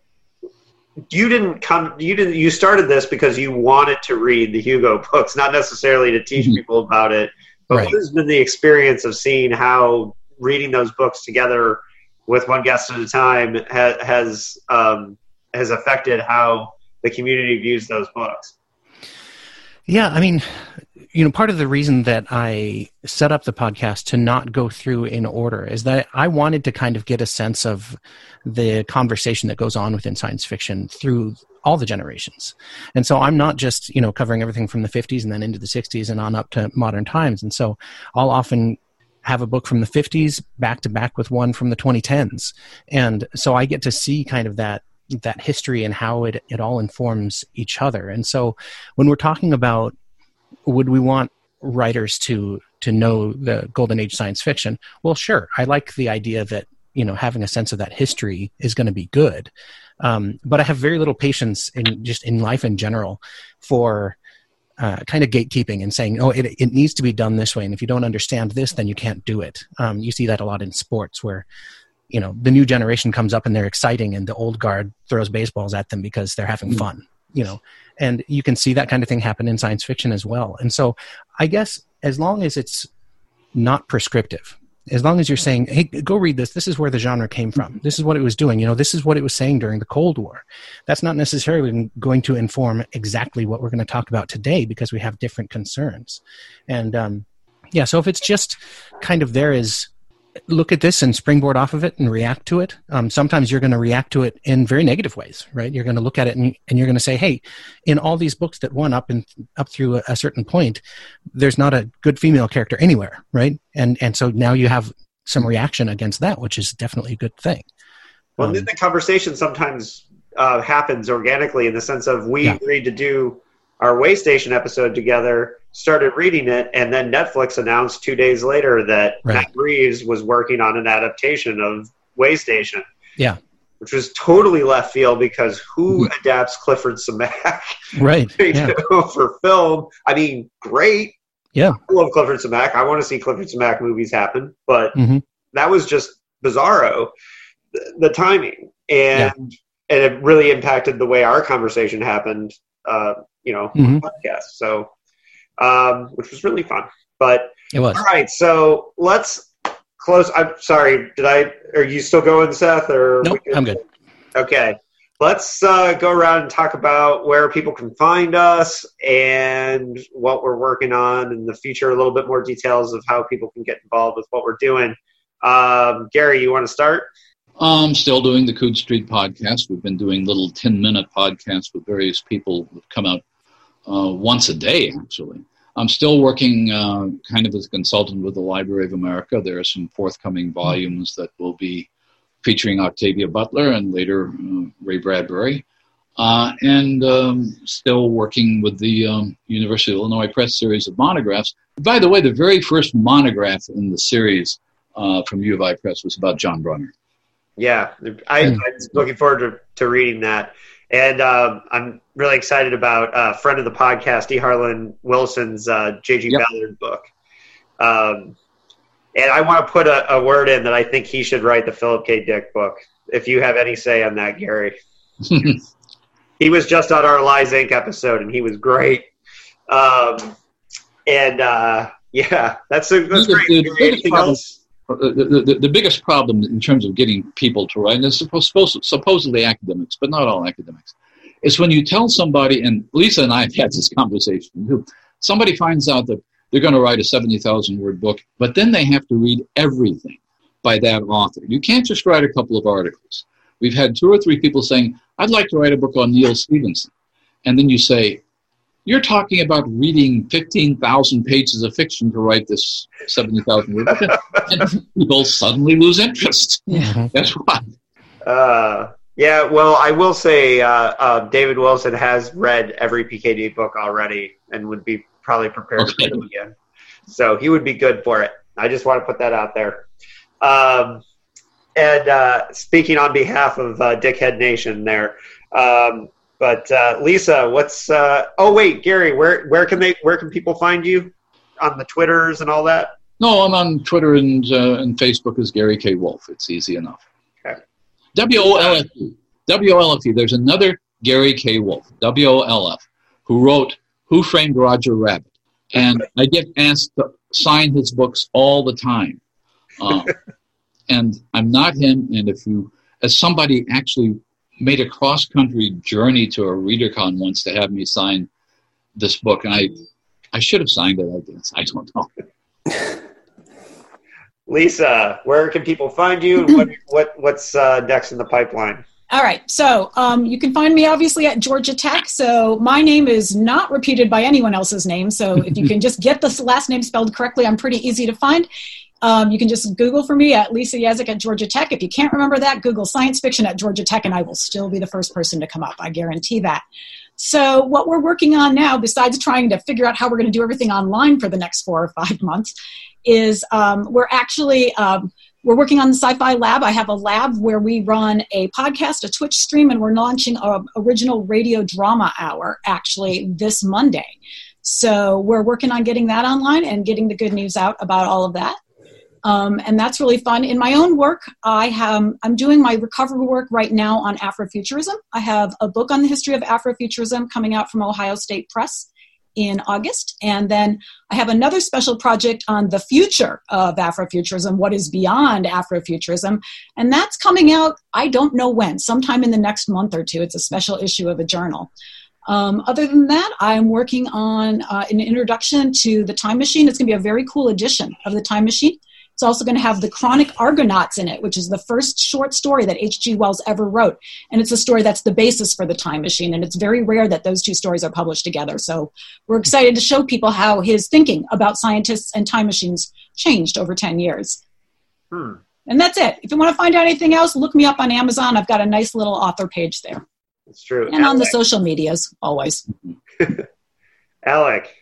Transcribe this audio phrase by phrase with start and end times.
[1.09, 5.01] you didn't come you didn't you started this because you wanted to read the hugo
[5.11, 6.55] books not necessarily to teach mm-hmm.
[6.55, 7.31] people about it
[7.67, 7.85] but right.
[7.85, 11.79] what has been the experience of seeing how reading those books together
[12.27, 15.17] with one guest at a time ha- has um,
[15.53, 18.57] has affected how the community views those books?
[19.85, 20.41] Yeah, I mean,
[21.11, 24.69] you know, part of the reason that I set up the podcast to not go
[24.69, 27.97] through in order is that I wanted to kind of get a sense of
[28.45, 32.53] the conversation that goes on within science fiction through all the generations.
[32.93, 35.59] And so I'm not just, you know, covering everything from the 50s and then into
[35.59, 37.41] the 60s and on up to modern times.
[37.41, 37.77] And so
[38.13, 38.77] I'll often
[39.21, 42.53] have a book from the 50s back to back with one from the 2010s.
[42.87, 44.83] And so I get to see kind of that
[45.23, 48.09] that history and how it, it all informs each other.
[48.09, 48.55] And so
[48.93, 49.95] when we're talking about
[50.65, 51.31] would we want
[51.61, 54.79] writers to to know the golden age science fiction?
[55.03, 55.49] Well, sure.
[55.57, 58.87] I like the idea that you know having a sense of that history is going
[58.87, 59.51] to be good
[60.01, 63.21] um, but I have very little patience in just in life in general
[63.59, 64.17] for
[64.77, 67.65] uh, kind of gatekeeping and saying, oh, it, it needs to be done this way.
[67.65, 69.65] And if you don't understand this, then you can't do it.
[69.77, 71.45] Um, you see that a lot in sports where,
[72.07, 75.27] you know, the new generation comes up and they're exciting and the old guard throws
[75.27, 76.77] baseballs at them because they're having mm.
[76.77, 77.61] fun, you know.
[77.99, 80.55] And you can see that kind of thing happen in science fiction as well.
[80.59, 80.95] And so
[81.39, 82.87] I guess as long as it's
[83.53, 84.57] not prescriptive,
[84.91, 86.53] as long as you're saying, hey, go read this.
[86.53, 87.79] This is where the genre came from.
[87.83, 88.59] This is what it was doing.
[88.59, 90.43] You know, this is what it was saying during the Cold War.
[90.87, 94.91] That's not necessarily going to inform exactly what we're going to talk about today because
[94.91, 96.21] we have different concerns.
[96.67, 97.25] And um,
[97.71, 98.57] yeah, so if it's just
[99.01, 99.89] kind of there as
[100.47, 102.77] look at this and springboard off of it and react to it.
[102.89, 105.71] Um, sometimes you're going to react to it in very negative ways, right?
[105.71, 107.41] You're going to look at it and, and you're going to say, "Hey,
[107.85, 109.25] in all these books that won up and
[109.57, 110.81] up through a, a, certain point,
[111.33, 114.93] there's not a good female character anywhere, right?" And and so now you have
[115.25, 117.63] some reaction against that, which is definitely a good thing.
[118.37, 120.05] Well, um, the conversation sometimes
[120.37, 122.55] uh, happens organically in the sense of we yeah.
[122.55, 123.41] agreed to do
[123.79, 129.15] our Waystation episode together, started reading it, and then Netflix announced two days later that
[129.23, 129.35] right.
[129.35, 132.83] Matt Reeves was working on an adaptation of Waystation.
[133.17, 133.37] Yeah.
[133.77, 136.19] Which was totally left field because who mm-hmm.
[136.19, 137.61] adapts Clifford Simak
[138.01, 138.29] right.
[138.39, 138.73] yeah.
[139.13, 139.87] for film?
[140.05, 141.13] I mean, great.
[141.53, 141.71] Yeah.
[141.89, 142.75] I love Clifford Simak.
[142.75, 145.19] I want to see Clifford Simak movies happen, but mm-hmm.
[145.53, 146.11] that was just
[146.43, 147.09] bizarro,
[147.73, 148.71] the, the timing.
[148.89, 149.33] And
[149.89, 149.95] yeah.
[149.95, 152.53] and it really impacted the way our conversation happened
[152.85, 153.13] uh,
[153.49, 153.97] you know, mm-hmm.
[153.97, 154.43] podcast.
[154.53, 154.91] So,
[155.57, 156.83] um, which was really fun.
[157.17, 158.29] But it was all right.
[158.29, 159.53] So let's
[159.97, 160.29] close.
[160.35, 161.09] I'm sorry.
[161.15, 161.51] Did I?
[161.75, 162.91] Are you still going, Seth?
[162.91, 163.79] Or nope, I'm good.
[164.35, 164.75] Okay.
[165.19, 170.55] Let's uh, go around and talk about where people can find us and what we're
[170.55, 171.89] working on in the future.
[171.89, 174.95] A little bit more details of how people can get involved with what we're doing.
[175.43, 177.03] Um, Gary, you want to start?
[177.59, 179.69] I'm still doing the Coode Street podcast.
[179.69, 183.21] We've been doing little 10 minute podcasts with various people who've come out
[183.89, 185.41] uh, once a day, actually.
[185.75, 189.41] I'm still working uh, kind of as a consultant with the Library of America.
[189.41, 191.89] There are some forthcoming volumes that will be
[192.43, 195.65] featuring Octavia Butler and later uh, Ray Bradbury.
[196.17, 201.55] Uh, and um, still working with the um, University of Illinois Press series of monographs.
[201.81, 204.59] By the way, the very first monograph in the series
[204.97, 206.93] uh, from U of I Press was about John Brunner.
[207.55, 207.91] Yeah,
[208.27, 208.59] I, am hmm.
[208.93, 210.55] looking forward to, to reading that.
[210.91, 214.37] And um, I'm really excited about uh, friend of the podcast, E.
[214.37, 216.29] Harlan Wilson's uh, J.G.
[216.31, 216.41] Yep.
[216.49, 217.05] Ballard book.
[217.79, 218.35] Um,
[219.15, 221.65] and I want to put a, a, word in that I think he should write
[221.65, 222.25] the Philip K.
[222.25, 222.77] Dick book.
[223.07, 224.77] If you have any say on that, Gary.
[225.19, 227.71] he was just on our Lies Inc.
[227.71, 229.05] episode, and he was great.
[229.69, 230.35] Um,
[231.07, 233.67] and uh, yeah, that's a, that's great.
[233.79, 234.58] Anything else?
[234.89, 238.17] Uh, the, the, the, biggest problem in terms of getting people to write, and it's
[238.17, 240.95] supposed, supposedly academics, but not all academics,
[241.43, 244.83] is when you tell somebody, and Lisa and I have had this conversation, too,
[245.19, 248.83] somebody finds out that they're going to write a 70,000 word book, but then they
[248.85, 250.17] have to read everything
[250.63, 251.41] by that author.
[251.47, 253.25] You can't just write a couple of articles.
[253.59, 256.33] We've had two or three people saying, I'd like to write a book on Neal
[256.33, 256.91] Stephenson.
[257.45, 258.21] And then you say,
[258.89, 264.87] you're talking about reading 15,000 pages of fiction to write this 70,000 word book, and
[264.97, 266.63] people suddenly lose interest.
[266.65, 267.07] Yeah.
[267.13, 267.59] That's why.
[268.25, 273.75] Uh, yeah, well, I will say uh, uh, David Wilson has read every PKD book
[273.75, 275.91] already and would be probably prepared okay.
[275.91, 276.55] to read them again.
[277.05, 278.31] So he would be good for it.
[278.57, 279.85] I just want to put that out there.
[280.41, 281.03] Um,
[281.75, 285.17] and uh, speaking on behalf of uh, Dickhead Nation, there,
[285.51, 286.09] um,
[286.39, 287.89] but uh, Lisa, what's?
[287.89, 291.13] Uh, oh wait, Gary, where where can they where can people find you
[291.59, 292.93] on the Twitters and all that?
[293.19, 296.29] No, I'm on Twitter and uh, and Facebook as Gary K Wolfe.
[296.29, 297.05] It's easy enough.
[297.45, 297.59] Okay.
[298.15, 299.13] W O L F E.
[299.47, 300.13] W O L F E.
[300.13, 301.91] There's another Gary K Wolf.
[301.99, 302.87] W O L F,
[303.23, 305.31] who wrote Who Framed Roger Rabbit,
[305.73, 309.19] and I get asked to sign his books all the time.
[309.81, 310.03] Uh,
[310.89, 312.07] and I'm not him.
[312.13, 312.71] And if you,
[313.03, 314.19] as somebody actually
[314.59, 318.29] made a cross country journey to a ReaderCon once to have me sign
[318.95, 319.69] this book, and I
[320.33, 321.05] I should have signed it.
[321.05, 323.01] I guess I don't know.
[324.47, 326.45] Lisa, where can people find you?
[326.45, 328.83] what, what what's uh, next in the pipeline?
[329.11, 332.07] All right, so um, you can find me obviously at Georgia Tech.
[332.07, 335.09] So my name is not repeated by anyone else's name.
[335.09, 338.13] So if you can just get the last name spelled correctly, I'm pretty easy to
[338.13, 338.47] find.
[339.01, 341.71] Um, you can just Google for me at Lisa Yaszek at Georgia Tech.
[341.71, 344.69] If you can't remember that, Google science fiction at Georgia Tech, and I will still
[344.69, 345.75] be the first person to come up.
[345.79, 346.63] I guarantee that.
[347.15, 350.37] So, what we're working on now, besides trying to figure out how we're going to
[350.37, 352.53] do everything online for the next four or five months,
[353.05, 355.11] is um, we're actually um,
[355.43, 356.63] we're working on the Sci-Fi Lab.
[356.63, 360.35] I have a lab where we run a podcast, a Twitch stream, and we're launching
[360.35, 364.05] an original radio drama hour actually this Monday.
[364.61, 368.25] So we're working on getting that online and getting the good news out about all
[368.25, 368.57] of that.
[369.23, 370.43] Um, and that's really fun.
[370.43, 374.95] In my own work, I have, I'm doing my recovery work right now on Afrofuturism.
[375.13, 378.89] I have a book on the history of Afrofuturism coming out from Ohio State Press
[379.35, 380.17] in August.
[380.21, 380.79] And then
[381.11, 386.41] I have another special project on the future of Afrofuturism, what is beyond Afrofuturism.
[386.77, 390.21] And that's coming out, I don't know when, sometime in the next month or two.
[390.21, 391.71] It's a special issue of a journal.
[392.27, 396.67] Um, other than that, I'm working on uh, an introduction to the time machine.
[396.67, 398.77] It's going to be a very cool edition of the time machine.
[399.19, 402.33] It's also going to have the Chronic Argonauts in it, which is the first short
[402.33, 403.15] story that H.G.
[403.15, 403.99] Wells ever wrote.
[404.31, 406.33] And it's a story that's the basis for the time machine.
[406.33, 408.57] And it's very rare that those two stories are published together.
[408.57, 408.93] So
[409.27, 413.75] we're excited to show people how his thinking about scientists and time machines changed over
[413.75, 414.41] 10 years.
[415.11, 415.33] Hmm.
[415.67, 416.19] And that's it.
[416.23, 418.37] If you want to find out anything else, look me up on Amazon.
[418.37, 420.07] I've got a nice little author page there.
[420.45, 420.85] That's true.
[420.85, 421.09] And Alec.
[421.09, 422.65] on the social medias, always.
[424.25, 424.73] Alec.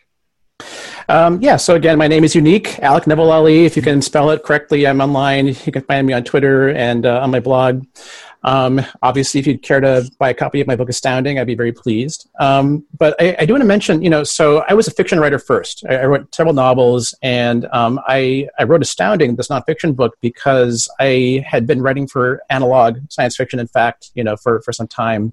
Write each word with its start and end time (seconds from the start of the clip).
Um, 1.08 1.40
yeah, 1.40 1.56
so 1.56 1.74
again, 1.74 1.96
my 1.96 2.06
name 2.06 2.24
is 2.24 2.34
Unique, 2.34 2.78
Alec 2.80 3.04
Nevala-Lee. 3.04 3.64
If 3.64 3.76
you 3.76 3.82
can 3.82 4.02
spell 4.02 4.30
it 4.30 4.42
correctly, 4.42 4.86
I'm 4.86 5.00
online. 5.00 5.46
You 5.46 5.72
can 5.72 5.82
find 5.82 6.06
me 6.06 6.12
on 6.12 6.24
Twitter 6.24 6.70
and 6.70 7.06
uh, 7.06 7.20
on 7.20 7.30
my 7.30 7.40
blog. 7.40 7.86
Um, 8.44 8.80
obviously, 9.02 9.40
if 9.40 9.46
you'd 9.46 9.62
care 9.62 9.80
to 9.80 10.08
buy 10.18 10.30
a 10.30 10.34
copy 10.34 10.60
of 10.60 10.66
my 10.66 10.76
book 10.76 10.88
Astounding, 10.88 11.38
I'd 11.38 11.46
be 11.46 11.54
very 11.54 11.72
pleased. 11.72 12.28
Um, 12.38 12.84
but 12.96 13.16
I, 13.20 13.36
I, 13.40 13.46
do 13.46 13.54
want 13.54 13.62
to 13.62 13.66
mention, 13.66 14.00
you 14.00 14.10
know, 14.10 14.22
so 14.22 14.64
I 14.68 14.74
was 14.74 14.86
a 14.86 14.92
fiction 14.92 15.18
writer 15.18 15.38
first. 15.38 15.84
I, 15.88 15.96
I 15.96 16.04
wrote 16.06 16.32
several 16.34 16.54
novels, 16.54 17.14
and 17.20 17.66
um, 17.72 17.98
I, 18.06 18.48
I 18.58 18.64
wrote 18.64 18.80
Astounding, 18.80 19.36
this 19.36 19.48
nonfiction 19.48 19.96
book, 19.96 20.16
because 20.20 20.88
I 21.00 21.44
had 21.46 21.66
been 21.66 21.82
writing 21.82 22.06
for 22.06 22.40
analog 22.48 22.98
science 23.10 23.36
fiction, 23.36 23.58
in 23.58 23.66
fact, 23.66 24.10
you 24.14 24.22
know, 24.22 24.36
for, 24.36 24.60
for 24.62 24.72
some 24.72 24.86
time. 24.86 25.32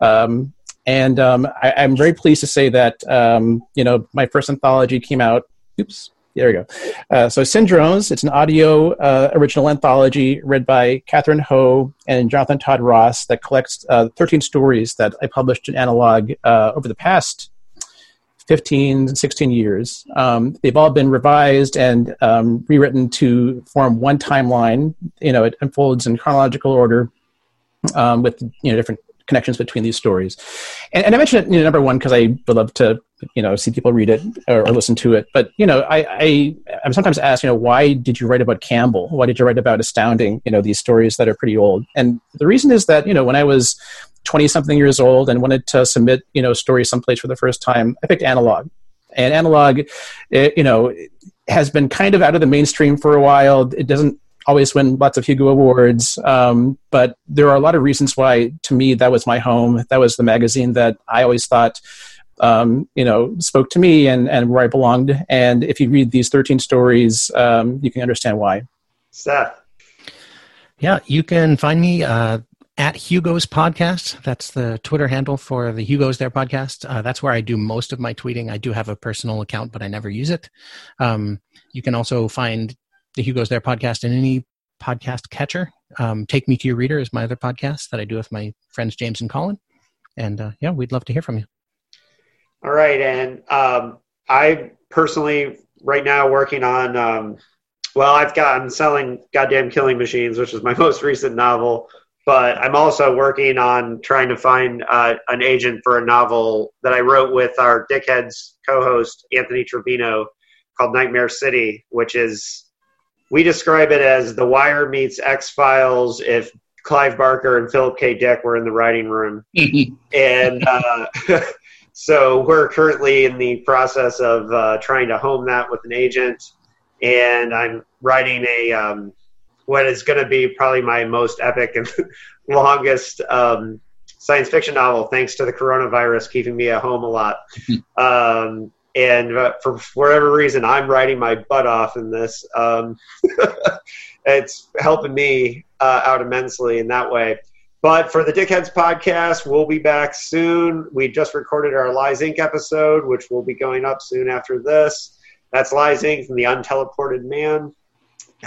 Um, 0.00 0.54
and 0.86 1.18
um, 1.18 1.46
I, 1.62 1.72
am 1.76 1.96
very 1.96 2.12
pleased 2.12 2.40
to 2.40 2.46
say 2.46 2.68
that, 2.68 3.06
um, 3.08 3.62
you 3.74 3.84
know, 3.84 4.08
my 4.12 4.26
first 4.26 4.48
anthology 4.48 5.00
came 5.00 5.20
out. 5.20 5.44
Oops, 5.80 6.10
there 6.36 6.46
we 6.46 6.52
go. 6.52 6.66
Uh, 7.10 7.28
so 7.28 7.42
Syndromes, 7.42 8.12
it's 8.12 8.22
an 8.22 8.28
audio 8.28 8.92
uh, 8.92 9.30
original 9.34 9.68
anthology 9.68 10.40
read 10.44 10.64
by 10.64 11.02
Catherine 11.06 11.40
Ho 11.40 11.92
and 12.06 12.30
Jonathan 12.30 12.58
Todd 12.58 12.80
Ross 12.80 13.26
that 13.26 13.42
collects 13.42 13.84
uh, 13.88 14.08
13 14.16 14.40
stories 14.40 14.94
that 14.94 15.14
I 15.22 15.26
published 15.26 15.68
in 15.68 15.76
analog 15.76 16.32
uh, 16.44 16.72
over 16.76 16.86
the 16.86 16.94
past 16.94 17.50
15, 18.46 19.16
16 19.16 19.50
years. 19.50 20.04
Um, 20.14 20.56
they've 20.62 20.76
all 20.76 20.90
been 20.90 21.10
revised 21.10 21.76
and 21.76 22.14
um, 22.20 22.64
rewritten 22.68 23.08
to 23.10 23.62
form 23.62 23.98
one 23.98 24.18
timeline. 24.18 24.94
You 25.20 25.32
know, 25.32 25.42
it 25.42 25.56
unfolds 25.60 26.06
in 26.06 26.16
chronological 26.16 26.70
order 26.70 27.10
um, 27.94 28.22
with 28.22 28.40
you 28.62 28.70
know 28.70 28.76
different 28.76 29.00
connections 29.26 29.56
between 29.56 29.84
these 29.84 29.96
stories. 29.96 30.36
And, 30.92 31.04
and 31.04 31.14
I 31.14 31.18
mentioned 31.18 31.46
it, 31.46 31.52
you 31.52 31.58
know, 31.58 31.64
number 31.64 31.80
one, 31.80 31.98
because 31.98 32.12
I 32.12 32.36
would 32.46 32.56
love 32.56 32.72
to, 32.74 33.00
you 33.34 33.42
know, 33.42 33.56
see 33.56 33.70
people 33.70 33.92
read 33.92 34.10
it 34.10 34.22
or, 34.48 34.60
or, 34.60 34.72
listen 34.72 34.94
to 34.96 35.14
it. 35.14 35.26
But, 35.32 35.50
you 35.56 35.66
know, 35.66 35.80
I, 35.80 36.06
I, 36.08 36.56
I'm 36.84 36.92
sometimes 36.92 37.18
asked, 37.18 37.42
you 37.42 37.48
know, 37.48 37.54
why 37.54 37.94
did 37.94 38.20
you 38.20 38.26
write 38.26 38.40
about 38.40 38.60
Campbell? 38.60 39.08
Why 39.08 39.26
did 39.26 39.38
you 39.38 39.44
write 39.44 39.58
about 39.58 39.80
Astounding, 39.80 40.42
you 40.44 40.52
know, 40.52 40.60
these 40.60 40.78
stories 40.78 41.16
that 41.16 41.28
are 41.28 41.34
pretty 41.34 41.56
old? 41.56 41.84
And 41.96 42.20
the 42.34 42.46
reason 42.46 42.70
is 42.70 42.86
that, 42.86 43.06
you 43.06 43.14
know, 43.14 43.24
when 43.24 43.36
I 43.36 43.44
was 43.44 43.80
20 44.24 44.48
something 44.48 44.76
years 44.76 45.00
old 45.00 45.28
and 45.28 45.40
wanted 45.40 45.66
to 45.68 45.86
submit, 45.86 46.22
you 46.34 46.42
know, 46.42 46.52
stories 46.52 46.90
someplace 46.90 47.20
for 47.20 47.28
the 47.28 47.36
first 47.36 47.62
time, 47.62 47.96
I 48.02 48.06
picked 48.06 48.22
analog. 48.22 48.68
And 49.16 49.32
analog, 49.32 49.80
it, 50.30 50.52
you 50.56 50.64
know, 50.64 50.94
has 51.48 51.70
been 51.70 51.88
kind 51.88 52.14
of 52.14 52.22
out 52.22 52.34
of 52.34 52.40
the 52.40 52.46
mainstream 52.46 52.96
for 52.96 53.14
a 53.14 53.20
while. 53.20 53.72
It 53.74 53.86
doesn't 53.86 54.20
always 54.46 54.74
win 54.74 54.96
lots 54.96 55.18
of 55.18 55.26
Hugo 55.26 55.48
Awards. 55.48 56.18
Um, 56.24 56.78
but 56.90 57.18
there 57.26 57.48
are 57.48 57.56
a 57.56 57.60
lot 57.60 57.74
of 57.74 57.82
reasons 57.82 58.16
why, 58.16 58.52
to 58.62 58.74
me, 58.74 58.94
that 58.94 59.10
was 59.10 59.26
my 59.26 59.38
home. 59.38 59.84
That 59.90 60.00
was 60.00 60.16
the 60.16 60.22
magazine 60.22 60.72
that 60.74 60.98
I 61.08 61.22
always 61.22 61.46
thought, 61.46 61.80
um, 62.40 62.88
you 62.94 63.04
know, 63.04 63.34
spoke 63.38 63.70
to 63.70 63.78
me 63.78 64.06
and, 64.06 64.28
and 64.28 64.48
where 64.48 64.62
I 64.62 64.68
belonged. 64.68 65.24
And 65.28 65.64
if 65.64 65.80
you 65.80 65.90
read 65.90 66.10
these 66.10 66.28
13 66.28 66.58
stories, 66.58 67.30
um, 67.34 67.80
you 67.82 67.90
can 67.90 68.02
understand 68.02 68.38
why. 68.38 68.62
Seth. 69.10 69.60
Yeah, 70.78 71.00
you 71.06 71.22
can 71.22 71.56
find 71.56 71.80
me 71.80 72.02
uh, 72.02 72.40
at 72.76 72.96
Hugo's 72.96 73.46
Podcast. 73.46 74.22
That's 74.22 74.50
the 74.50 74.78
Twitter 74.82 75.08
handle 75.08 75.38
for 75.38 75.72
the 75.72 75.82
Hugo's 75.82 76.18
There 76.18 76.30
podcast. 76.30 76.84
Uh, 76.86 77.00
that's 77.00 77.22
where 77.22 77.32
I 77.32 77.40
do 77.40 77.56
most 77.56 77.92
of 77.92 77.98
my 77.98 78.12
tweeting. 78.12 78.50
I 78.50 78.58
do 78.58 78.72
have 78.72 78.90
a 78.90 78.96
personal 78.96 79.40
account, 79.40 79.72
but 79.72 79.82
I 79.82 79.88
never 79.88 80.10
use 80.10 80.28
it. 80.28 80.50
Um, 80.98 81.40
you 81.72 81.80
can 81.80 81.94
also 81.94 82.28
find 82.28 82.76
the 83.16 83.22
Hugo's 83.22 83.48
There 83.48 83.62
podcast 83.62 84.04
and 84.04 84.14
any 84.14 84.44
podcast 84.80 85.30
catcher. 85.30 85.72
Um, 85.98 86.26
Take 86.26 86.46
Me 86.48 86.56
to 86.58 86.68
Your 86.68 86.76
Reader 86.76 86.98
is 86.98 87.12
my 87.12 87.24
other 87.24 87.36
podcast 87.36 87.88
that 87.90 87.98
I 87.98 88.04
do 88.04 88.16
with 88.16 88.30
my 88.30 88.52
friends 88.68 88.94
James 88.94 89.22
and 89.22 89.30
Colin. 89.30 89.58
And 90.18 90.40
uh, 90.40 90.50
yeah, 90.60 90.70
we'd 90.70 90.92
love 90.92 91.04
to 91.06 91.12
hear 91.12 91.22
from 91.22 91.38
you. 91.38 91.44
All 92.62 92.72
right. 92.72 93.00
And 93.00 93.42
um, 93.50 93.98
I 94.28 94.72
personally, 94.90 95.58
right 95.82 96.04
now, 96.04 96.28
working 96.28 96.62
on, 96.62 96.96
um, 96.96 97.36
well, 97.94 98.14
I've 98.14 98.34
got, 98.34 98.60
I'm 98.60 98.68
selling 98.68 99.24
Goddamn 99.32 99.70
Killing 99.70 99.96
Machines, 99.96 100.38
which 100.38 100.52
is 100.52 100.62
my 100.62 100.74
most 100.78 101.02
recent 101.02 101.34
novel. 101.34 101.88
But 102.26 102.58
I'm 102.58 102.74
also 102.74 103.16
working 103.16 103.56
on 103.56 104.00
trying 104.02 104.28
to 104.28 104.36
find 104.36 104.84
uh, 104.88 105.14
an 105.28 105.42
agent 105.42 105.80
for 105.84 105.98
a 105.98 106.04
novel 106.04 106.74
that 106.82 106.92
I 106.92 107.00
wrote 107.00 107.32
with 107.32 107.58
our 107.58 107.86
Dickheads 107.90 108.54
co 108.68 108.82
host, 108.82 109.24
Anthony 109.32 109.64
Trevino, 109.64 110.26
called 110.76 110.92
Nightmare 110.92 111.28
City, 111.28 111.86
which 111.90 112.16
is 112.16 112.65
we 113.30 113.42
describe 113.42 113.90
it 113.90 114.00
as 114.00 114.34
The 114.34 114.46
Wire 114.46 114.88
meets 114.88 115.18
X 115.18 115.50
Files 115.50 116.20
if 116.20 116.50
Clive 116.82 117.18
Barker 117.18 117.58
and 117.58 117.70
Philip 117.70 117.98
K. 117.98 118.14
Dick 118.14 118.44
were 118.44 118.56
in 118.56 118.64
the 118.64 118.70
writing 118.70 119.08
room. 119.08 119.44
and 120.14 120.64
uh, 120.68 121.06
so 121.92 122.46
we're 122.46 122.68
currently 122.68 123.24
in 123.24 123.38
the 123.38 123.56
process 123.66 124.20
of 124.20 124.52
uh, 124.52 124.78
trying 124.80 125.08
to 125.08 125.18
home 125.18 125.44
that 125.46 125.70
with 125.70 125.80
an 125.84 125.92
agent. 125.92 126.42
And 127.02 127.52
I'm 127.52 127.84
writing 128.00 128.46
a 128.48 128.72
um, 128.72 129.12
what 129.66 129.86
is 129.86 130.04
going 130.04 130.22
to 130.22 130.28
be 130.28 130.48
probably 130.48 130.80
my 130.80 131.04
most 131.04 131.40
epic 131.42 131.72
and 131.74 131.88
longest 132.48 133.20
um, 133.28 133.80
science 134.18 134.48
fiction 134.48 134.74
novel, 134.74 135.08
thanks 135.08 135.34
to 135.34 135.44
the 135.44 135.52
coronavirus 135.52 136.30
keeping 136.30 136.56
me 136.56 136.70
at 136.70 136.82
home 136.82 137.02
a 137.02 137.08
lot. 137.08 137.38
um, 137.96 138.72
and 138.96 139.36
uh, 139.36 139.52
for 139.62 139.78
whatever 139.94 140.32
reason, 140.32 140.64
I'm 140.64 140.88
writing 140.88 141.18
my 141.18 141.34
butt 141.34 141.66
off 141.66 141.96
in 141.96 142.10
this. 142.10 142.44
Um, 142.56 142.96
it's 144.24 144.68
helping 144.78 145.12
me 145.12 145.66
uh, 145.80 146.00
out 146.04 146.22
immensely 146.22 146.78
in 146.78 146.88
that 146.88 147.10
way. 147.10 147.38
But 147.82 148.10
for 148.10 148.24
the 148.24 148.32
Dickheads 148.32 148.72
podcast, 148.72 149.46
we'll 149.46 149.66
be 149.66 149.78
back 149.78 150.14
soon. 150.14 150.88
We 150.92 151.08
just 151.08 151.34
recorded 151.34 151.74
our 151.74 151.92
Lies 151.92 152.20
Inc. 152.20 152.38
episode, 152.38 153.06
which 153.06 153.30
will 153.30 153.42
be 153.42 153.54
going 153.54 153.84
up 153.84 154.00
soon 154.00 154.30
after 154.30 154.60
this. 154.60 155.18
That's 155.52 155.72
Lies 155.72 156.02
Inc. 156.02 156.26
from 156.26 156.36
the 156.36 156.44
Unteleported 156.44 157.22
Man 157.24 157.74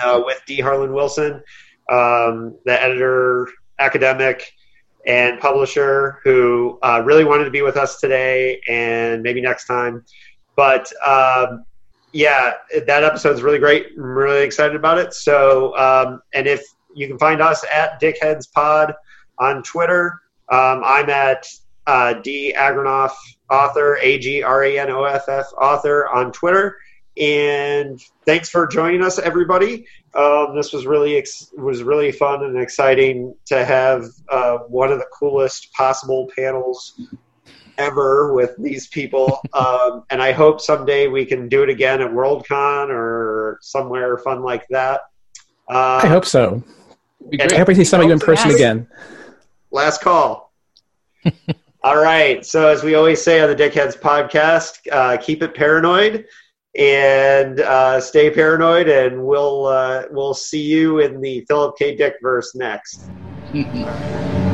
uh, 0.01 0.21
with 0.25 0.41
D. 0.47 0.59
Harlan 0.59 0.93
Wilson, 0.93 1.43
um, 1.89 2.57
the 2.65 2.75
editor, 2.81 3.47
academic, 3.77 4.51
and 5.05 5.39
publisher 5.39 6.19
who 6.23 6.77
uh, 6.81 7.01
really 7.05 7.23
wanted 7.23 7.45
to 7.45 7.51
be 7.51 7.61
with 7.61 7.77
us 7.77 7.99
today 7.99 8.59
and 8.67 9.21
maybe 9.21 9.41
next 9.41 9.65
time. 9.65 10.03
But 10.59 10.91
um, 11.07 11.63
yeah, 12.11 12.55
that 12.85 13.05
episode's 13.05 13.41
really 13.41 13.59
great. 13.59 13.91
I'm 13.95 14.03
really 14.03 14.43
excited 14.43 14.75
about 14.75 14.97
it. 14.97 15.13
So, 15.13 15.73
um, 15.77 16.21
and 16.33 16.47
if 16.47 16.61
you 16.93 17.07
can 17.07 17.17
find 17.17 17.41
us 17.41 17.63
at 17.73 18.01
Dickheads 18.01 18.51
Pod 18.51 18.93
on 19.37 19.63
Twitter, 19.63 20.19
um, 20.49 20.81
I'm 20.83 21.09
at 21.09 21.47
uh, 21.87 22.15
D 22.15 22.53
Agranoff 22.57 23.13
author, 23.49 23.99
A 24.01 24.19
G 24.19 24.43
R 24.43 24.65
A 24.65 24.79
N 24.79 24.89
O 24.89 25.05
F 25.05 25.29
F 25.29 25.45
author 25.57 26.09
on 26.09 26.33
Twitter. 26.33 26.75
And 27.17 27.97
thanks 28.25 28.49
for 28.49 28.67
joining 28.67 29.01
us, 29.01 29.17
everybody. 29.17 29.85
Um, 30.13 30.57
this 30.57 30.73
was 30.73 30.85
really 30.85 31.15
ex- 31.15 31.53
was 31.57 31.83
really 31.83 32.11
fun 32.11 32.43
and 32.43 32.59
exciting 32.59 33.33
to 33.45 33.63
have 33.63 34.03
uh, 34.27 34.57
one 34.67 34.91
of 34.91 34.99
the 34.99 35.07
coolest 35.17 35.71
possible 35.71 36.29
panels 36.35 36.99
ever 37.79 38.33
with 38.33 38.55
these 38.57 38.87
people. 38.87 39.41
Um, 39.53 40.03
and 40.09 40.21
I 40.21 40.31
hope 40.31 40.61
someday 40.61 41.07
we 41.07 41.25
can 41.25 41.49
do 41.49 41.63
it 41.63 41.69
again 41.69 42.01
at 42.01 42.09
Worldcon 42.09 42.89
or 42.89 43.57
somewhere 43.61 44.17
fun 44.17 44.41
like 44.41 44.65
that. 44.69 45.01
Uh, 45.69 45.99
I 46.03 46.07
hope 46.07 46.23
so. 46.23 46.63
I 47.39 47.57
hope 47.57 47.67
I 47.67 47.73
see 47.73 47.83
some 47.83 47.99
of 47.99 48.07
you 48.07 48.13
in 48.13 48.19
person 48.19 48.51
again. 48.51 48.87
Last 49.71 50.01
call. 50.01 50.53
All 51.83 51.97
right. 51.97 52.45
So, 52.45 52.67
as 52.67 52.83
we 52.83 52.95
always 52.95 53.21
say 53.21 53.41
on 53.41 53.49
the 53.49 53.55
Dickheads 53.55 53.99
podcast, 53.99 54.79
uh, 54.91 55.17
keep 55.17 55.43
it 55.43 55.55
paranoid 55.55 56.25
and 56.77 57.59
uh, 57.61 57.99
stay 57.99 58.29
paranoid, 58.29 58.87
and 58.87 59.25
we'll 59.25 59.65
uh, 59.65 60.03
we'll 60.11 60.33
see 60.33 60.61
you 60.61 60.99
in 60.99 61.19
the 61.21 61.45
Philip 61.47 61.77
K. 61.77 61.95
Dick 61.95 62.15
verse 62.21 62.55
next. 62.55 63.09